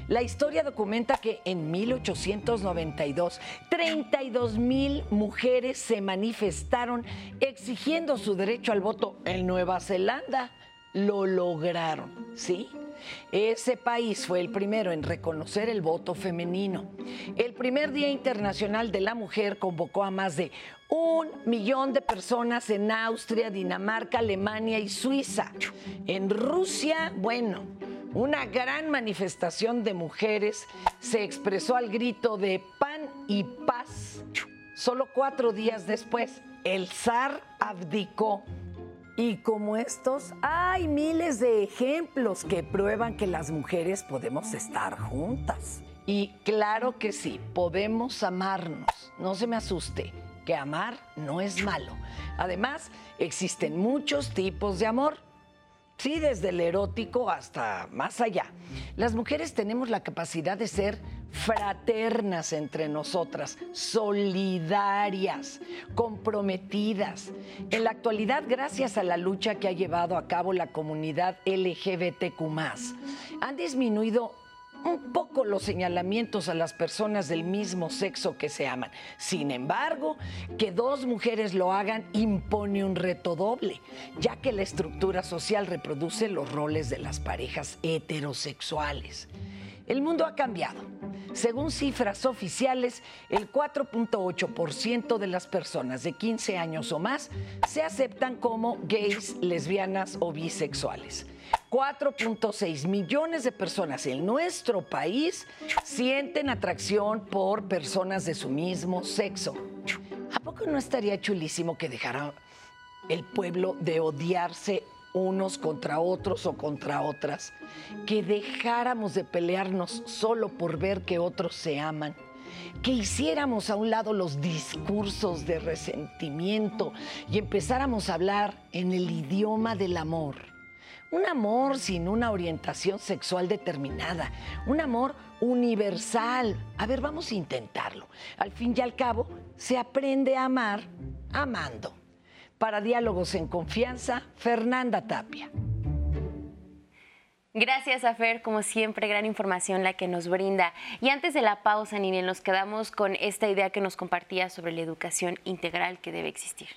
[0.08, 3.42] La historia documenta que en 1892
[3.72, 7.08] 32 mil mujeres se manifestaron
[7.40, 10.52] exigiendo su derecho al voto en Nueva Zelanda.
[10.94, 12.70] Lo lograron, ¿sí?
[13.32, 16.92] Ese país fue el primero en reconocer el voto femenino.
[17.36, 20.52] El primer Día Internacional de la Mujer convocó a más de
[20.90, 25.52] un millón de personas en Austria, Dinamarca, Alemania y Suiza.
[26.08, 27.64] En Rusia, bueno,
[28.14, 30.66] una gran manifestación de mujeres
[31.00, 34.24] se expresó al grito de pan y paz.
[34.76, 38.44] Solo cuatro días después, el zar abdicó
[39.16, 45.82] y como estos, hay miles de ejemplos que prueban que las mujeres podemos estar juntas.
[46.06, 48.88] Y claro que sí, podemos amarnos.
[49.20, 50.14] No se me asuste,
[50.50, 51.96] que amar no es malo.
[52.40, 52.90] Además,
[53.20, 55.20] existen muchos tipos de amor.
[55.98, 58.46] Sí, desde el erótico hasta más allá.
[58.96, 60.98] Las mujeres tenemos la capacidad de ser
[61.30, 65.62] fraternas entre nosotras, solidarias,
[65.94, 67.30] comprometidas.
[67.70, 72.42] En la actualidad, gracias a la lucha que ha llevado a cabo la comunidad LGBTQ,
[73.40, 74.34] han disminuido
[74.86, 78.92] un poco los señalamientos a las personas del mismo sexo que se aman.
[79.18, 80.18] Sin embargo,
[80.58, 83.82] que dos mujeres lo hagan impone un reto doble,
[84.20, 89.28] ya que la estructura social reproduce los roles de las parejas heterosexuales.
[89.88, 90.84] El mundo ha cambiado.
[91.34, 97.30] Según cifras oficiales, el 4.8% de las personas de 15 años o más
[97.68, 101.28] se aceptan como gays, lesbianas o bisexuales.
[101.70, 105.46] 4.6 millones de personas en nuestro país
[105.84, 109.56] sienten atracción por personas de su mismo sexo.
[110.34, 112.34] ¿A poco no estaría chulísimo que dejara
[113.08, 117.54] el pueblo de odiarse unos contra otros o contra otras?
[118.08, 122.16] Que dejáramos de pelearnos solo por ver que otros se aman
[122.82, 126.94] que hiciéramos a un lado los discursos de resentimiento
[127.30, 130.59] y empezáramos a hablar en el idioma del amor
[131.12, 134.32] un amor sin una orientación sexual determinada,
[134.68, 136.56] un amor universal.
[136.78, 138.08] A ver, vamos a intentarlo.
[138.38, 139.28] Al fin y al cabo,
[139.58, 140.82] se aprende a amar
[141.34, 141.94] amando.
[142.58, 145.50] Para Diálogos en Confianza, Fernanda Tapia.
[147.54, 150.74] Gracias, Afer, como siempre, gran información la que nos brinda.
[151.02, 154.72] Y antes de la pausa, Nini, nos quedamos con esta idea que nos compartía sobre
[154.72, 156.68] la educación integral que debe existir.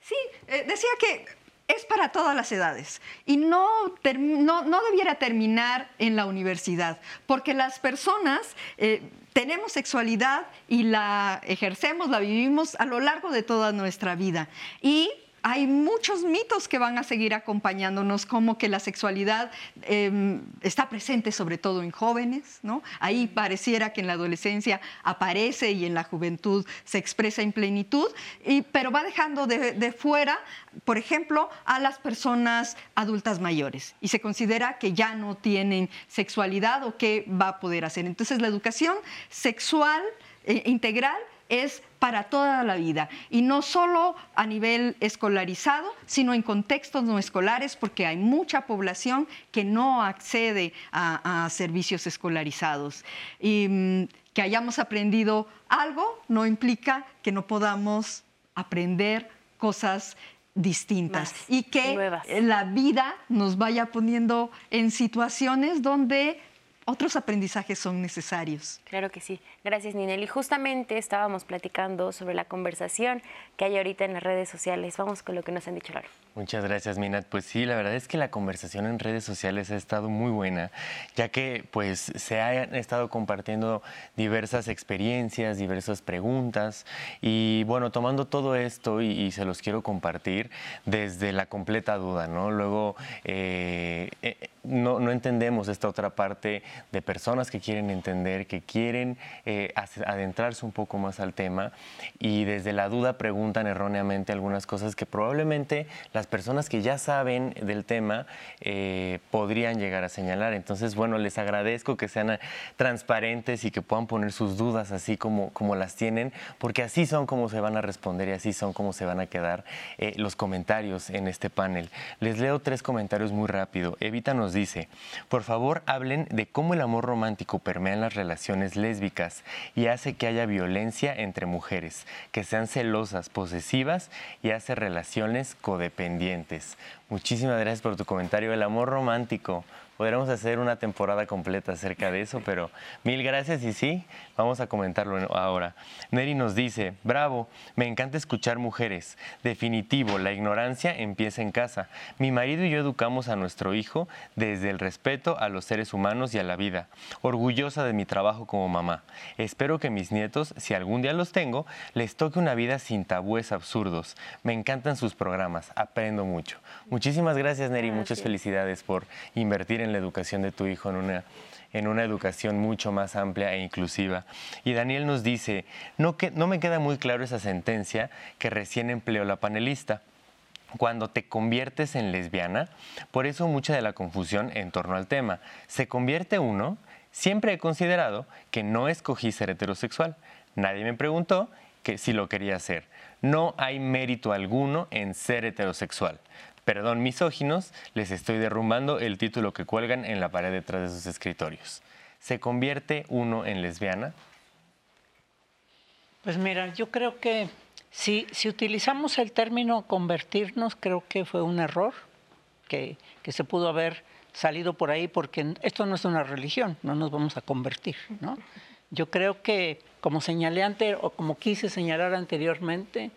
[0.00, 0.14] Sí,
[0.46, 1.26] eh, decía que
[1.68, 3.68] es para todas las edades y no,
[4.04, 9.02] no, debiera terminar en la universidad, porque las personas eh,
[9.32, 14.48] tenemos sexualidad y la ejercemos, la vivimos a lo largo de toda nuestra vida.
[14.80, 15.10] Y
[15.42, 19.50] hay muchos mitos que van a seguir acompañándonos, como que la sexualidad
[19.82, 22.82] em, está presente sobre todo en jóvenes, ¿no?
[23.00, 28.06] Ahí pareciera que en la adolescencia aparece y en la juventud se expresa en plenitud,
[28.44, 30.38] y, pero va dejando de, de fuera,
[30.84, 36.84] por ejemplo, a las personas adultas mayores y se considera que ya no tienen sexualidad
[36.84, 38.06] o qué va a poder hacer.
[38.06, 38.96] Entonces la educación
[39.28, 40.02] sexual
[40.44, 41.16] eh, integral
[41.52, 43.10] es para toda la vida.
[43.28, 49.28] Y no solo a nivel escolarizado, sino en contextos no escolares, porque hay mucha población
[49.50, 53.04] que no accede a, servicios escolarizados.
[53.38, 58.24] Y mm, que hayamos aprendido algo no implica que no podamos
[58.54, 60.16] aprender cosas
[60.54, 61.34] distintas.
[61.48, 62.10] Y que
[62.40, 66.40] la vida nos vaya poniendo en situaciones donde
[66.84, 68.80] otros aprendizajes son necesarios.
[68.84, 69.40] Claro que sí.
[69.64, 70.22] Gracias, Ninel.
[70.22, 73.22] Y justamente estábamos platicando sobre la conversación
[73.56, 74.96] que hay ahorita en las redes sociales.
[74.96, 76.08] Vamos con lo que nos han dicho, Lalo.
[76.34, 77.26] Muchas gracias, Minat.
[77.26, 80.70] Pues sí, la verdad es que la conversación en redes sociales ha estado muy buena,
[81.14, 83.82] ya que pues se han estado compartiendo
[84.16, 86.86] diversas experiencias, diversas preguntas
[87.20, 90.50] y bueno, tomando todo esto y, se los quiero compartir
[90.84, 92.50] desde la completa duda, ¿no?
[92.50, 96.62] Luego eh, eh, no, no, entendemos esta otra parte
[96.92, 99.72] de personas que quieren entender, que quieren eh,
[100.06, 101.72] adentrarse un poco más al tema
[102.18, 107.54] y desde la duda preguntan erróneamente algunas cosas que probablemente las personas que ya saben
[107.62, 108.26] del tema
[108.60, 110.52] eh, podrían llegar a señalar.
[110.52, 112.38] Entonces, bueno, les agradezco que sean
[112.76, 117.26] transparentes y que puedan poner sus dudas así como, como las tienen, porque así son
[117.26, 119.64] como se van a responder y así son como se van a quedar
[119.98, 121.90] eh, los comentarios en este panel.
[122.20, 123.96] Les leo tres comentarios muy rápido.
[124.00, 124.88] Evita nos dice,
[125.28, 129.42] por favor hablen de cómo el amor romántico permea en las relaciones lésbicas
[129.74, 134.10] y hace que haya violencia entre mujeres, que sean celosas, posesivas
[134.42, 136.78] y hace relaciones codependientes.
[137.08, 138.52] Muchísimas gracias por tu comentario.
[138.52, 139.64] El amor romántico
[140.02, 142.72] Podríamos hacer una temporada completa acerca de eso, pero
[143.04, 144.04] mil gracias y sí,
[144.36, 145.76] vamos a comentarlo ahora.
[146.10, 149.16] Neri nos dice, bravo, me encanta escuchar mujeres.
[149.44, 151.88] Definitivo, la ignorancia empieza en casa.
[152.18, 156.34] Mi marido y yo educamos a nuestro hijo desde el respeto a los seres humanos
[156.34, 156.88] y a la vida.
[157.20, 159.04] Orgullosa de mi trabajo como mamá.
[159.38, 161.64] Espero que mis nietos, si algún día los tengo,
[161.94, 164.16] les toque una vida sin tabúes absurdos.
[164.42, 166.58] Me encantan sus programas, aprendo mucho.
[166.90, 169.04] Muchísimas gracias, Neri, muchas felicidades por
[169.36, 171.24] invertir en la educación de tu hijo en una,
[171.72, 174.24] en una educación mucho más amplia e inclusiva.
[174.64, 175.64] Y Daniel nos dice,
[175.98, 180.02] no, que, no me queda muy claro esa sentencia que recién empleó la panelista
[180.78, 182.68] cuando te conviertes en lesbiana,
[183.10, 185.40] por eso mucha de la confusión en torno al tema.
[185.66, 186.78] ¿Se convierte uno?
[187.10, 190.16] Siempre he considerado que no escogí ser heterosexual.
[190.54, 191.50] Nadie me preguntó
[191.82, 192.84] que si lo quería hacer.
[193.20, 196.18] No hay mérito alguno en ser heterosexual
[196.64, 201.06] perdón, misóginos, les estoy derrumbando el título que cuelgan en la pared detrás de sus
[201.06, 201.82] escritorios.
[202.20, 204.14] ¿Se convierte uno en lesbiana?
[206.22, 207.48] Pues mira, yo creo que
[207.90, 211.94] si, si utilizamos el término convertirnos, creo que fue un error
[212.68, 216.94] que, que, se pudo haber salido por ahí, porque esto no es una religión, no
[216.94, 218.38] nos vamos a convertir, ¿no?
[218.90, 223.10] Yo creo que, como señalé antes, o como quise señalar anteriormente,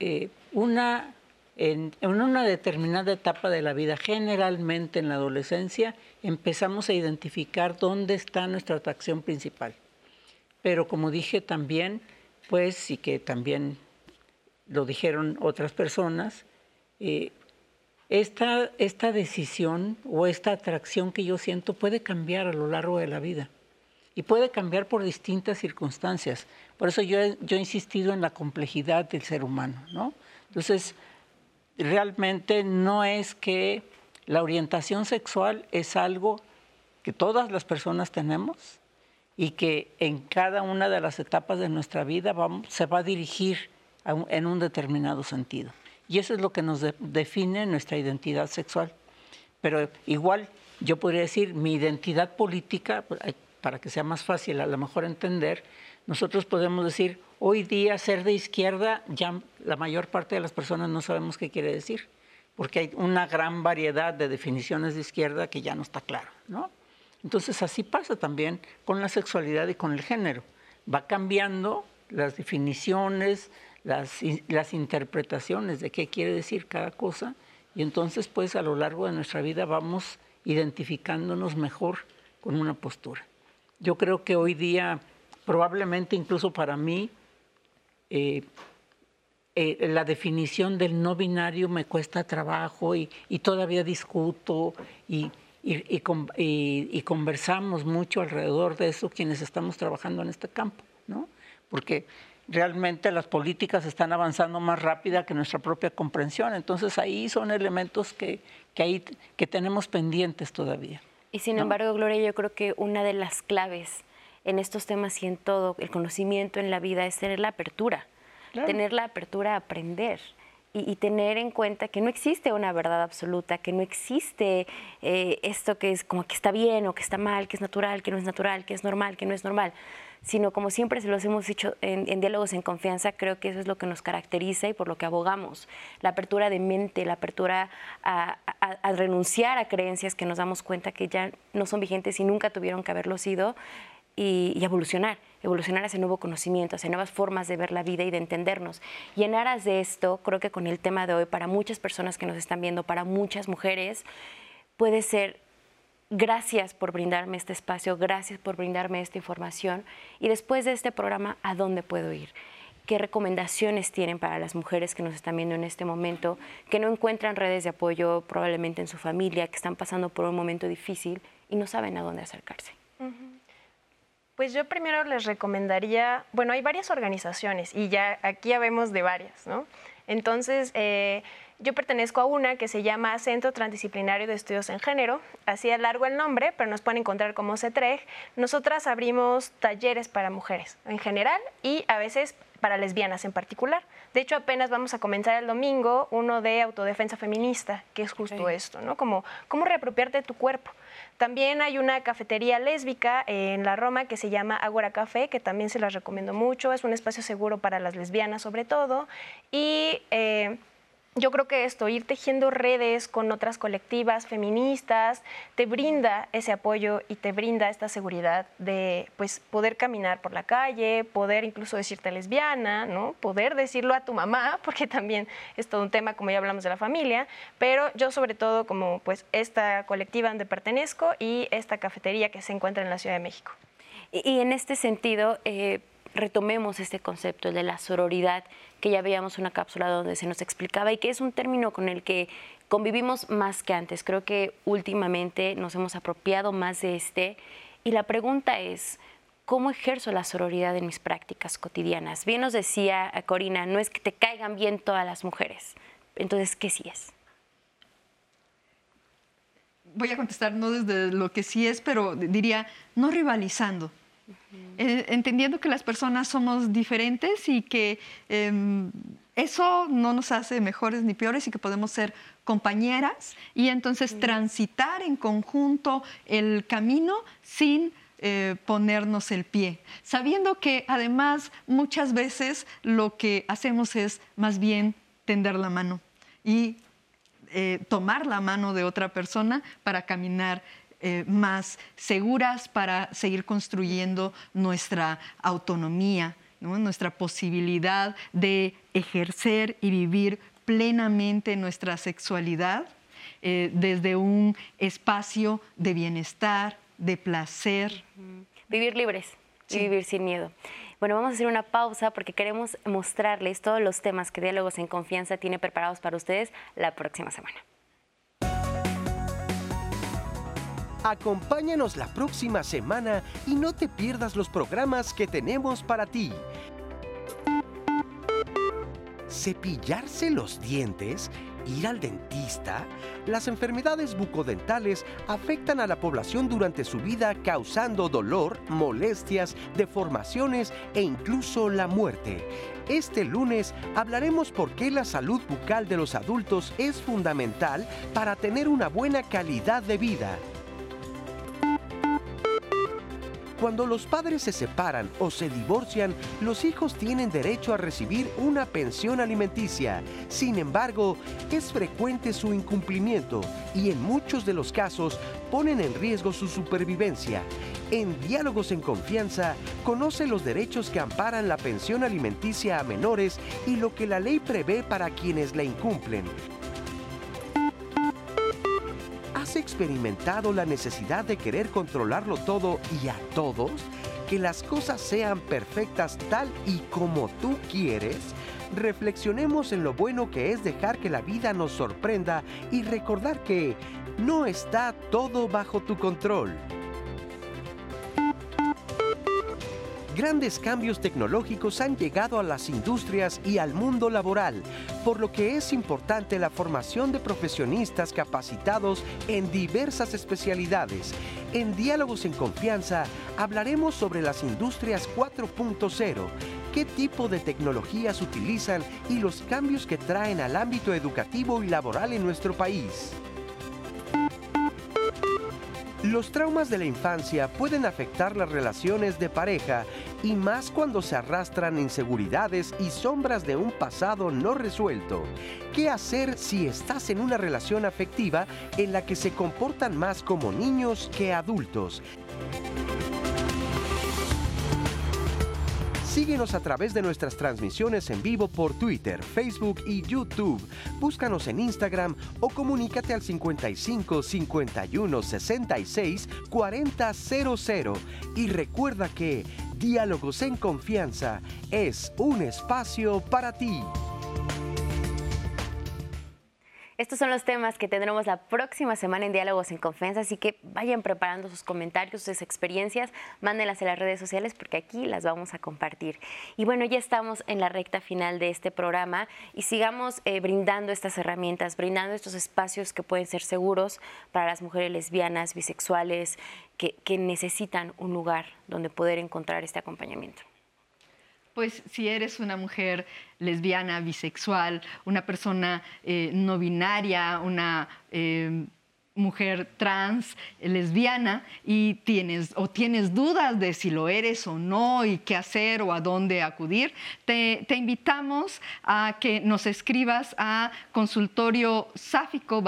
[0.00, 1.14] eh, una
[1.58, 8.14] en, una determinada etapa de la vida, generalmente en la adolescencia, empezamos a identificar dónde
[8.14, 9.74] está nuestra atracción principal.
[10.62, 12.00] Pero como dije también,
[12.48, 13.76] pues, y que también
[14.68, 16.44] lo dijeron otras personas,
[17.00, 17.32] eh,
[18.08, 23.08] esta, esta decisión o esta atracción que yo siento puede cambiar a lo largo de
[23.08, 23.50] la vida
[24.14, 26.46] y puede cambiar por distintas circunstancias.
[26.76, 30.14] Por eso yo, yo he insistido en la complejidad del ser humano, ¿no?
[30.48, 30.94] Entonces,
[31.78, 33.82] realmente no es que
[34.26, 36.40] la orientación sexual es algo
[37.02, 38.80] que todas las personas tenemos
[39.36, 42.34] y que en cada una de las etapas de nuestra vida
[42.68, 43.70] se va a dirigir
[44.04, 45.70] en un determinado sentido.
[46.08, 48.92] Y eso es lo que nos define nuestra identidad sexual.
[49.60, 50.48] Pero igual
[50.80, 53.04] yo podría decir mi identidad política,
[53.60, 55.64] para que sea más fácil a lo mejor entender,
[56.06, 60.88] nosotros podemos decir, hoy día ser de izquierda, ya la mayor parte de las personas
[60.88, 62.08] no sabemos qué quiere decir,
[62.56, 66.70] porque hay una gran variedad de definiciones de izquierda que ya no está claro, ¿no?
[67.22, 70.42] Entonces así pasa también con la sexualidad y con el género.
[70.92, 73.50] Va cambiando las definiciones,
[73.84, 77.34] las, las interpretaciones de qué quiere decir cada cosa,
[77.74, 81.98] y entonces pues a lo largo de nuestra vida vamos identificándonos mejor
[82.40, 83.27] con una postura.
[83.80, 85.00] Yo creo que hoy día
[85.48, 87.08] probablemente incluso para mí,
[88.10, 88.42] eh,
[89.54, 93.08] eh, la definición del no binario me cuesta trabajo y,
[93.42, 94.74] todavía discuto
[95.08, 95.30] y,
[95.62, 101.28] y, conversamos mucho alrededor de eso quienes estamos trabajando en este campo, ¿no?
[101.70, 102.06] Porque
[102.46, 106.54] realmente las políticas están avanzando más rápida que nuestra propia comprensión.
[106.54, 108.40] Entonces ahí son elementos que,
[108.74, 109.02] que,
[109.34, 111.00] que tenemos pendientes todavía.
[111.30, 114.04] Y sin embargo, Gloria, yo creo que una de las claves
[114.44, 118.06] en estos temas y en todo, el conocimiento en la vida es tener la apertura,
[118.52, 120.20] tener la apertura a aprender.
[120.74, 124.66] y, tener en cuenta que no existe una verdad absoluta, que no existe
[125.02, 128.02] eh, esto que es como que está bien o que está mal, que es natural,
[128.02, 129.72] que no es natural, que es normal, que no es normal,
[130.22, 133.66] sino como siempre se los hemos dicho en, diálogos en confianza, creo que eso es
[133.66, 135.68] lo que nos caracteriza y por lo que abogamos,
[136.00, 137.70] la apertura de mente, la apertura
[138.02, 138.38] a,
[138.94, 142.82] renunciar a creencias que nos damos cuenta que ya no son vigentes y nunca tuvieron
[142.82, 143.54] que haberlo sido
[144.16, 148.10] y, y evolucionar evolucionar hacia nuevo conocimiento, hacia nuevas formas de ver la vida y
[148.10, 148.82] de entendernos.
[149.14, 152.18] Y en aras de esto, creo que con el tema de hoy, para muchas personas
[152.18, 154.04] que nos están viendo, para muchas mujeres,
[154.76, 155.38] puede ser
[156.10, 159.84] gracias por brindarme este espacio, gracias por brindarme esta información.
[160.20, 162.30] Y después de este programa, ¿a dónde puedo ir?
[162.86, 166.38] ¿Qué recomendaciones tienen para las mujeres que nos están viendo en este momento,
[166.70, 170.34] que no encuentran redes de apoyo probablemente en su familia, que están pasando por un
[170.34, 171.20] momento difícil
[171.50, 172.72] y no saben a dónde acercarse?
[174.36, 179.02] Pues yo primero les recomendaría, bueno, hay varias organizaciones y ya aquí ya vemos de
[179.02, 179.66] varias, ¿no?
[180.06, 181.22] Entonces, eh,
[181.58, 185.80] yo pertenezco a una que se llama Centro Transdisciplinario de Estudios en Género, así es
[185.80, 188.00] largo el nombre, pero nos pueden encontrar como CETREG.
[188.36, 193.82] Nosotras abrimos talleres para mujeres en general y a veces para lesbianas en particular.
[194.14, 198.48] De hecho, apenas vamos a comenzar el domingo uno de autodefensa feminista, que es justo
[198.48, 198.96] esto, ¿no?
[198.96, 200.70] Como cómo reapropiarte tu cuerpo.
[201.18, 205.70] También hay una cafetería lésbica en la Roma que se llama Agora Café, que también
[205.70, 206.72] se las recomiendo mucho.
[206.72, 209.08] Es un espacio seguro para las lesbianas sobre todo.
[209.52, 210.56] Y eh,
[211.18, 215.22] yo creo que esto, ir tejiendo redes con otras colectivas feministas,
[215.54, 220.42] te brinda ese apoyo y te brinda esta seguridad de pues, poder caminar por la
[220.42, 223.14] calle, poder incluso decirte lesbiana, ¿no?
[223.20, 226.70] poder decirlo a tu mamá, porque también es todo un tema, como ya hablamos de
[226.70, 227.26] la familia,
[227.58, 232.52] pero yo sobre todo como pues, esta colectiva donde pertenezco y esta cafetería que se
[232.52, 233.52] encuentra en la Ciudad de México.
[234.10, 235.80] Y, en este sentido, eh,
[236.14, 238.44] retomemos este concepto, de la sororidad
[238.80, 241.88] que ya veíamos una cápsula donde se nos explicaba y que es un término con
[241.88, 242.28] el que
[242.68, 244.04] convivimos más que antes.
[244.04, 247.36] Creo que últimamente nos hemos apropiado más de este
[247.84, 248.98] y la pregunta es,
[249.44, 252.24] ¿cómo ejerzo la sororidad en mis prácticas cotidianas?
[252.24, 255.74] Bien nos decía Corina, no es que te caigan bien todas las mujeres.
[256.16, 257.12] Entonces, ¿qué sí es?
[259.94, 263.90] Voy a contestar no desde lo que sí es, pero diría, no rivalizando.
[264.76, 267.98] Eh, entendiendo que las personas somos diferentes y que
[268.28, 268.92] em,
[269.34, 272.12] eso no nos hace mejores ni peores y que podemos ser
[272.44, 280.84] compañeras y entonces transitar en conjunto el camino sin eh, ponernos el pie, sabiendo que
[280.88, 284.94] además muchas veces lo que hacemos es más bien
[285.24, 286.00] tender la mano
[286.42, 286.78] y
[287.50, 290.62] eh, tomar la mano de otra persona para caminar
[291.00, 301.56] eh, más seguras para seguir construyendo nuestra autonomía, nuestra posibilidad de ejercer y vivir plenamente
[301.56, 302.86] nuestra sexualidad
[303.42, 308.04] eh, desde un espacio de bienestar, de placer.
[308.68, 309.36] Vivir libres
[309.70, 310.50] y vivir sin miedo.
[310.98, 314.88] Bueno, vamos a hacer una pausa porque queremos mostrarles todos los temas que Diálogos en
[314.88, 317.56] Confianza tiene preparados para ustedes la próxima semana.
[321.04, 326.32] Acompáñanos la próxima semana y no te pierdas los programas que tenemos para ti.
[329.30, 331.30] Cepillarse los dientes,
[331.66, 332.84] ir al dentista,
[333.26, 341.02] las enfermedades bucodentales afectan a la población durante su vida causando dolor, molestias, deformaciones e
[341.02, 342.44] incluso la muerte.
[342.88, 348.66] Este lunes hablaremos por qué la salud bucal de los adultos es fundamental para tener
[348.66, 350.38] una buena calidad de vida.
[353.60, 358.66] Cuando los padres se separan o se divorcian, los hijos tienen derecho a recibir una
[358.66, 360.00] pensión alimenticia.
[360.28, 361.16] Sin embargo,
[361.50, 363.40] es frecuente su incumplimiento
[363.74, 365.18] y en muchos de los casos
[365.50, 367.42] ponen en riesgo su supervivencia.
[367.90, 373.74] En Diálogos en Confianza, conoce los derechos que amparan la pensión alimenticia a menores y
[373.74, 376.24] lo que la ley prevé para quienes la incumplen.
[379.48, 383.70] ¿Has experimentado la necesidad de querer controlarlo todo y a todos?
[384.28, 388.18] ¿Que las cosas sean perfectas tal y como tú quieres?
[388.76, 393.74] Reflexionemos en lo bueno que es dejar que la vida nos sorprenda y recordar que
[394.18, 396.54] no está todo bajo tu control.
[400.18, 404.64] Grandes cambios tecnológicos han llegado a las industrias y al mundo laboral,
[405.04, 411.14] por lo que es importante la formación de profesionistas capacitados en diversas especialidades.
[411.52, 413.04] En Diálogos en Confianza
[413.36, 416.26] hablaremos sobre las industrias 4.0,
[416.74, 422.12] qué tipo de tecnologías utilizan y los cambios que traen al ámbito educativo y laboral
[422.12, 423.12] en nuestro país.
[426.04, 429.84] Los traumas de la infancia pueden afectar las relaciones de pareja
[430.22, 435.24] y más cuando se arrastran inseguridades y sombras de un pasado no resuelto.
[435.74, 438.46] ¿Qué hacer si estás en una relación afectiva
[438.76, 442.00] en la que se comportan más como niños que adultos?
[446.18, 450.60] Síguenos a través de nuestras transmisiones en vivo por Twitter, Facebook y YouTube.
[450.98, 457.92] Búscanos en Instagram o comunícate al 55 51 66 4000.
[458.34, 459.46] Y recuerda que
[459.76, 461.40] Diálogos en Confianza
[461.70, 463.80] es un espacio para ti.
[466.98, 470.58] Estos son los temas que tendremos la próxima semana en Diálogos en Confianza, así que
[470.64, 475.54] vayan preparando sus comentarios, sus experiencias, mándenlas en las redes sociales porque aquí las vamos
[475.54, 476.18] a compartir.
[476.56, 480.90] Y bueno, ya estamos en la recta final de este programa y sigamos eh, brindando
[480.90, 484.00] estas herramientas, brindando estos espacios que pueden ser seguros
[484.32, 486.36] para las mujeres lesbianas, bisexuales,
[486.78, 490.47] que, que necesitan un lugar donde poder encontrar este acompañamiento
[491.58, 493.04] pues si eres una mujer
[493.40, 498.64] lesbiana, bisexual, una persona eh, no binaria, una eh,
[499.16, 505.18] mujer trans, lesbiana, y tienes o tienes dudas de si lo eres o no y
[505.18, 506.94] qué hacer o a dónde acudir,
[507.24, 512.62] te, invitamos a que nos escribas a consultorio sáfico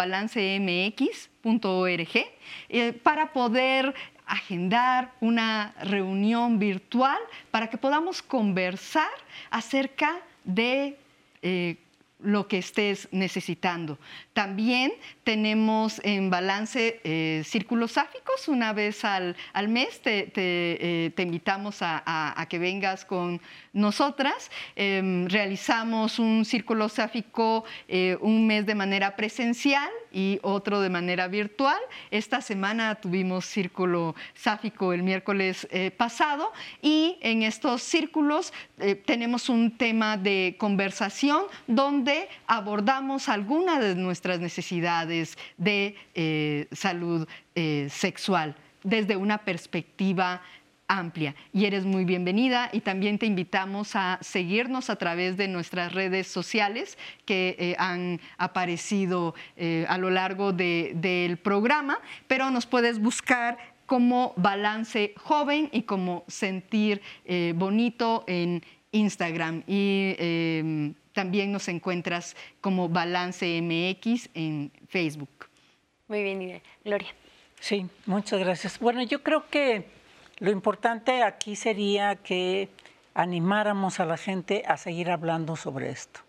[2.69, 3.95] eh, para poder
[4.31, 7.19] agendar una reunión virtual
[7.51, 9.11] para que podamos conversar
[9.51, 10.97] acerca de
[11.43, 11.77] eh,
[12.21, 13.99] lo que estés necesitando.
[14.41, 19.37] También tenemos en balance eh, círculos sáficos una vez al,
[19.69, 20.01] mes.
[20.01, 23.39] Te, eh, invitamos a, que vengas con
[23.75, 24.51] nosotras.
[24.75, 31.29] Em, realizamos un círculo sáfico eh, un mes de manera presencial y otro de manera
[31.29, 31.79] virtual.
[32.11, 36.51] Esta semana tuvimos círculo sáfico el miércoles pasado
[36.83, 38.53] y en estos círculos
[39.05, 47.89] tenemos un tema de conversación donde abordamos algunas de nuestras necesidades de eh, salud eh,
[47.91, 48.55] sexual
[48.85, 50.43] desde una perspectiva
[50.87, 51.35] amplia.
[51.53, 56.27] Y eres muy bienvenida y también te invitamos a seguirnos a través de nuestras redes
[56.27, 59.35] sociales que eh, han aparecido
[59.89, 67.03] a lo largo del programa, pero nos puedes buscar como balance joven y como sentir
[67.55, 68.63] bonito en
[68.93, 69.63] Instagram.
[69.67, 75.51] Y em, también nos encuentras como Balance MX en Facebook.
[76.09, 77.09] Muy bien, Gloria.
[77.61, 78.79] Sí, muchas gracias.
[78.79, 79.85] Bueno, yo creo que
[80.39, 82.71] lo importante aquí sería que
[83.13, 86.21] animáramos a la gente a seguir hablando sobre esto.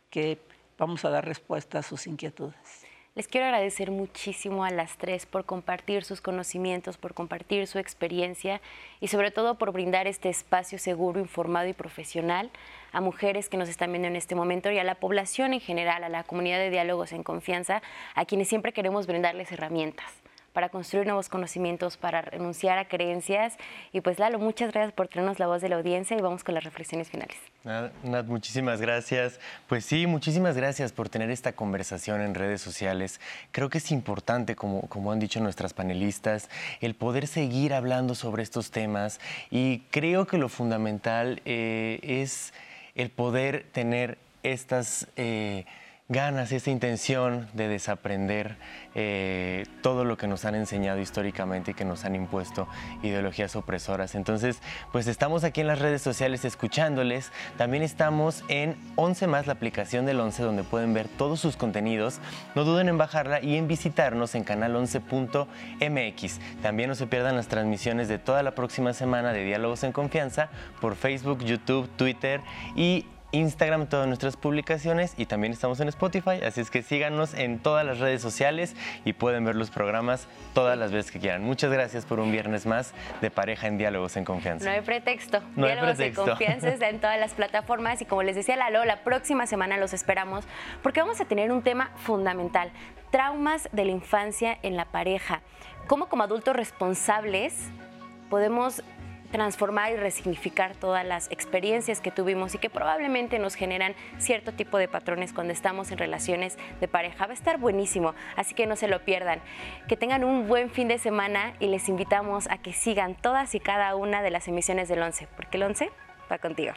[0.10, 0.38] que
[0.78, 2.86] vamos a dar respuesta a sus inquietudes.
[3.16, 8.62] Les quiero agradecer muchísimo a las tres por compartir sus conocimientos, por compartir su experiencia
[9.02, 12.50] y sobre todo por brindar este espacio seguro, informado y profesional
[12.92, 16.04] a mujeres que nos están viendo en este momento y a la población en general,
[16.04, 17.82] a la comunidad de diálogos en confianza,
[18.16, 20.14] a quienes siempre queremos brindarles herramientas
[20.54, 23.58] para construir nuevos conocimientos, para renunciar a creencias.
[23.92, 26.56] Y pues Lalo, muchas gracias por traernos la voz de la audiencia y vamos con
[26.56, 27.38] las reflexiones finales.
[27.64, 29.40] Nat, muchísimas gracias.
[29.68, 33.20] Pues sí, muchísimas gracias por tener esta conversación en redes sociales.
[33.52, 36.50] Creo que es importante, como, como han dicho nuestras panelistas,
[36.82, 39.20] el poder seguir hablando sobre estos temas
[39.50, 42.54] y creo que lo fundamental eh, es
[42.96, 45.08] el poder tener estas...
[45.16, 45.66] Eh,
[46.10, 48.58] ganas, esa intención de desaprender
[48.96, 52.68] eh, todo lo que nos han enseñado históricamente y que nos han impuesto
[53.04, 54.16] ideologías opresoras.
[54.16, 54.60] Entonces,
[54.92, 57.32] pues estamos aquí en las redes sociales escuchándoles.
[57.58, 62.20] También estamos en 11 más, la aplicación del 11, donde pueden ver todos sus contenidos.
[62.56, 66.40] No duden en bajarla y en visitarnos en canal11.mx.
[66.64, 70.50] También no se pierdan las transmisiones de toda la próxima semana de Diálogos en Confianza
[70.82, 72.42] por Facebook, YouTube, Twitter
[72.76, 77.60] y Instagram todas nuestras publicaciones y también estamos en Spotify, así es que síganos en
[77.60, 78.76] todas las redes sociales
[79.06, 81.44] y pueden ver los programas todas las veces que quieran.
[81.44, 84.66] Muchas gracias por un viernes más de pareja en Diálogos en Confianza.
[84.66, 85.42] No hay pretexto.
[85.56, 89.46] Diálogos en Confianza está en todas las plataformas y como les decía Lalo, la próxima
[89.46, 90.46] semana los esperamos
[90.82, 92.72] porque vamos a tener un tema fundamental,
[93.12, 95.42] traumas de la infancia en la pareja.
[95.88, 97.56] Cómo como adultos responsables
[98.30, 98.84] podemos
[99.32, 104.78] transformar y resignificar todas las experiencias que tuvimos y que probablemente nos generan cierto tipo
[104.78, 107.26] de patrones cuando estamos en relaciones de pareja.
[107.26, 109.42] Va a estar buenísimo, así que no se lo pierdan.
[109.88, 113.60] Que tengan un buen fin de semana y les invitamos a que sigan todas y
[113.60, 115.90] cada una de las emisiones del 11, porque el 11
[116.32, 116.74] va contigo.